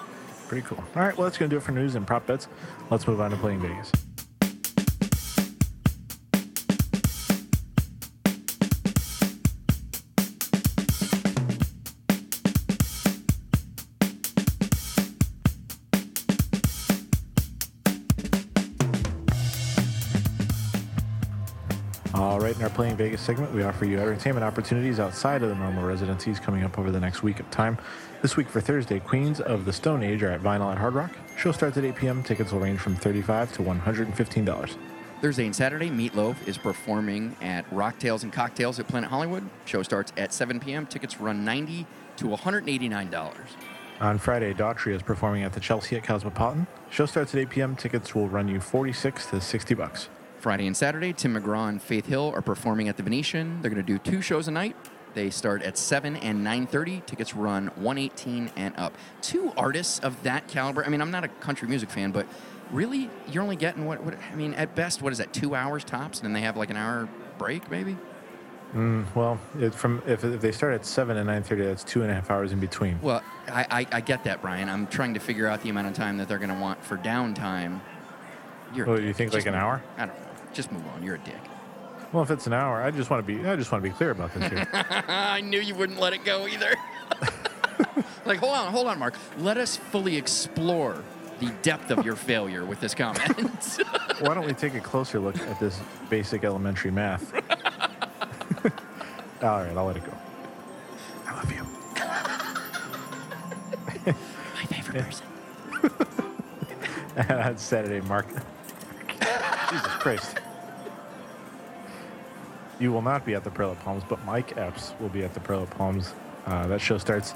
Pretty 0.47 0.67
cool. 0.67 0.83
All 0.95 1.01
right, 1.01 1.17
well, 1.17 1.25
that's 1.25 1.37
going 1.37 1.49
to 1.49 1.53
do 1.53 1.57
it 1.57 1.63
for 1.63 1.71
news 1.71 1.95
and 1.95 2.05
prop 2.05 2.25
bets. 2.27 2.47
Let's 2.89 3.07
move 3.07 3.19
on 3.19 3.31
to 3.31 3.37
playing 3.37 3.61
Vegas. 3.61 3.91
Playing 22.93 23.09
Vegas 23.09 23.21
segment, 23.21 23.51
we 23.55 23.63
offer 23.63 23.85
you 23.85 23.97
entertainment 23.97 24.43
opportunities 24.43 24.99
outside 24.99 25.41
of 25.41 25.49
the 25.49 25.55
normal 25.55 25.83
residencies 25.83 26.39
coming 26.39 26.63
up 26.63 26.77
over 26.77 26.91
the 26.91 26.99
next 26.99 27.23
week 27.23 27.39
of 27.39 27.49
time. 27.49 27.75
This 28.21 28.37
week 28.37 28.47
for 28.47 28.61
Thursday, 28.61 28.99
Queens 28.99 29.41
of 29.41 29.65
the 29.65 29.73
Stone 29.73 30.03
Age 30.03 30.21
are 30.21 30.29
at 30.29 30.41
Vinyl 30.41 30.71
at 30.71 30.77
Hard 30.77 30.93
Rock. 30.93 31.09
Show 31.35 31.51
starts 31.51 31.75
at 31.75 31.85
8 31.85 31.95
p.m. 31.95 32.21
Tickets 32.21 32.51
will 32.51 32.59
range 32.59 32.79
from 32.79 32.95
35 32.95 33.51
to 33.53 33.63
$115. 33.63 34.77
Thursday 35.21 35.45
and 35.45 35.55
Saturday, 35.55 35.89
Meatloaf 35.89 36.47
is 36.47 36.59
performing 36.59 37.35
at 37.41 37.67
Rocktails 37.71 38.21
and 38.21 38.31
Cocktails 38.31 38.79
at 38.79 38.87
Planet 38.87 39.09
Hollywood. 39.09 39.49
Show 39.65 39.81
starts 39.81 40.13
at 40.15 40.31
7 40.31 40.59
p.m. 40.59 40.85
Tickets 40.85 41.19
run 41.19 41.43
90 41.43 41.87
to 42.17 42.25
$189. 42.25 43.33
On 44.01 44.17
Friday, 44.19 44.53
Daughtry 44.53 44.93
is 44.93 45.01
performing 45.01 45.41
at 45.41 45.53
the 45.53 45.59
Chelsea 45.59 45.95
at 45.95 46.03
Cosmopolitan. 46.03 46.67
Show 46.91 47.07
starts 47.07 47.33
at 47.33 47.41
8 47.41 47.49
p.m. 47.49 47.75
Tickets 47.75 48.13
will 48.13 48.29
run 48.29 48.47
you 48.47 48.59
46 48.59 49.31
to 49.31 49.41
60 49.41 49.73
bucks. 49.73 50.09
Friday 50.43 50.67
and 50.67 50.75
Saturday, 50.75 51.13
Tim 51.13 51.35
McGraw 51.35 51.69
and 51.69 51.81
Faith 51.81 52.05
Hill 52.05 52.33
are 52.35 52.41
performing 52.41 52.89
at 52.89 52.97
the 52.97 53.03
Venetian. 53.03 53.61
They're 53.61 53.71
going 53.71 53.81
to 53.81 53.93
do 53.93 53.97
two 53.97 54.21
shows 54.21 54.49
a 54.49 54.51
night. 54.51 54.75
They 55.13 55.29
start 55.29 55.63
at 55.63 55.77
7 55.77 56.17
and 56.17 56.45
9:30. 56.45 57.05
Tickets 57.05 57.33
run 57.33 57.67
118 57.77 58.51
and 58.57 58.75
up. 58.75 58.93
Two 59.21 59.53
artists 59.55 59.99
of 59.99 60.21
that 60.23 60.49
caliber. 60.49 60.83
I 60.83 60.89
mean, 60.89 60.99
I'm 60.99 61.11
not 61.11 61.23
a 61.23 61.29
country 61.29 61.69
music 61.69 61.89
fan, 61.89 62.11
but 62.11 62.27
really, 62.71 63.09
you're 63.31 63.41
only 63.41 63.55
getting 63.55 63.85
what, 63.85 64.03
what 64.03 64.15
I 64.33 64.35
mean, 64.35 64.53
at 64.55 64.75
best, 64.75 65.01
what 65.01 65.13
is 65.13 65.19
that? 65.19 65.31
2 65.31 65.55
hours 65.55 65.85
tops 65.85 66.19
and 66.19 66.25
then 66.25 66.33
they 66.33 66.41
have 66.41 66.57
like 66.57 66.69
an 66.69 66.75
hour 66.75 67.07
break 67.37 67.71
maybe? 67.71 67.95
Mm, 68.75 69.05
well, 69.15 69.39
it, 69.57 69.73
from 69.73 70.03
if, 70.05 70.25
if 70.25 70.41
they 70.41 70.51
start 70.51 70.73
at 70.73 70.85
7 70.85 71.15
and 71.15 71.29
9.30, 71.29 71.63
that's 71.67 71.85
two 71.85 72.01
and 72.01 72.11
a 72.11 72.13
half 72.15 72.29
hours 72.29 72.51
in 72.51 72.59
between. 72.59 72.99
Well, 73.01 73.23
I, 73.47 73.65
I, 73.71 73.87
I 73.93 74.01
get 74.01 74.25
that, 74.25 74.41
Brian. 74.41 74.67
I'm 74.67 74.87
trying 74.87 75.13
to 75.13 75.21
figure 75.21 75.47
out 75.47 75.61
the 75.61 75.69
amount 75.69 75.87
of 75.87 75.93
time 75.93 76.17
that 76.17 76.27
they're 76.27 76.37
going 76.37 76.53
to 76.53 76.59
want 76.59 76.83
for 76.83 76.97
downtime. 76.97 77.79
You're 78.73 78.87
a 78.87 78.89
Oh, 78.89 78.95
you 78.95 79.13
think 79.13 79.31
like 79.31 79.45
an 79.45 79.55
hour? 79.55 79.81
I 79.97 80.07
don't 80.07 80.19
know. 80.19 80.32
Just 80.53 80.71
move 80.71 80.83
on. 80.95 81.03
You're 81.03 81.15
a 81.15 81.19
dick. 81.19 81.41
Well, 82.11 82.21
if 82.21 82.29
it's 82.29 82.45
an 82.45 82.53
hour, 82.53 82.83
I 82.83 82.91
just 82.91 83.09
want 83.09 83.25
to 83.25 83.33
be 83.35 83.45
I 83.47 83.55
just 83.55 83.71
want 83.71 83.83
to 83.83 83.89
be 83.89 83.95
clear 83.95 84.11
about 84.11 84.33
this 84.35 84.51
here. 84.51 84.67
I 85.07 85.41
knew 85.41 85.59
you 85.59 85.73
wouldn't 85.73 85.99
let 85.99 86.13
it 86.13 86.23
go 86.23 86.47
either. 86.47 86.75
like, 88.25 88.37
hold 88.37 88.53
on, 88.53 88.71
hold 88.71 88.85
on, 88.85 88.99
Mark. 88.99 89.15
Let 89.39 89.57
us 89.57 89.75
fully 89.75 90.15
explore 90.15 91.03
the 91.39 91.51
depth 91.63 91.89
of 91.89 92.05
your 92.05 92.15
failure 92.15 92.65
with 92.65 92.79
this 92.79 92.93
comment. 92.93 93.79
Why 94.19 94.35
don't 94.35 94.45
we 94.45 94.53
take 94.53 94.75
a 94.75 94.79
closer 94.79 95.19
look 95.19 95.37
at 95.39 95.59
this 95.59 95.79
basic 96.09 96.43
elementary 96.43 96.91
math? 96.91 97.33
All 99.41 99.59
right, 99.59 99.75
I'll 99.75 99.85
let 99.85 99.97
it 99.97 100.05
go. 100.05 100.13
I 101.25 101.35
love 101.35 101.51
you. 101.51 101.63
My 104.05 104.65
favorite 104.65 105.03
person. 105.03 105.25
on 107.35 107.57
Saturday, 107.57 108.01
Mark. 108.07 108.27
Jesus 109.69 109.93
Christ. 109.99 110.37
You 112.79 112.91
will 112.91 113.01
not 113.01 113.25
be 113.25 113.35
at 113.35 113.43
the 113.43 113.51
Pearl 113.51 113.71
of 113.71 113.79
Palms, 113.79 114.03
but 114.07 114.23
Mike 114.25 114.57
Epps 114.57 114.93
will 114.99 115.09
be 115.09 115.23
at 115.23 115.33
the 115.33 115.39
Pearl 115.39 115.63
of 115.63 115.69
Palms. 115.71 116.13
Uh, 116.45 116.67
that 116.67 116.81
show 116.81 116.97
starts 116.97 117.33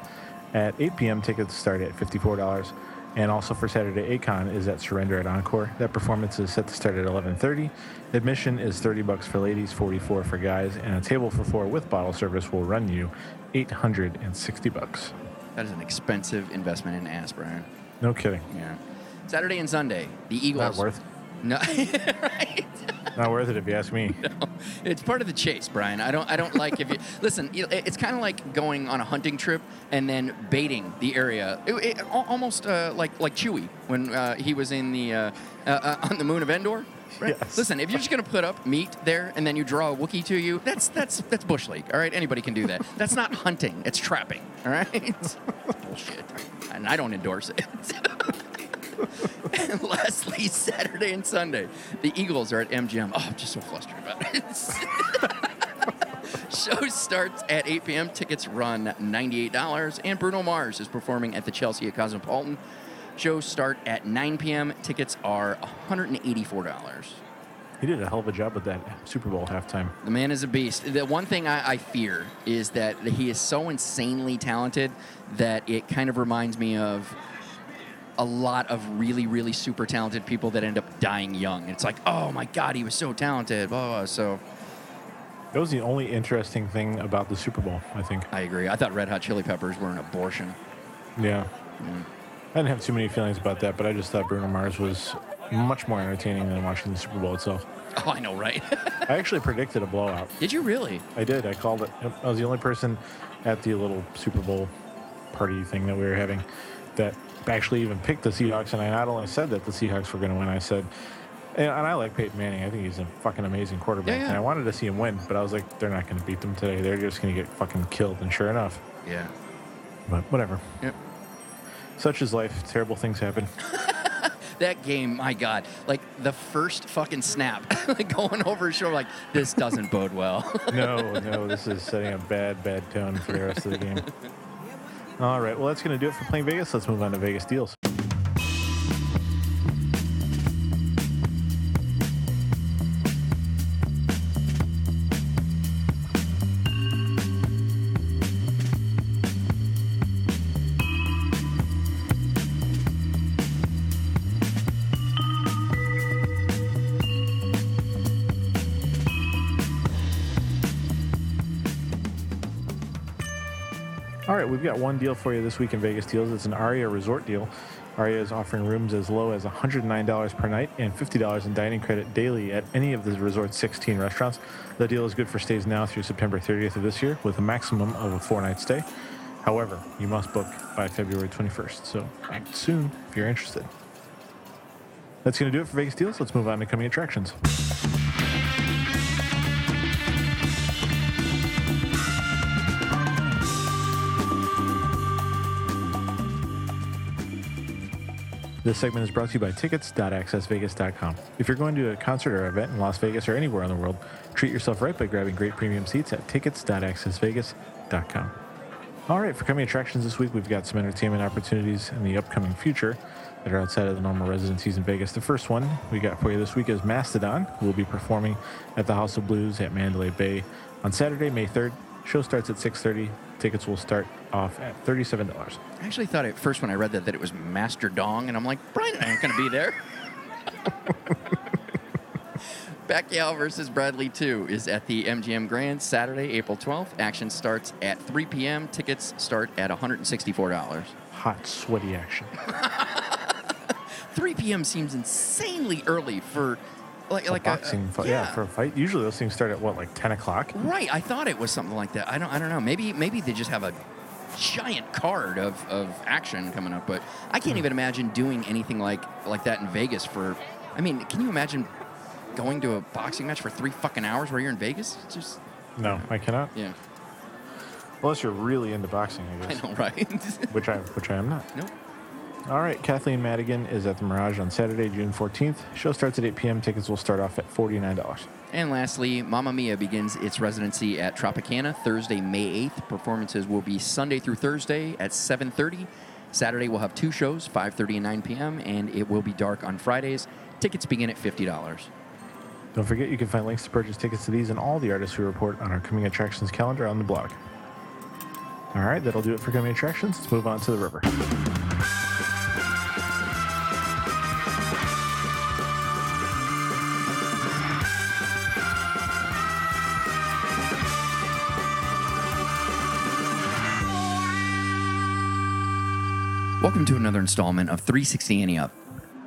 at 0.53 0.73
8 0.79 0.95
p.m. 0.97 1.21
Tickets 1.21 1.53
start 1.53 1.81
at 1.81 1.91
$54. 1.93 2.71
And 3.15 3.31
also 3.31 3.55
for 3.55 3.67
Saturday, 3.67 4.17
Akon 4.17 4.53
is 4.53 4.67
at 4.67 4.79
Surrender 4.79 5.19
at 5.19 5.25
Encore. 5.25 5.73
That 5.79 5.91
performance 5.91 6.39
is 6.39 6.53
set 6.53 6.67
to 6.67 6.73
start 6.73 6.95
at 6.95 7.05
11:30. 7.05 7.71
Admission 8.13 8.59
is 8.59 8.79
30 8.79 9.01
bucks 9.01 9.25
for 9.25 9.39
ladies, 9.39 9.73
44 9.73 10.23
for 10.23 10.38
guys, 10.38 10.75
and 10.75 10.93
a 10.93 11.01
table 11.01 11.31
for 11.31 11.43
four 11.43 11.65
with 11.65 11.89
bottle 11.89 12.13
service 12.13 12.51
will 12.51 12.63
run 12.63 12.88
you 12.88 13.09
860 13.55 14.69
bucks. 14.69 15.13
That 15.55 15.65
is 15.65 15.71
an 15.71 15.81
expensive 15.81 16.51
investment 16.51 16.97
in 16.97 17.07
ass, 17.07 17.31
Brian. 17.31 17.65
No 18.01 18.13
kidding. 18.13 18.41
Yeah. 18.55 18.75
Saturday 19.25 19.57
and 19.57 19.69
Sunday, 19.69 20.07
the 20.29 20.38
Eagles. 20.47 20.77
Not 20.77 20.85
worth. 20.85 21.03
No, 21.43 21.57
right. 22.21 22.65
Not 23.17 23.31
worth 23.31 23.49
it 23.49 23.57
if 23.57 23.67
you 23.67 23.73
ask 23.73 23.91
me. 23.91 24.13
It's 24.83 25.03
part 25.03 25.21
of 25.21 25.27
the 25.27 25.33
chase, 25.33 25.67
Brian. 25.67 26.01
I 26.01 26.11
don't. 26.11 26.29
I 26.29 26.35
don't 26.35 26.55
like 26.55 26.79
if 26.79 26.89
you 26.89 26.97
listen. 27.21 27.49
It's 27.53 27.97
kind 27.97 28.15
of 28.15 28.21
like 28.21 28.53
going 28.53 28.88
on 28.88 29.01
a 29.01 29.03
hunting 29.03 29.38
trip 29.38 29.61
and 29.91 30.09
then 30.09 30.35
baiting 30.49 30.93
the 30.99 31.15
area. 31.15 31.59
It, 31.65 31.73
it, 31.73 32.01
almost 32.11 32.65
uh, 32.65 32.93
like 32.95 33.19
like 33.19 33.35
Chewie 33.35 33.67
when 33.88 34.13
uh, 34.13 34.35
he 34.35 34.53
was 34.53 34.71
in 34.71 34.91
the 34.91 35.13
uh, 35.13 35.31
uh, 35.65 35.69
uh, 35.69 36.07
on 36.09 36.17
the 36.17 36.23
moon 36.23 36.41
of 36.41 36.49
Endor. 36.49 36.85
Right? 37.19 37.35
Yes. 37.39 37.57
Listen, 37.57 37.79
if 37.79 37.89
you're 37.89 37.99
just 37.99 38.09
gonna 38.09 38.23
put 38.23 38.43
up 38.43 38.65
meat 38.65 38.95
there 39.03 39.33
and 39.35 39.45
then 39.45 39.55
you 39.55 39.63
draw 39.63 39.91
a 39.91 39.95
Wookiee 39.95 40.25
to 40.25 40.38
you, 40.38 40.61
that's 40.63 40.88
that's 40.88 41.21
that's 41.29 41.43
bush 41.43 41.67
league. 41.67 41.85
All 41.93 41.99
right, 41.99 42.13
anybody 42.13 42.41
can 42.41 42.53
do 42.53 42.67
that. 42.67 42.81
That's 42.97 43.15
not 43.15 43.33
hunting. 43.33 43.83
It's 43.85 43.99
trapping. 43.99 44.41
All 44.65 44.71
right. 44.71 45.15
Bullshit, 45.85 46.25
and 46.71 46.88
I 46.88 46.95
don't 46.95 47.13
endorse 47.13 47.49
it. 47.49 47.65
And 49.53 49.81
lastly, 49.81 50.47
Saturday 50.47 51.13
and 51.13 51.25
Sunday, 51.25 51.67
the 52.01 52.11
Eagles 52.15 52.53
are 52.53 52.59
at 52.59 52.69
MGM. 52.69 53.11
Oh, 53.13 53.25
I'm 53.27 53.35
just 53.35 53.53
so 53.53 53.61
flustered 53.61 53.97
about 53.99 54.23
it. 54.35 54.43
Show 56.53 56.87
starts 56.89 57.43
at 57.49 57.67
8 57.67 57.85
p.m. 57.85 58.09
Tickets 58.09 58.47
run 58.47 58.93
$98. 58.99 59.99
And 60.03 60.19
Bruno 60.19 60.43
Mars 60.43 60.79
is 60.79 60.87
performing 60.87 61.35
at 61.35 61.45
the 61.45 61.51
Chelsea 61.51 61.87
at 61.87 61.95
Cosmopolitan. 61.95 62.57
Shows 63.15 63.45
start 63.45 63.77
at 63.85 64.05
9 64.05 64.37
p.m. 64.37 64.73
Tickets 64.83 65.17
are 65.23 65.57
$184. 65.89 67.05
He 67.79 67.85
did 67.85 68.01
a 68.01 68.09
hell 68.09 68.19
of 68.19 68.27
a 68.27 68.31
job 68.31 68.55
with 68.55 68.63
that 68.63 68.81
Super 69.07 69.29
Bowl 69.29 69.45
halftime. 69.45 69.89
The 70.03 70.11
man 70.11 70.31
is 70.31 70.43
a 70.43 70.47
beast. 70.47 70.91
The 70.91 71.05
one 71.05 71.25
thing 71.25 71.47
I, 71.47 71.71
I 71.71 71.77
fear 71.77 72.25
is 72.45 72.71
that 72.71 72.99
he 73.03 73.29
is 73.29 73.39
so 73.39 73.69
insanely 73.69 74.37
talented 74.37 74.91
that 75.35 75.67
it 75.69 75.87
kind 75.87 76.09
of 76.09 76.17
reminds 76.17 76.57
me 76.57 76.77
of 76.77 77.15
a 78.18 78.26
lot 78.26 78.68
of 78.70 78.99
really, 78.99 79.28
really 79.28 79.53
super 79.53 79.86
talented 79.86 80.26
people 80.26 80.51
that 80.51 80.63
end 80.63 80.78
up 80.78 80.99
dying 80.99 81.34
young. 81.36 81.70
It's 81.70 81.84
like, 81.84 81.97
oh 82.05 82.32
my 82.32 82.45
God, 82.45 82.76
he 82.76 82.84
was 82.84 82.95
so 82.95 83.13
talented. 83.13 83.70
Blah, 83.70 83.80
blah, 83.88 83.97
blah. 83.99 84.05
So 84.05 84.39
That 85.53 85.59
was 85.59 85.72
the 85.72 85.82
only 85.82 86.11
interesting 86.11 86.68
thing 86.68 86.99
about 86.99 87.30
the 87.30 87.36
Super 87.36 87.61
Bowl, 87.61 87.82
I 87.95 88.01
think. 88.01 88.24
I 88.34 88.41
agree. 88.41 88.68
I 88.68 88.76
thought 88.76 88.93
Red 88.93 89.09
Hot 89.09 89.22
Chili 89.22 89.43
Peppers 89.43 89.78
were 89.78 89.89
an 89.89 89.97
abortion. 89.97 90.53
Yeah. 91.20 91.47
I 91.82 92.59
didn't 92.59 92.68
have 92.70 92.82
too 92.82 92.93
many 92.93 93.07
feelings 93.07 93.38
about 93.38 93.59
that, 93.59 93.78
but 93.78 93.86
I 93.86 93.93
just 93.93 94.11
thought 94.11 94.28
Bruno 94.28 94.47
Mars 94.47 94.80
was 94.80 95.15
much 95.51 95.88
more 95.88 96.01
entertaining 96.01 96.49
than 96.49 96.63
watching 96.63 96.91
the 96.91 96.97
Super 96.99 97.20
Bowl 97.20 97.34
itself. 97.36 97.65
Oh, 98.05 98.11
I 98.11 98.20
know, 98.20 98.36
right? 98.36 98.61
I 99.09 99.18
actually 99.18 99.41
predicted 99.41 99.82
a 99.82 99.88
blowout. 99.88 100.30
Did 100.39 100.53
you 100.53 100.61
really? 100.61 101.01
I 101.15 101.24
did. 101.24 101.47
I 101.47 101.55
called 101.55 101.82
it. 101.82 101.89
I 102.22 102.30
was 102.30 102.38
the 102.38 102.43
only 102.43 102.59
person 102.59 102.95
at 103.43 103.63
the 103.63 103.74
little 103.74 104.03
Super 104.13 104.39
Bowl 104.41 104.70
party 105.34 105.63
thing 105.63 105.88
that 105.88 105.95
we 105.97 106.03
were 106.03 106.13
having 106.13 106.43
that 106.95 107.15
actually 107.49 107.81
even 107.81 107.99
picked 107.99 108.23
the 108.23 108.29
Seahawks. 108.29 108.73
And 108.73 108.81
I 108.81 108.89
not 108.89 109.07
only 109.07 109.27
said 109.27 109.49
that 109.51 109.65
the 109.65 109.71
Seahawks 109.71 110.11
were 110.13 110.19
going 110.19 110.31
to 110.31 110.37
win, 110.37 110.47
I 110.47 110.59
said, 110.59 110.85
and, 111.55 111.67
and 111.67 111.87
I 111.87 111.93
like 111.95 112.15
Peyton 112.15 112.37
Manning. 112.37 112.63
I 112.63 112.69
think 112.69 112.85
he's 112.85 112.99
a 112.99 113.05
fucking 113.21 113.45
amazing 113.45 113.79
quarterback. 113.79 114.15
Yeah, 114.15 114.21
yeah. 114.21 114.27
And 114.29 114.37
I 114.37 114.39
wanted 114.39 114.63
to 114.65 114.73
see 114.73 114.85
him 114.85 114.97
win, 114.97 115.19
but 115.27 115.35
I 115.35 115.41
was 115.41 115.53
like, 115.53 115.79
they're 115.79 115.89
not 115.89 116.05
going 116.07 116.19
to 116.19 116.25
beat 116.25 116.41
them 116.41 116.55
today. 116.55 116.81
They're 116.81 116.97
just 116.97 117.21
going 117.21 117.33
to 117.33 117.41
get 117.41 117.49
fucking 117.51 117.85
killed. 117.85 118.17
And 118.21 118.31
sure 118.31 118.49
enough, 118.49 118.79
Yeah. 119.07 119.27
but 120.09 120.23
whatever. 120.31 120.59
Yep. 120.83 120.95
Such 121.97 122.21
is 122.21 122.33
life. 122.33 122.67
Terrible 122.69 122.95
things 122.95 123.19
happen. 123.19 123.47
That 124.59 124.81
game, 124.81 125.17
my 125.17 125.33
God, 125.33 125.65
like 125.85 126.01
the 126.23 126.31
first 126.31 126.89
fucking 126.89 127.21
snap, 127.21 127.87
like 127.87 128.11
going 128.15 128.41
over 128.43 128.65
his 128.65 128.75
shoulder, 128.75 128.95
like 128.95 129.05
this 129.31 129.53
doesn't 129.53 129.91
bode 129.91 130.13
well. 130.13 130.51
no, 130.73 131.19
no, 131.19 131.45
this 131.47 131.67
is 131.67 131.83
setting 131.83 132.13
a 132.13 132.17
bad, 132.17 132.63
bad 132.63 132.89
tone 132.89 133.17
for 133.17 133.33
the 133.33 133.45
rest 133.45 133.67
of 133.67 133.73
the 133.73 133.77
game. 133.77 133.99
All 135.20 135.41
right, 135.41 135.57
well, 135.57 135.70
that's 135.70 135.82
going 135.82 135.97
to 135.97 136.03
do 136.03 136.09
it 136.09 136.15
for 136.15 136.26
playing 136.26 136.45
Vegas. 136.45 136.74
Let's 136.74 136.88
move 136.88 137.01
on 137.01 137.11
to 137.11 137.18
Vegas 137.18 137.43
deals. 137.43 137.76
Got 164.68 164.78
one 164.78 164.97
deal 164.97 165.15
for 165.15 165.34
you 165.34 165.41
this 165.41 165.59
week 165.59 165.74
in 165.74 165.80
Vegas 165.80 166.05
deals. 166.05 166.30
It's 166.30 166.45
an 166.45 166.53
Aria 166.53 166.89
Resort 166.89 167.26
deal. 167.26 167.47
Aria 167.95 168.22
is 168.22 168.34
offering 168.34 168.65
rooms 168.65 168.93
as 168.93 169.09
low 169.09 169.32
as 169.32 169.45
$109 169.45 170.38
per 170.38 170.47
night 170.49 170.70
and 170.78 170.93
$50 170.93 171.45
in 171.45 171.53
dining 171.53 171.80
credit 171.80 172.13
daily 172.13 172.51
at 172.51 172.65
any 172.74 172.91
of 172.91 173.05
the 173.05 173.11
resort's 173.18 173.57
16 173.57 173.97
restaurants. 173.97 174.39
The 174.78 174.86
deal 174.86 175.05
is 175.05 175.13
good 175.13 175.30
for 175.30 175.39
stays 175.39 175.65
now 175.65 175.86
through 175.86 176.03
September 176.03 176.38
30th 176.38 176.76
of 176.76 176.84
this 176.84 177.01
year 177.01 177.18
with 177.24 177.38
a 177.38 177.41
maximum 177.41 177.95
of 177.95 178.11
a 178.11 178.20
four 178.20 178.41
night 178.41 178.59
stay. 178.59 178.84
However, 179.43 179.82
you 180.01 180.07
must 180.09 180.34
book 180.34 180.47
by 180.76 180.89
February 180.89 181.30
21st, 181.30 181.86
so 181.86 182.09
act 182.30 182.53
soon 182.53 182.91
if 183.09 183.15
you're 183.15 183.30
interested. 183.30 183.65
That's 185.24 185.39
going 185.39 185.49
to 185.49 185.57
do 185.57 185.61
it 185.61 185.68
for 185.70 185.78
Vegas 185.78 185.95
deals. 185.95 186.20
Let's 186.20 186.36
move 186.36 186.49
on 186.49 186.59
to 186.59 186.65
coming 186.65 186.88
attractions. 186.88 187.32
This 198.68 198.80
segment 198.80 199.03
is 199.05 199.11
brought 199.11 199.30
to 199.30 199.36
you 199.36 199.39
by 199.39 199.51
tickets.accessvegas.com. 199.51 201.15
If 201.39 201.47
you're 201.47 201.55
going 201.55 201.74
to 201.76 201.91
a 201.91 201.95
concert 201.95 202.34
or 202.34 202.47
event 202.47 202.74
in 202.74 202.80
Las 202.80 202.97
Vegas 202.97 203.30
or 203.30 203.38
anywhere 203.38 203.63
in 203.63 203.70
the 203.70 203.78
world, 203.78 203.95
treat 204.34 204.51
yourself 204.51 204.82
right 204.82 204.97
by 204.97 205.05
grabbing 205.05 205.36
great 205.36 205.55
premium 205.55 205.86
seats 205.86 206.11
at 206.11 206.28
tickets.accessvegas.com. 206.28 208.32
All 209.07 209.22
right, 209.22 209.34
for 209.34 209.45
coming 209.45 209.63
attractions 209.63 210.03
this 210.03 210.20
week, 210.20 210.34
we've 210.34 210.49
got 210.49 210.68
some 210.68 210.80
entertainment 210.80 211.24
opportunities 211.24 211.91
in 211.91 212.03
the 212.03 212.18
upcoming 212.18 212.53
future 212.55 212.97
that 213.45 213.53
are 213.53 213.59
outside 213.59 213.88
of 213.88 213.95
the 213.95 214.01
normal 214.01 214.28
residencies 214.28 214.76
in 214.76 214.84
Vegas. 214.84 215.13
The 215.13 215.22
first 215.22 215.49
one 215.49 215.65
we 215.89 216.01
got 216.01 216.20
for 216.20 216.30
you 216.30 216.38
this 216.38 216.55
week 216.55 216.68
is 216.68 216.84
Mastodon, 216.84 217.45
who 217.61 217.68
will 217.68 217.74
be 217.74 217.86
performing 217.86 218.36
at 218.76 218.86
the 218.86 218.95
House 218.95 219.15
of 219.15 219.28
Blues 219.28 219.61
at 219.61 219.72
Mandalay 219.72 220.09
Bay 220.09 220.43
on 220.84 220.91
Saturday, 220.91 221.30
May 221.30 221.45
3rd. 221.45 221.72
Show 222.07 222.21
starts 222.21 222.49
at 222.49 222.55
6:30. 222.55 223.09
Tickets 223.37 223.67
will 223.67 223.75
start 223.75 224.07
off 224.31 224.59
at 224.61 224.85
$37. 224.85 225.29
I 225.81 225.85
actually 225.85 226.05
thought 226.05 226.25
at 226.25 226.39
first 226.39 226.61
when 226.61 226.71
I 226.71 226.75
read 226.75 226.93
that 226.93 227.05
that 227.05 227.13
it 227.13 227.19
was 227.19 227.33
Master 227.33 227.89
Dong, 227.89 228.29
and 228.29 228.37
I'm 228.37 228.45
like, 228.45 228.59
Brian 228.73 228.95
I 228.97 229.11
ain't 229.11 229.21
going 229.21 229.33
to 229.33 229.37
be 229.37 229.49
there. 229.49 229.75
Pacquiao 232.87 233.37
versus 233.37 233.69
Bradley 233.69 234.07
2 234.07 234.47
is 234.49 234.69
at 234.69 234.87
the 234.87 235.03
MGM 235.03 235.49
Grand 235.49 235.81
Saturday, 235.81 236.31
April 236.31 236.57
12th. 236.57 236.97
Action 236.97 237.29
starts 237.29 237.73
at 237.81 238.01
3 238.01 238.25
p.m. 238.25 238.69
Tickets 238.69 239.13
start 239.17 239.49
at 239.57 239.69
$164. 239.69 240.83
Hot, 241.11 241.45
sweaty 241.45 241.95
action. 241.95 242.25
3 244.13 244.33
p.m. 244.33 244.63
seems 244.63 244.95
insanely 244.95 245.83
early 245.85 246.21
for 246.21 246.57
like 247.09 247.27
A 247.27 247.31
like 247.31 247.43
boxing 247.43 247.87
a, 247.89 247.91
fight. 247.93 248.07
Yeah. 248.07 248.25
for 248.33 248.43
a 248.43 248.47
fight. 248.47 248.75
Usually 248.75 249.03
those 249.03 249.17
things 249.17 249.33
start 249.33 249.51
at 249.51 249.61
what, 249.61 249.77
like 249.77 249.93
10 249.93 250.11
o'clock? 250.11 250.51
Right, 250.55 250.93
I 250.93 250.99
thought 250.99 251.27
it 251.27 251.37
was 251.37 251.51
something 251.51 251.75
like 251.75 251.93
that. 251.93 252.09
I 252.11 252.17
don't, 252.17 252.31
I 252.31 252.39
don't 252.39 252.49
know. 252.49 252.59
Maybe, 252.59 252.93
maybe 252.93 253.21
they 253.21 253.33
just 253.33 253.49
have 253.49 253.63
a 253.63 253.73
giant 254.37 254.93
card 254.93 255.39
of, 255.39 255.67
of 255.69 255.93
action 256.05 256.51
coming 256.51 256.73
up. 256.73 256.87
But 256.87 257.01
I 257.31 257.39
can't 257.39 257.53
hmm. 257.53 257.59
even 257.59 257.71
imagine 257.71 258.09
doing 258.09 258.45
anything 258.45 258.79
like 258.79 259.03
like 259.25 259.43
that 259.45 259.61
in 259.61 259.67
Vegas. 259.67 260.05
For, 260.05 260.35
I 260.75 260.81
mean, 260.81 261.05
can 261.05 261.21
you 261.21 261.29
imagine 261.29 261.67
going 262.35 262.61
to 262.61 262.75
a 262.75 262.81
boxing 262.81 263.27
match 263.27 263.41
for 263.41 263.49
three 263.49 263.71
fucking 263.71 264.05
hours 264.05 264.31
where 264.31 264.39
you're 264.39 264.51
in 264.51 264.57
Vegas? 264.57 264.97
It's 265.05 265.15
just, 265.15 265.39
No, 265.77 265.99
I 266.09 266.17
cannot. 266.17 266.49
yeah, 266.55 266.73
Unless 268.01 268.23
you're 268.23 268.31
really 268.31 268.73
into 268.73 268.87
boxing, 268.87 269.25
I 269.27 269.47
guess. 269.47 269.63
I 269.63 269.67
know, 269.67 269.73
right? 269.77 270.53
Which 270.53 270.69
I 270.69 270.77
which 270.77 271.09
I 271.09 271.15
am 271.15 271.29
not. 271.29 271.57
nope. 271.57 271.69
All 272.49 272.61
right, 272.61 272.81
Kathleen 272.81 273.21
Madigan 273.21 273.65
is 273.65 273.85
at 273.85 273.97
the 273.97 274.05
Mirage 274.05 274.39
on 274.39 274.49
Saturday, 274.49 274.87
June 274.87 275.11
14th. 275.11 275.57
Show 275.75 275.91
starts 275.91 276.17
at 276.17 276.23
8 276.23 276.35
p.m. 276.37 276.61
Tickets 276.61 276.87
will 276.87 276.95
start 276.95 277.19
off 277.19 277.37
at 277.37 277.53
$49. 277.53 278.21
And 278.53 278.71
lastly, 278.71 279.21
Mamma 279.21 279.51
Mia 279.51 279.75
begins 279.75 280.15
its 280.15 280.39
residency 280.39 281.01
at 281.01 281.17
Tropicana 281.17 281.75
Thursday, 281.83 282.21
May 282.21 282.69
8th. 282.69 282.87
Performances 282.87 283.45
will 283.45 283.59
be 283.59 283.77
Sunday 283.77 284.19
through 284.19 284.35
Thursday 284.35 284.95
at 284.97 285.11
7:30. 285.11 285.87
Saturday 286.31 286.69
we'll 286.69 286.79
have 286.79 286.95
two 286.95 287.11
shows, 287.11 287.49
5:30 287.49 287.95
and 287.95 288.03
9 288.03 288.21
p.m., 288.21 288.61
and 288.65 288.95
it 288.95 289.09
will 289.09 289.21
be 289.21 289.33
dark 289.33 289.65
on 289.65 289.77
Fridays. 289.77 290.25
Tickets 290.61 290.85
begin 290.85 291.09
at 291.09 291.17
$50. 291.17 291.81
Don't 292.73 292.85
forget 292.85 293.09
you 293.09 293.17
can 293.17 293.27
find 293.27 293.45
links 293.45 293.65
to 293.65 293.69
purchase 293.69 293.97
tickets 293.97 294.23
to 294.23 294.31
these 294.31 294.51
and 294.51 294.57
all 294.57 294.79
the 294.79 294.93
artists 294.93 295.17
we 295.17 295.25
report 295.25 295.59
on 295.59 295.73
our 295.73 295.81
coming 295.81 296.05
attractions 296.05 296.49
calendar 296.49 296.87
on 296.87 296.97
the 296.97 297.03
blog. 297.03 297.29
All 298.73 298.83
right, 298.83 299.03
that'll 299.03 299.21
do 299.21 299.33
it 299.33 299.41
for 299.41 299.51
coming 299.51 299.73
attractions. 299.73 300.17
Let's 300.17 300.31
move 300.31 300.47
on 300.47 300.61
to 300.61 300.71
the 300.71 300.77
river. 300.77 301.01
Welcome 316.63 316.85
to 316.85 316.95
another 316.95 317.19
installment 317.19 317.69
of 317.69 317.81
360 317.81 318.41
Ante 318.41 318.57
Up. 318.57 318.71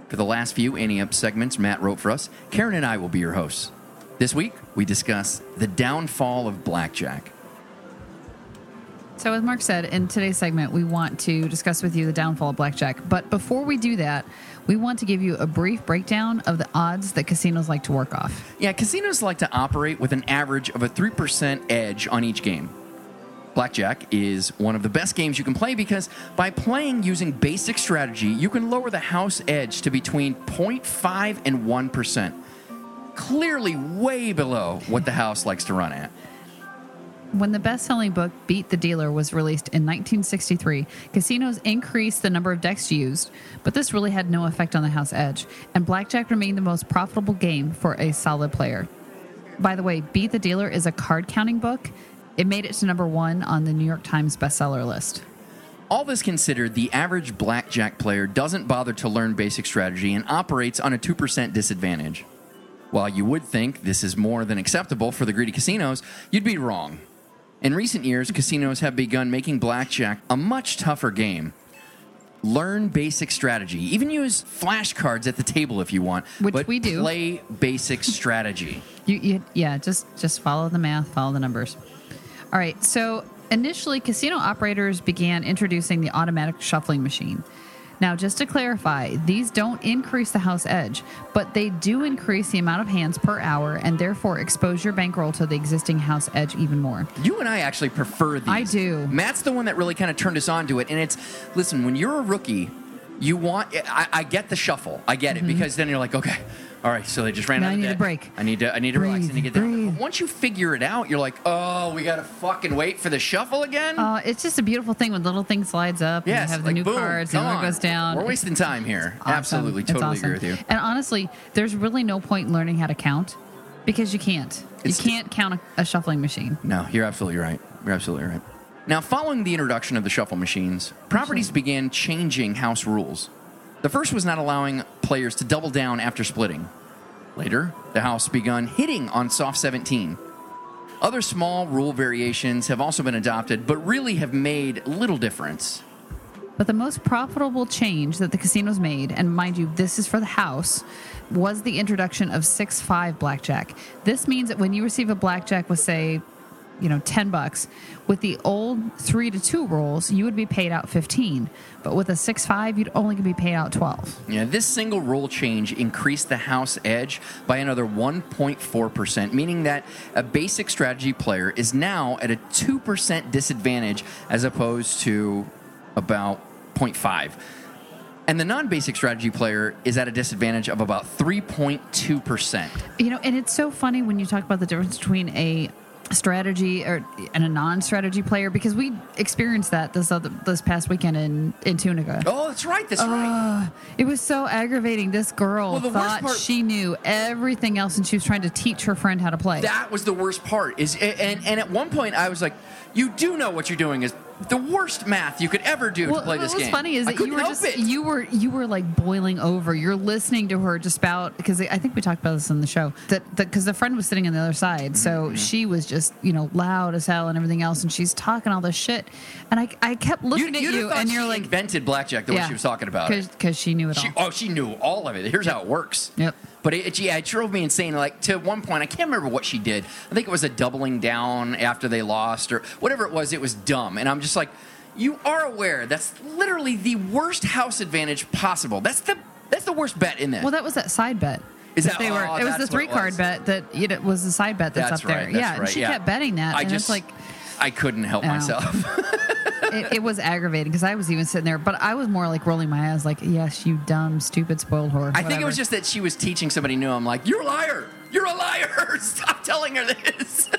For 0.08 0.16
the 0.16 0.24
last 0.24 0.52
few 0.52 0.76
Ante 0.76 1.00
Up 1.00 1.14
segments 1.14 1.60
Matt 1.60 1.80
wrote 1.80 2.00
for 2.00 2.10
us, 2.10 2.28
Karen 2.50 2.74
and 2.74 2.84
I 2.84 2.96
will 2.96 3.08
be 3.08 3.20
your 3.20 3.34
hosts. 3.34 3.70
This 4.18 4.34
week, 4.34 4.52
we 4.74 4.84
discuss 4.84 5.40
the 5.56 5.68
downfall 5.68 6.48
of 6.48 6.64
blackjack. 6.64 7.30
So, 9.16 9.32
as 9.32 9.44
Mark 9.44 9.62
said, 9.62 9.84
in 9.84 10.08
today's 10.08 10.38
segment, 10.38 10.72
we 10.72 10.82
want 10.82 11.20
to 11.20 11.48
discuss 11.48 11.84
with 11.84 11.94
you 11.94 12.04
the 12.04 12.12
downfall 12.12 12.50
of 12.50 12.56
blackjack. 12.56 13.08
But 13.08 13.30
before 13.30 13.62
we 13.62 13.76
do 13.76 13.94
that, 13.96 14.26
we 14.66 14.74
want 14.74 14.98
to 14.98 15.04
give 15.04 15.22
you 15.22 15.36
a 15.36 15.46
brief 15.46 15.86
breakdown 15.86 16.40
of 16.40 16.58
the 16.58 16.68
odds 16.74 17.12
that 17.12 17.28
casinos 17.28 17.68
like 17.68 17.84
to 17.84 17.92
work 17.92 18.12
off. 18.12 18.56
Yeah, 18.58 18.72
casinos 18.72 19.22
like 19.22 19.38
to 19.38 19.52
operate 19.52 20.00
with 20.00 20.12
an 20.12 20.24
average 20.24 20.70
of 20.70 20.82
a 20.82 20.88
3% 20.88 21.70
edge 21.70 22.08
on 22.08 22.24
each 22.24 22.42
game. 22.42 22.70
Blackjack 23.55 24.12
is 24.12 24.51
one 24.59 24.76
of 24.76 24.82
the 24.82 24.88
best 24.88 25.14
games 25.14 25.38
you 25.38 25.44
can 25.44 25.55
play 25.55 25.74
because 25.74 26.09
by 26.36 26.51
playing 26.51 27.03
using 27.03 27.32
basic 27.32 27.78
strategy, 27.78 28.28
you 28.28 28.48
can 28.48 28.70
lower 28.70 28.90
the 28.90 28.98
house 28.98 29.42
edge 29.48 29.82
to 29.82 29.90
between 29.90 30.34
0.5 30.34 31.40
and 31.44 31.66
1%. 31.66 32.42
Clearly, 33.16 33.76
way 33.76 34.32
below 34.32 34.80
what 34.86 35.05
the 35.05 35.12
house 35.12 35.44
likes 35.44 35.64
to 35.64 35.74
run 35.74 35.92
at. 35.92 36.11
When 37.32 37.53
the 37.53 37.61
best 37.61 37.86
selling 37.86 38.11
book 38.11 38.32
Beat 38.48 38.70
the 38.70 38.76
Dealer 38.76 39.12
was 39.12 39.32
released 39.32 39.68
in 39.68 39.86
1963, 39.86 40.86
casinos 41.12 41.59
increased 41.59 42.22
the 42.22 42.30
number 42.30 42.51
of 42.51 42.61
decks 42.61 42.90
used, 42.90 43.30
but 43.62 43.72
this 43.72 43.94
really 43.94 44.11
had 44.11 44.30
no 44.30 44.46
effect 44.46 44.74
on 44.74 44.82
the 44.82 44.88
house 44.88 45.12
edge, 45.12 45.46
and 45.74 45.86
blackjack 45.86 46.30
remained 46.30 46.59
the 46.59 46.62
most 46.62 46.88
profitable 46.88 47.34
game 47.34 47.70
for 47.70 47.94
a 47.94 48.12
solid 48.12 48.53
player. 48.53 48.88
By 49.61 49.76
the 49.76 49.82
way, 49.84 50.01
Beat 50.01 50.32
the 50.32 50.40
Dealer 50.40 50.68
is 50.68 50.86
a 50.86 50.92
card 50.92 51.28
counting 51.28 51.59
book. 51.59 51.90
It 52.41 52.47
made 52.47 52.64
it 52.64 52.72
to 52.72 52.86
number 52.86 53.07
one 53.07 53.43
on 53.43 53.64
the 53.64 53.72
New 53.74 53.84
York 53.84 54.03
Times 54.03 54.34
bestseller 54.34 54.86
list. 54.86 55.22
All 55.91 56.07
this 56.07 56.22
considered, 56.22 56.74
the 56.74 56.91
average 56.91 57.36
blackjack 57.36 57.99
player 57.99 58.26
doesn't 58.26 58.66
bother 58.66 58.95
to 58.95 59.11
learn 59.11 59.34
basic 59.34 59.66
strategy 59.66 60.14
and 60.14 60.24
operates 60.26 60.80
on 60.80 60.95
a 60.95 60.99
2% 60.99 61.53
disadvantage. 61.53 62.24
While 62.93 63.11
you 63.11 63.26
would 63.26 63.43
think 63.43 63.82
this 63.82 64.03
is 64.03 64.16
more 64.16 64.47
than 64.47 64.57
acceptable 64.57 65.12
for 65.12 65.26
the 65.26 65.34
greedy 65.34 65.53
casinos, 65.53 66.03
you'd 66.30 66.43
be 66.43 66.57
wrong. 66.57 67.01
In 67.61 67.74
recent 67.74 68.07
years, 68.07 68.30
casinos 68.30 68.80
have 68.80 68.97
begun 68.97 69.30
making 69.30 69.59
blackjack 69.59 70.22
a 70.30 70.36
much 70.36 70.78
tougher 70.78 71.11
game. 71.11 71.53
Learn 72.43 72.88
basic 72.88 73.30
strategy. 73.30 73.80
Even 73.95 74.09
use 74.09 74.43
flashcards 74.43 75.26
at 75.26 75.36
the 75.36 75.43
table 75.43 75.82
if 75.82 75.93
you 75.93 76.01
want. 76.01 76.24
Which 76.41 76.55
but 76.55 76.66
we 76.66 76.78
do. 76.78 77.03
Play 77.03 77.43
basic 77.61 78.03
strategy. 78.03 78.82
You, 79.05 79.16
you, 79.16 79.45
yeah, 79.53 79.76
just 79.76 80.07
just 80.16 80.41
follow 80.41 80.70
the 80.70 80.78
math, 80.78 81.09
follow 81.09 81.34
the 81.34 81.41
numbers. 81.41 81.76
All 82.53 82.59
right. 82.59 82.82
So 82.84 83.24
initially, 83.51 84.01
casino 84.01 84.36
operators 84.36 85.01
began 85.01 85.44
introducing 85.44 86.01
the 86.01 86.11
automatic 86.11 86.61
shuffling 86.61 87.03
machine. 87.03 87.42
Now, 88.01 88.16
just 88.16 88.38
to 88.38 88.46
clarify, 88.46 89.16
these 89.26 89.51
don't 89.51 89.82
increase 89.84 90.30
the 90.30 90.38
house 90.38 90.64
edge, 90.64 91.03
but 91.34 91.53
they 91.53 91.68
do 91.68 92.03
increase 92.03 92.51
the 92.51 92.59
amount 92.59 92.80
of 92.80 92.88
hands 92.88 93.18
per 93.18 93.38
hour 93.40 93.76
and 93.76 93.98
therefore 93.98 94.38
expose 94.38 94.82
your 94.82 94.94
bankroll 94.94 95.32
to 95.32 95.44
the 95.44 95.55
existing 95.55 95.98
house 95.98 96.30
edge 96.32 96.57
even 96.57 96.80
more. 96.80 97.07
You 97.22 97.40
and 97.40 97.48
I 97.48 97.59
actually 97.59 97.90
prefer 97.90 98.40
these. 98.40 98.48
I 98.48 98.62
do. 98.62 99.07
Matt's 99.09 99.42
the 99.42 99.53
one 99.53 99.66
that 99.66 99.76
really 99.76 99.94
kind 99.94 100.11
of 100.11 100.16
turned 100.16 100.38
us 100.38 100.48
on 100.48 100.66
to 100.68 100.78
it. 100.78 100.88
And 100.88 100.98
it's, 100.98 101.18
listen, 101.55 101.84
when 101.84 101.94
you're 101.94 102.18
a 102.18 102.22
rookie, 102.22 102.70
you 103.20 103.36
want, 103.36 103.68
I, 103.86 104.08
I 104.12 104.22
get 104.24 104.48
the 104.48 104.56
shuffle. 104.56 105.00
I 105.06 105.14
get 105.16 105.36
it 105.36 105.46
because 105.46 105.76
then 105.76 105.88
you're 105.88 105.98
like, 105.98 106.14
okay, 106.14 106.36
all 106.82 106.90
right, 106.90 107.06
so 107.06 107.22
they 107.22 107.32
just 107.32 107.48
ran 107.48 107.60
Mm-hmm. 107.60 107.62
Now 107.62 107.66
out 107.68 107.70
I 107.70 107.74
of 107.74 107.80
need 107.80 107.90
a 107.90 107.96
break. 107.96 108.30
I 108.38 108.42
need 108.42 108.58
to, 108.60 108.74
I 108.74 108.78
need 108.78 108.92
to 108.92 109.00
relax. 109.00 109.24
I 109.24 109.26
need 109.28 109.34
to 109.34 109.40
get 109.42 109.52
down. 109.54 109.90
But 109.90 110.00
once 110.00 110.18
you 110.20 110.26
figure 110.26 110.74
it 110.74 110.82
out, 110.82 111.10
you're 111.10 111.18
like, 111.18 111.34
oh, 111.44 111.92
we 111.94 112.02
got 112.02 112.16
to 112.16 112.24
fucking 112.24 112.74
wait 112.74 112.98
for 112.98 113.10
the 113.10 113.18
shuffle 113.18 113.62
again? 113.62 113.98
Uh, 113.98 114.22
it's 114.24 114.42
just 114.42 114.58
a 114.58 114.62
beautiful 114.62 114.94
thing 114.94 115.12
when 115.12 115.22
the 115.22 115.28
little 115.28 115.44
thing 115.44 115.64
slides 115.64 116.00
up 116.00 116.24
and 116.24 116.30
yes, 116.34 116.48
you 116.48 116.52
have 116.54 116.62
the 116.62 116.68
like, 116.68 116.74
new 116.74 116.84
boom, 116.84 116.96
cards 116.96 117.30
come 117.32 117.44
and 117.46 117.56
on. 117.58 117.62
it 117.62 117.68
goes 117.68 117.78
down. 117.78 118.16
We're 118.16 118.24
wasting 118.24 118.54
time 118.54 118.84
here. 118.86 119.14
Awesome. 119.20 119.32
Absolutely, 119.34 119.84
totally 119.84 120.04
awesome. 120.06 120.24
agree 120.32 120.32
with 120.48 120.58
you. 120.58 120.64
And 120.68 120.78
honestly, 120.80 121.28
there's 121.52 121.76
really 121.76 122.02
no 122.02 122.18
point 122.20 122.48
in 122.48 122.54
learning 122.54 122.78
how 122.78 122.86
to 122.86 122.94
count 122.94 123.36
because 123.84 124.12
you 124.14 124.18
can't. 124.18 124.52
It's- 124.82 125.04
you 125.04 125.10
can't 125.10 125.30
count 125.30 125.54
a, 125.76 125.82
a 125.82 125.84
shuffling 125.84 126.22
machine. 126.22 126.56
No, 126.62 126.86
you're 126.90 127.04
absolutely 127.04 127.38
right. 127.38 127.60
You're 127.84 127.94
absolutely 127.94 128.26
right. 128.28 128.40
Now, 128.86 129.02
following 129.02 129.44
the 129.44 129.52
introduction 129.52 129.96
of 129.98 130.04
the 130.04 130.10
shuffle 130.10 130.38
machines, 130.38 130.94
properties 131.10 131.50
began 131.50 131.90
changing 131.90 132.56
house 132.56 132.86
rules. 132.86 133.28
The 133.82 133.90
first 133.90 134.12
was 134.12 134.24
not 134.24 134.38
allowing 134.38 134.84
players 135.02 135.34
to 135.36 135.44
double 135.44 135.68
down 135.68 136.00
after 136.00 136.24
splitting. 136.24 136.68
Later, 137.36 137.74
the 137.92 138.00
house 138.00 138.28
begun 138.28 138.66
hitting 138.66 139.10
on 139.10 139.28
soft 139.28 139.58
17. 139.58 140.16
Other 141.02 141.20
small 141.20 141.66
rule 141.66 141.92
variations 141.92 142.68
have 142.68 142.80
also 142.80 143.02
been 143.02 143.14
adopted, 143.14 143.66
but 143.66 143.76
really 143.78 144.16
have 144.16 144.32
made 144.32 144.86
little 144.86 145.18
difference. 145.18 145.82
But 146.56 146.66
the 146.66 146.72
most 146.72 147.04
profitable 147.04 147.66
change 147.66 148.18
that 148.18 148.32
the 148.32 148.38
casinos 148.38 148.78
made, 148.78 149.12
and 149.12 149.34
mind 149.34 149.56
you, 149.56 149.70
this 149.76 149.98
is 149.98 150.06
for 150.06 150.20
the 150.20 150.26
house, 150.26 150.84
was 151.30 151.62
the 151.62 151.78
introduction 151.78 152.30
of 152.30 152.44
6 152.44 152.80
5 152.80 153.18
blackjack. 153.18 153.74
This 154.04 154.26
means 154.26 154.48
that 154.48 154.58
when 154.58 154.72
you 154.72 154.82
receive 154.82 155.10
a 155.10 155.14
blackjack 155.14 155.70
with, 155.70 155.80
say, 155.80 156.20
you 156.80 156.88
know, 156.88 157.00
10 157.00 157.30
bucks. 157.30 157.68
With 158.06 158.20
the 158.20 158.38
old 158.44 158.92
3 158.98 159.30
to 159.30 159.40
2 159.40 159.66
rolls, 159.66 160.10
you 160.10 160.24
would 160.24 160.36
be 160.36 160.46
paid 160.46 160.72
out 160.72 160.88
15. 160.88 161.50
But 161.82 161.94
with 161.94 162.08
a 162.08 162.16
6 162.16 162.46
5, 162.46 162.78
you'd 162.78 162.90
only 162.94 163.14
be 163.16 163.34
paid 163.34 163.54
out 163.54 163.72
12. 163.72 164.20
Yeah, 164.28 164.44
this 164.44 164.66
single 164.66 165.00
rule 165.00 165.28
change 165.28 165.72
increased 165.72 166.28
the 166.28 166.36
house 166.36 166.78
edge 166.84 167.20
by 167.46 167.58
another 167.58 167.84
1.4%, 167.84 169.32
meaning 169.32 169.62
that 169.64 169.84
a 170.14 170.22
basic 170.22 170.70
strategy 170.70 171.12
player 171.12 171.50
is 171.50 171.72
now 171.72 172.18
at 172.20 172.30
a 172.30 172.36
2% 172.36 173.30
disadvantage 173.30 174.04
as 174.28 174.44
opposed 174.44 175.00
to 175.00 175.46
about 175.96 176.40
0.5. 176.74 177.32
And 178.26 178.38
the 178.38 178.44
non-basic 178.44 178.94
strategy 178.94 179.30
player 179.30 179.74
is 179.84 179.98
at 179.98 180.06
a 180.06 180.12
disadvantage 180.12 180.68
of 180.68 180.80
about 180.80 181.04
3.2%. 181.18 182.68
You 183.00 183.10
know, 183.10 183.18
and 183.24 183.34
it's 183.36 183.52
so 183.52 183.72
funny 183.72 184.02
when 184.02 184.20
you 184.20 184.26
talk 184.26 184.44
about 184.44 184.60
the 184.60 184.66
difference 184.66 184.98
between 184.98 185.30
a 185.30 185.68
strategy 186.12 186.84
or 186.84 187.04
and 187.34 187.44
a 187.44 187.48
non-strategy 187.48 188.22
player 188.22 188.50
because 188.50 188.74
we 188.74 188.92
experienced 189.16 189.70
that 189.70 189.92
this 189.92 190.11
other 190.11 190.28
this 190.44 190.61
past 190.61 190.88
weekend 190.88 191.16
in 191.16 191.54
in 191.64 191.76
Tunica. 191.76 192.22
Oh, 192.26 192.48
that's 192.48 192.64
right. 192.64 192.88
That's 192.88 193.02
right. 193.02 193.66
Uh, 193.66 193.70
it 193.98 194.04
was 194.04 194.20
so 194.20 194.46
aggravating. 194.46 195.11
This 195.11 195.32
girl 195.32 195.72
Well, 195.80 195.92
thought 195.92 196.22
part- 196.22 196.36
she 196.36 196.62
knew 196.62 196.96
everything 197.04 197.78
else, 197.78 197.96
and 197.96 198.06
she 198.06 198.16
was 198.16 198.24
trying 198.24 198.42
to 198.42 198.50
teach 198.50 198.84
her 198.84 198.94
friend 198.94 199.20
how 199.20 199.30
to 199.30 199.38
play. 199.38 199.61
That 199.61 199.90
was 199.90 200.04
the 200.04 200.12
worst 200.12 200.44
part. 200.44 200.80
Is 200.80 200.96
and 201.00 201.46
and 201.46 201.61
at 201.61 201.70
one 201.70 201.90
point 201.90 202.14
I 202.14 202.28
was 202.28 202.42
like, 202.42 202.54
"You 202.92 203.11
do 203.11 203.36
know 203.36 203.50
what 203.50 203.70
you're 203.70 203.76
doing 203.76 204.02
is 204.02 204.12
the 204.49 204.57
worst 204.57 205.07
math 205.07 205.41
you 205.41 205.49
could 205.49 205.61
ever 205.62 205.91
do 205.91 206.11
well, 206.11 206.20
to 206.20 206.24
play 206.26 206.38
this 206.38 206.53
what 206.53 206.61
was 206.62 206.70
funny 206.70 206.97
is 206.97 207.07
that 207.07 207.18
you 207.18 207.32
were 207.34 207.41
just 207.41 207.64
it. 207.64 207.78
you 207.78 208.03
were 208.03 208.22
you 208.24 208.51
were 208.51 208.66
like 208.66 208.97
boiling 208.97 209.38
over. 209.38 209.74
You're 209.74 209.97
listening 209.97 210.49
to 210.49 210.59
her 210.61 210.78
just 210.78 210.97
about 210.99 211.36
because 211.36 211.61
I 211.61 211.78
think 211.78 211.95
we 211.95 212.01
talked 212.03 212.20
about 212.20 212.34
this 212.34 212.51
in 212.51 212.61
the 212.61 212.66
show 212.66 212.93
that 213.09 213.36
because 213.36 213.64
the 213.64 213.74
friend 213.74 213.97
was 213.97 214.07
sitting 214.07 214.26
on 214.26 214.32
the 214.32 214.38
other 214.38 214.53
side, 214.53 214.97
so 214.97 215.11
Mm-hmm. 215.26 215.34
she 215.36 215.66
was 215.66 215.84
just 215.86 216.14
you 216.22 216.32
know 216.32 216.49
loud 216.55 216.95
as 216.95 217.07
hell 217.07 217.28
and 217.28 217.36
everything 217.36 217.62
else, 217.62 217.82
and 217.82 217.93
she's 217.93 218.14
talking 218.14 218.53
all 218.53 218.61
this 218.61 218.74
shit, 218.76 219.07
and 219.51 219.61
I 219.61 219.68
I 219.82 219.95
kept 219.95 220.24
looking 220.24 220.55
at 220.57 220.62
you'd 220.62 220.74
have 220.74 220.82
you, 220.82 220.91
and 220.91 221.11
you're 221.11 221.26
like 221.26 221.43
invented 221.43 221.84
blackjack 221.84 222.26
the 222.26 222.32
way 222.34 222.45
she 222.47 222.53
was 222.55 222.62
talking 222.62 222.88
about 222.88 223.11
it. 223.11 223.28
because 223.30 223.59
she 223.59 223.74
knew 223.74 223.91
it 223.91 223.97
She, 223.97 224.09
all. 224.16 224.28
oh, 224.28 224.30
she 224.30 224.49
knew 224.49 224.72
all 224.74 225.07
of 225.09 225.16
it. 225.16 225.30
Here's 225.30 225.47
how 225.47 225.61
it 225.61 225.66
works. 225.66 226.12
Yep. 226.16 226.34
But 226.62 226.74
it, 226.74 226.86
it- 226.86 226.98
yeah, 226.98 227.16
it 227.16 227.24
drove 227.24 227.52
me 227.52 227.62
insane. 227.62 227.94
Like 227.94 228.20
to 228.22 228.36
one 228.38 228.62
point, 228.62 228.82
I 228.82 228.86
can't 228.86 229.08
remember 229.08 229.28
what 229.28 229.44
she 229.44 229.58
did. 229.58 229.84
I 230.11 230.14
think 230.14 230.26
it 230.26 230.30
was 230.30 230.44
a 230.44 230.48
doubling 230.48 231.00
down 231.00 231.54
after 231.54 231.88
they 231.88 232.02
lost 232.02 232.52
or 232.52 232.61
whatever 232.80 233.04
it 233.04 233.12
was. 233.12 233.32
It 233.32 233.40
was 233.40 233.54
dumb, 233.54 233.98
and 233.98 234.08
I'm 234.08 234.20
just 234.20 234.36
like, 234.36 234.50
you 234.96 235.18
are 235.24 235.44
aware 235.44 235.86
that's 235.86 236.12
literally 236.36 236.76
the 236.76 236.96
worst 236.96 237.44
house 237.44 237.80
advantage 237.80 238.30
possible. 238.32 238.80
That's 238.80 239.00
the 239.00 239.16
that's 239.48 239.64
the 239.64 239.72
worst 239.72 239.98
bet 239.98 240.20
in 240.20 240.30
this. 240.30 240.42
Well, 240.42 240.52
that 240.52 240.62
was 240.64 240.74
that 240.74 240.90
side 240.90 241.18
bet. 241.18 241.42
Is 241.76 241.84
that- 241.84 241.98
they 241.98 242.11
were? 242.11 242.26
oh, 242.28 242.36
it 242.36 242.44
was 242.44 242.56
the 242.58 242.66
three 242.66 242.86
card 242.88 243.16
bet 243.16 243.46
that 243.46 243.64
it 243.74 244.02
was 244.02 244.24
the 244.24 244.32
side 244.32 244.58
bet 244.58 244.74
that's, 244.74 244.90
that's 244.90 245.02
up 245.02 245.08
there. 245.08 245.16
right. 245.24 245.32
That's 245.32 245.36
yeah, 245.36 245.50
right. 245.52 245.61
and 245.61 245.68
she 245.68 245.80
yeah. 245.80 245.92
kept 245.92 246.06
betting 246.06 246.34
that, 246.36 246.56
I 246.56 246.62
and 246.62 246.70
just 246.70 246.84
it's 246.84 246.90
like 246.90 247.04
I 247.58 247.70
couldn't 247.70 248.04
help 248.04 248.24
myself. 248.24 248.64
it, 249.62 249.94
it 249.94 250.02
was 250.02 250.18
aggravating 250.18 250.70
because 250.70 250.82
I 250.82 250.94
was 250.94 251.11
even 251.11 251.24
sitting 251.24 251.44
there, 251.44 251.58
but 251.58 251.80
I 251.80 251.94
was 251.94 252.08
more 252.08 252.28
like 252.28 252.46
rolling 252.46 252.68
my 252.68 252.92
eyes, 252.92 253.04
like, 253.04 253.18
"Yes, 253.22 253.66
you 253.66 253.78
dumb, 253.86 254.20
stupid, 254.20 254.61
spoiled 254.61 254.92
whore." 254.92 255.12
I 255.14 255.22
think 255.22 255.40
it 255.40 255.44
was 255.44 255.56
just 255.56 255.70
that 255.70 255.86
she 255.86 256.00
was 256.00 256.16
teaching 256.16 256.50
somebody 256.50 256.76
new. 256.76 256.90
I'm 256.90 257.04
like, 257.04 257.26
you're 257.26 257.42
a 257.42 257.46
liar. 257.46 257.88
You're 258.11 258.26
a 258.26 258.34
liar. 258.34 258.96
Stop 259.00 259.44
telling 259.44 259.76
her 259.76 259.84
this. 259.84 260.50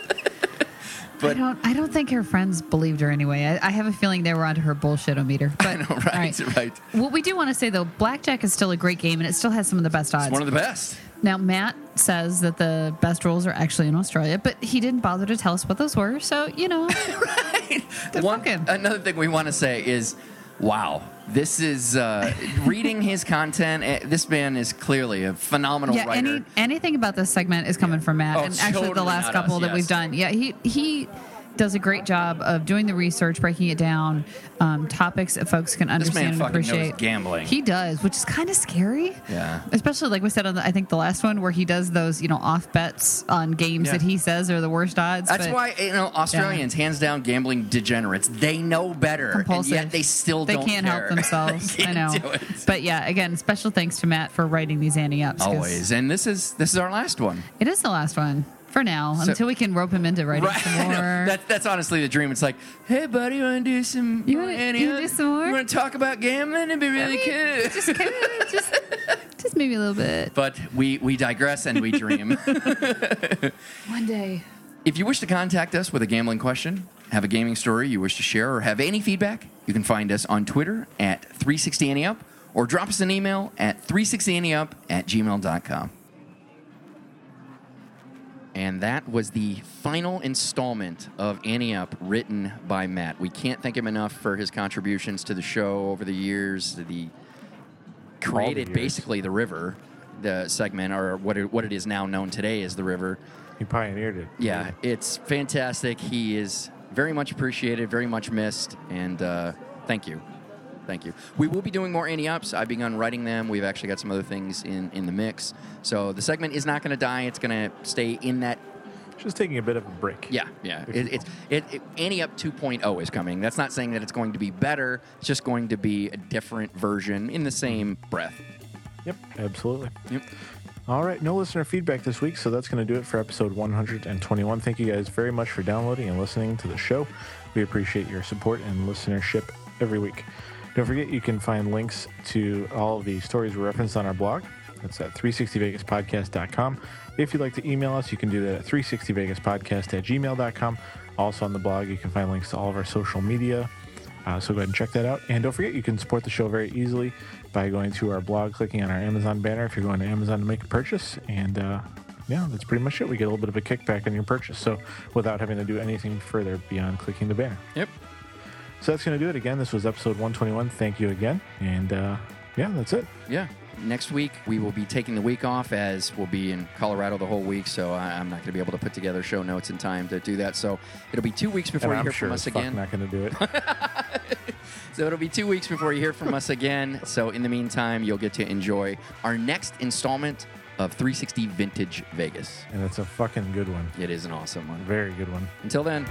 I 1.24 1.34
don't. 1.34 1.60
I 1.64 1.74
don't 1.74 1.92
think 1.94 2.10
her 2.10 2.24
friends 2.24 2.62
believed 2.62 3.00
her 3.02 3.12
anyway. 3.12 3.46
I, 3.46 3.68
I 3.68 3.72
have 3.72 3.86
a 3.86 3.92
feeling 3.94 4.24
they 4.24 4.34
were 4.34 4.46
onto 4.46 4.62
her 4.62 4.74
bullshit 4.74 5.24
meter. 5.26 5.52
But 5.58 5.68
I 5.68 5.76
know, 5.76 5.86
all 5.90 5.98
right, 5.98 6.56
right. 6.56 6.78
What 6.94 7.12
we 7.12 7.22
do 7.22 7.36
want 7.36 7.50
to 7.50 7.54
say 7.54 7.70
though, 7.70 7.86
blackjack 7.86 8.44
is 8.44 8.54
still 8.54 8.72
a 8.72 8.78
great 8.78 9.00
game, 9.00 9.20
and 9.20 9.28
it 9.30 9.34
still 9.34 9.52
has 9.52 9.68
some 9.68 9.78
of 9.78 9.84
the 9.84 9.90
best 9.90 10.16
odds. 10.16 10.28
It's 10.28 10.32
one 10.32 10.42
of 10.42 10.48
the 10.48 10.58
best. 10.58 10.98
Now, 11.24 11.38
Matt 11.38 11.76
says 11.96 12.42
that 12.42 12.58
the 12.58 12.96
best 13.02 13.26
rolls 13.26 13.46
are 13.46 13.52
actually 13.52 13.88
in 13.88 13.96
Australia, 13.96 14.38
but 14.38 14.62
he 14.64 14.80
didn't 14.80 15.02
bother 15.02 15.26
to 15.26 15.38
tell 15.38 15.54
us 15.54 15.68
what 15.68 15.78
those 15.78 15.96
were. 15.96 16.20
So 16.20 16.48
you 16.56 16.68
know, 16.68 16.88
right. 17.22 17.82
One, 18.22 18.42
another 18.48 19.00
thing 19.00 19.16
we 19.16 19.28
want 19.28 19.48
to 19.48 19.52
say 19.52 19.86
is, 19.86 20.16
wow, 20.60 21.02
this 21.28 21.60
is 21.60 21.96
uh, 21.96 22.34
reading 22.66 23.02
his 23.02 23.24
content. 23.24 23.84
eh, 23.84 24.00
This 24.04 24.28
man 24.30 24.58
is 24.58 24.74
clearly 24.74 25.24
a 25.26 25.34
phenomenal 25.34 25.96
yeah. 25.96 26.06
writer. 26.06 26.28
Any 26.28 26.44
anything 26.58 26.96
about 26.96 27.16
this 27.16 27.30
segment 27.30 27.68
is 27.68 27.78
coming 27.78 28.00
from 28.00 28.18
Matt, 28.18 28.38
Oh, 28.38 28.44
and 28.44 28.58
actually 28.60 28.94
the 28.94 29.04
last 29.04 29.32
couple 29.32 29.56
us, 29.56 29.62
that 29.62 29.68
yes. 29.68 29.76
we've 29.76 29.88
done. 29.88 30.14
Yeah, 30.14 30.30
he 30.30 30.56
he 30.64 31.08
does 31.58 31.76
a 31.76 31.80
great 31.80 32.06
job 32.06 32.42
of 32.42 32.66
doing 32.66 32.86
the 32.86 32.96
research, 32.96 33.40
breaking 33.42 33.68
it 33.70 33.78
down, 33.78 34.26
um, 34.60 34.88
topics 34.88 35.36
that 35.36 35.48
folks 35.50 35.76
can 35.76 35.88
This 35.88 36.14
man 36.14 36.26
understand 36.28 36.34
and 36.34 36.42
appreciate. 36.42 36.98
gambling. 36.98 37.46
He 37.48 37.62
does, 37.62 38.02
which 38.04 38.16
is 38.16 38.26
kind 38.26 38.50
of 38.50 38.56
scary. 38.56 39.16
Yeah. 39.30 39.62
Especially 39.72 40.10
like 40.10 40.24
we 40.24 40.30
said 40.30 40.46
on 40.46 40.56
the, 40.56 40.66
I 40.66 40.72
think 40.72 40.90
the 40.90 40.98
last 40.98 41.24
one 41.24 41.42
where 41.42 41.52
he 41.52 41.66
does 41.66 41.92
those 41.92 42.22
you 42.22 42.28
know 42.28 42.38
off 42.38 42.72
bets 42.72 43.24
on 43.30 43.52
games 43.52 43.88
Yeah. 43.88 43.94
that 43.94 44.02
he 44.02 44.18
says 44.18 44.50
are 44.50 44.62
the 44.62 44.70
worst 44.70 44.98
odds. 45.00 45.30
That's 45.30 45.48
but 45.48 45.54
why 45.54 45.74
you 45.80 45.92
know 45.94 46.08
Australians, 46.16 46.74
hands 46.74 47.00
down, 47.00 47.22
gambling 47.22 47.64
degenerates. 47.66 48.28
They 48.28 48.58
know 48.60 48.94
better, 48.94 49.32
compulsive. 49.32 49.74
and 49.74 49.84
yet 49.86 49.92
they 49.92 50.02
still 50.04 50.46
they 50.46 50.54
don't. 50.54 50.62
They 50.66 50.72
can't 50.72 50.86
care. 50.86 51.00
help 51.00 51.10
themselves. 51.10 51.76
They 51.76 51.84
I 51.84 51.94
can't 51.94 52.24
know. 52.24 52.34
But 52.66 52.82
yeah, 52.84 53.08
again, 53.08 53.36
special 53.38 53.72
thanks 53.72 54.00
to 54.02 54.08
Matt 54.08 54.32
for 54.32 54.46
writing 54.48 54.80
these 54.80 54.96
ante 54.98 55.24
ups. 55.24 55.42
Always, 55.42 55.92
and 55.92 56.10
this 56.10 56.28
is 56.28 56.54
this 56.54 56.72
is 56.72 56.78
our 56.78 56.92
last 56.92 57.20
one. 57.20 57.44
It 57.60 57.68
is 57.68 57.82
the 57.82 57.90
last 57.90 58.16
one 58.18 58.46
for 58.72 58.84
now 58.84 59.14
So- 59.16 59.30
until 59.32 59.48
we 59.48 59.56
can 59.56 59.74
rope 59.74 59.92
him 59.92 60.06
into 60.06 60.26
writing 60.26 60.46
Right. 60.46 60.60
some 60.62 60.74
I 60.74 60.84
more. 60.86 60.94
That's 61.28 61.44
that's 61.46 61.66
honestly 61.66 62.02
the 62.02 62.10
dream. 62.10 62.32
It's 62.32 62.42
like, 62.42 62.56
hey 62.88 63.06
buddy, 63.06 63.38
you 63.38 63.44
want 63.44 63.64
to 63.66 63.70
do 63.72 63.84
some? 63.84 64.24
You 64.26 64.38
wanna- 64.40 64.54
any 64.54 64.80
you 64.80 64.88
wanna 64.88 65.00
other- 65.00 65.08
do 65.08 65.14
some 65.14 65.26
more? 65.28 65.46
You 65.46 65.52
want 65.54 65.70
to 65.70 65.76
talk 65.76 65.96
about 65.96 66.20
gambling? 66.20 66.64
It'd 66.70 66.80
be 66.80 66.90
really 66.90 67.18
cool. 67.18 67.70
just, 67.72 67.88
just, 68.52 68.74
just 69.38 69.56
maybe 69.56 69.76
a 69.76 69.80
little 69.80 69.94
bit. 69.94 70.34
But 70.34 70.60
we 70.76 70.98
we 70.98 71.18
digress 71.18 71.66
and 71.66 71.80
we 71.82 71.92
dream. 71.92 72.32
One 73.88 74.06
day. 74.06 74.44
if 74.86 74.98
you 74.98 75.06
wish 75.06 75.20
to 75.20 75.28
contact 75.28 75.76
us 75.76 75.92
with 75.94 76.02
a 76.02 76.08
gambling 76.08 76.40
question, 76.40 76.88
have 77.12 77.24
a 77.24 77.28
gaming 77.28 77.56
story 77.56 77.88
you 77.90 78.00
wish 78.02 78.16
to 78.18 78.24
share, 78.24 78.54
or 78.56 78.62
have 78.62 78.80
any 78.80 79.00
feedback, 79.00 79.48
you 79.66 79.74
can 79.74 79.84
find 79.84 80.12
us 80.12 80.26
on 80.26 80.46
Twitter 80.46 80.88
at 81.00 81.28
360anteup 81.38 82.18
or 82.54 82.66
drop 82.66 82.90
us 82.90 83.00
an 83.00 83.12
email 83.12 83.52
at 83.58 83.86
360anteup 83.88 84.72
at 84.90 85.06
gmail.com. 85.08 85.90
And 88.54 88.82
that 88.82 89.10
was 89.10 89.32
the 89.32 89.56
final 89.82 90.20
installment 90.20 91.10
of 91.18 91.40
Ante 91.46 91.74
Up 91.74 91.96
written 92.02 92.52
by 92.68 92.86
Matt. 92.88 93.20
We 93.20 93.30
can't 93.30 93.62
thank 93.62 93.78
him 93.78 93.88
enough 93.88 94.12
for 94.12 94.36
his 94.36 94.52
contributions 94.52 95.24
to 95.26 95.34
the 95.34 95.42
show 95.42 95.90
over 95.90 96.04
the 96.04 96.14
years. 96.14 96.76
The 96.76 97.08
created 98.20 98.68
years. 98.70 98.76
basically 98.76 99.22
the 99.22 99.32
river, 99.32 99.76
the 100.22 100.48
segment, 100.48 100.94
or 100.94 101.18
what 101.18 101.38
it, 101.38 101.52
what 101.52 101.66
it 101.66 101.72
is 101.72 101.88
now 101.88 102.06
known 102.06 102.30
today 102.30 102.62
as 102.64 102.76
the 102.76 102.84
river. 102.84 103.18
He 103.58 103.66
pioneered 103.66 104.18
it. 104.18 104.28
Yeah, 104.40 104.72
it's 104.82 105.18
fantastic. 105.18 106.00
He 106.00 106.38
is 106.38 106.70
very 106.92 107.14
much 107.14 107.32
appreciated, 107.32 107.90
very 107.90 108.08
much 108.08 108.32
missed, 108.32 108.76
and 108.90 109.22
uh, 109.22 109.54
thank 109.88 110.08
you. 110.08 110.22
Thank 110.88 111.06
you. 111.06 111.14
We 111.38 111.48
will 111.48 111.62
be 111.62 111.72
doing 111.72 111.92
more 111.92 112.08
Ante 112.08 112.28
Ups. 112.28 112.54
I've 112.54 112.68
begun 112.68 112.96
writing 112.96 113.24
them. 113.24 113.48
We've 113.48 113.64
actually 113.64 113.90
got 113.90 114.00
some 114.00 114.12
other 114.12 114.24
things 114.24 114.64
in, 114.64 114.92
in 114.94 115.06
the 115.06 115.12
mix. 115.12 115.54
So 115.82 116.12
the 116.12 116.22
segment 116.22 116.54
is 116.54 116.66
not 116.66 116.82
going 116.82 116.92
to 116.92 116.98
die. 116.98 117.24
It's 117.24 117.40
going 117.40 117.70
to 117.70 117.72
stay 117.84 118.20
in 118.22 118.42
that. 118.42 118.60
Just 119.18 119.38
taking 119.38 119.60
a 119.60 119.62
bit 119.62 119.76
of 119.76 119.86
a 119.86 119.90
break. 119.90 120.28
Yeah, 120.32 120.48
yeah. 120.64 120.84
It, 120.88 121.14
it's 121.14 121.26
it, 121.50 121.64
it, 121.72 121.82
Ante 121.98 122.24
Up 122.24 122.36
2.0 122.38 123.02
is 123.02 123.10
coming. 123.12 123.40
That's 123.40 123.58
not 123.58 123.72
saying 123.72 123.92
that 123.92 124.02
it's 124.02 124.12
going 124.12 124.34
to 124.34 124.40
be 124.40 124.50
better. 124.50 125.02
It's 125.20 125.28
just 125.28 125.44
going 125.44 125.68
to 125.70 125.78
be 125.78 126.10
a 126.10 126.18
different 126.18 126.76
version 126.76 127.30
in 127.30 127.44
the 127.44 127.52
same 127.52 127.98
breath. 128.10 128.42
Yep, 129.06 129.16
absolutely. 129.38 129.90
Yep. 130.10 130.24
All 130.88 131.04
right, 131.04 131.22
no 131.22 131.36
listener 131.36 131.64
feedback 131.64 132.02
this 132.02 132.22
week, 132.22 132.38
so 132.38 132.50
that's 132.50 132.68
going 132.68 132.86
to 132.86 132.94
do 132.94 133.00
it 133.00 133.06
for 133.06 133.20
episode 133.20 133.54
121. 133.54 134.60
Thank 134.60 134.80
you 134.80 134.92
guys 134.92 135.08
very 135.10 135.32
much 135.32 135.52
for 135.52 135.62
downloading 135.62 136.10
and 136.10 136.20
listening 136.20 136.58
to 136.58 136.68
the 136.68 136.78
show. 136.78 137.08
We 137.54 137.62
appreciate 137.62 138.10
your 138.10 138.24
support 138.24 138.62
and 138.62 138.90
listenership 138.90 139.50
every 139.80 140.00
week. 140.00 140.26
Don't 140.76 140.86
forget, 140.86 141.10
you 141.10 141.22
can 141.22 141.40
find 141.40 141.72
links 141.72 142.08
to 142.28 142.68
all 142.74 143.00
the 143.02 143.20
stories 143.20 143.56
we 143.56 143.64
referenced 143.64 143.98
on 143.98 144.06
our 144.06 144.14
blog. 144.14 144.44
That's 144.82 145.00
at 145.02 145.14
360vegaspodcast.com. 145.14 146.82
If 147.18 147.34
you'd 147.34 147.40
like 147.40 147.54
to 147.56 147.70
email 147.70 147.94
us, 147.94 148.12
you 148.12 148.18
can 148.18 148.30
do 148.30 148.42
that 148.46 148.60
at 148.60 148.66
360vegaspodcast 148.66 149.94
at 149.94 150.04
gmail.com. 150.06 150.78
Also 151.18 151.46
on 151.46 151.54
the 151.54 151.60
blog, 151.60 151.88
you 151.88 151.98
can 151.98 152.10
find 152.10 152.32
links 152.32 152.52
to 152.52 152.58
all 152.58 152.70
of 152.70 152.76
our 152.76 152.86
social 152.86 153.22
media. 153.22 153.70
Uh, 154.26 154.40
so 154.40 154.54
go 154.54 154.60
ahead 154.60 154.70
and 154.70 154.76
check 154.76 154.92
that 154.92 155.06
out. 155.06 155.22
And 155.30 155.44
don't 155.44 155.52
forget, 155.52 155.74
you 155.74 155.84
can 155.84 155.98
support 155.98 156.24
the 156.24 156.30
show 156.30 156.48
very 156.48 156.70
easily 156.72 157.12
by 157.54 157.70
going 157.70 157.92
to 157.94 158.12
our 158.12 158.22
blog, 158.22 158.54
clicking 158.54 158.84
on 158.84 158.90
our 158.90 158.98
Amazon 158.98 159.42
banner 159.42 159.66
if 159.66 159.76
you're 159.76 159.86
going 159.86 160.00
to 160.00 160.06
Amazon 160.06 160.40
to 160.40 160.46
make 160.46 160.64
a 160.64 160.68
purchase. 160.68 161.18
And 161.28 161.60
uh, 161.60 161.82
yeah, 162.28 162.48
that's 162.50 162.64
pretty 162.64 162.84
much 162.84 163.02
it. 163.02 163.10
We 163.10 163.18
get 163.18 163.26
a 163.26 163.30
little 163.30 163.46
bit 163.46 163.50
of 163.50 163.58
a 163.58 163.62
kickback 163.62 164.08
on 164.08 164.14
your 164.14 164.24
purchase. 164.24 164.58
So 164.58 164.78
without 165.14 165.40
having 165.40 165.58
to 165.58 165.66
do 165.66 165.80
anything 165.80 166.20
further 166.20 166.62
beyond 166.70 167.00
clicking 167.00 167.28
the 167.28 167.36
banner. 167.36 167.58
Yep. 167.76 167.90
So 168.82 168.92
that's 168.92 169.04
going 169.04 169.18
to 169.18 169.24
do 169.24 169.30
it 169.30 169.36
again. 169.36 169.58
This 169.60 169.72
was 169.74 169.86
episode 169.86 170.12
121. 170.18 170.70
Thank 170.70 171.00
you 171.00 171.10
again. 171.10 171.40
And 171.60 171.94
uh, 171.94 172.18
yeah, 172.58 172.70
that's 172.74 172.94
it. 172.94 173.06
Yeah. 173.30 173.48
Next 173.84 174.12
week, 174.12 174.32
we 174.48 174.60
will 174.60 174.72
be 174.72 174.86
taking 174.86 175.16
the 175.16 175.22
week 175.22 175.46
off 175.46 175.72
as 175.72 176.16
we'll 176.18 176.28
be 176.28 176.52
in 176.52 176.68
Colorado 176.78 177.18
the 177.18 177.26
whole 177.26 177.42
week. 177.42 177.68
So 177.68 177.94
I- 177.94 178.20
I'm 178.20 178.30
not 178.30 178.38
going 178.38 178.48
to 178.48 178.52
be 178.52 178.60
able 178.60 178.72
to 178.74 178.78
put 178.78 178.94
together 178.94 179.24
show 179.24 179.44
notes 179.44 179.70
in 179.70 179.78
time 179.78 180.08
to 180.10 180.20
do 180.20 180.36
that. 180.38 180.56
So 180.56 180.78
it'll 181.12 181.24
be 181.24 181.32
two 181.32 181.50
weeks 181.50 181.70
before 181.72 181.94
and 181.94 181.98
you 181.98 182.00
I'm 182.00 182.06
hear 182.06 182.12
sure 182.12 182.28
from 182.30 182.34
us 182.34 182.48
again. 182.48 182.68
I'm 182.68 182.76
not 182.76 182.92
going 182.92 183.08
to 183.10 183.18
do 183.18 183.26
it. 183.26 183.34
So 184.94 185.08
it'll 185.08 185.18
be 185.18 185.30
two 185.30 185.48
weeks 185.48 185.68
before 185.68 185.94
you 185.94 186.02
hear 186.02 186.12
from 186.12 186.34
us 186.34 186.50
again. 186.50 187.00
So 187.06 187.30
in 187.30 187.44
the 187.44 187.50
meantime, 187.50 188.04
you'll 188.04 188.18
get 188.18 188.34
to 188.34 188.46
enjoy 188.48 188.98
our 189.24 189.38
next 189.38 189.74
installment 189.80 190.48
of 190.80 190.92
360 190.92 191.48
Vintage 191.48 192.04
Vegas. 192.12 192.64
And 192.74 192.84
it's 192.84 193.00
a 193.00 193.06
fucking 193.06 193.54
good 193.54 193.70
one. 193.70 193.90
It 193.98 194.10
is 194.10 194.26
an 194.26 194.34
awesome 194.34 194.68
one. 194.68 194.80
Very 194.84 195.14
good 195.14 195.32
one. 195.32 195.48
Until 195.64 195.84
then. 195.84 196.06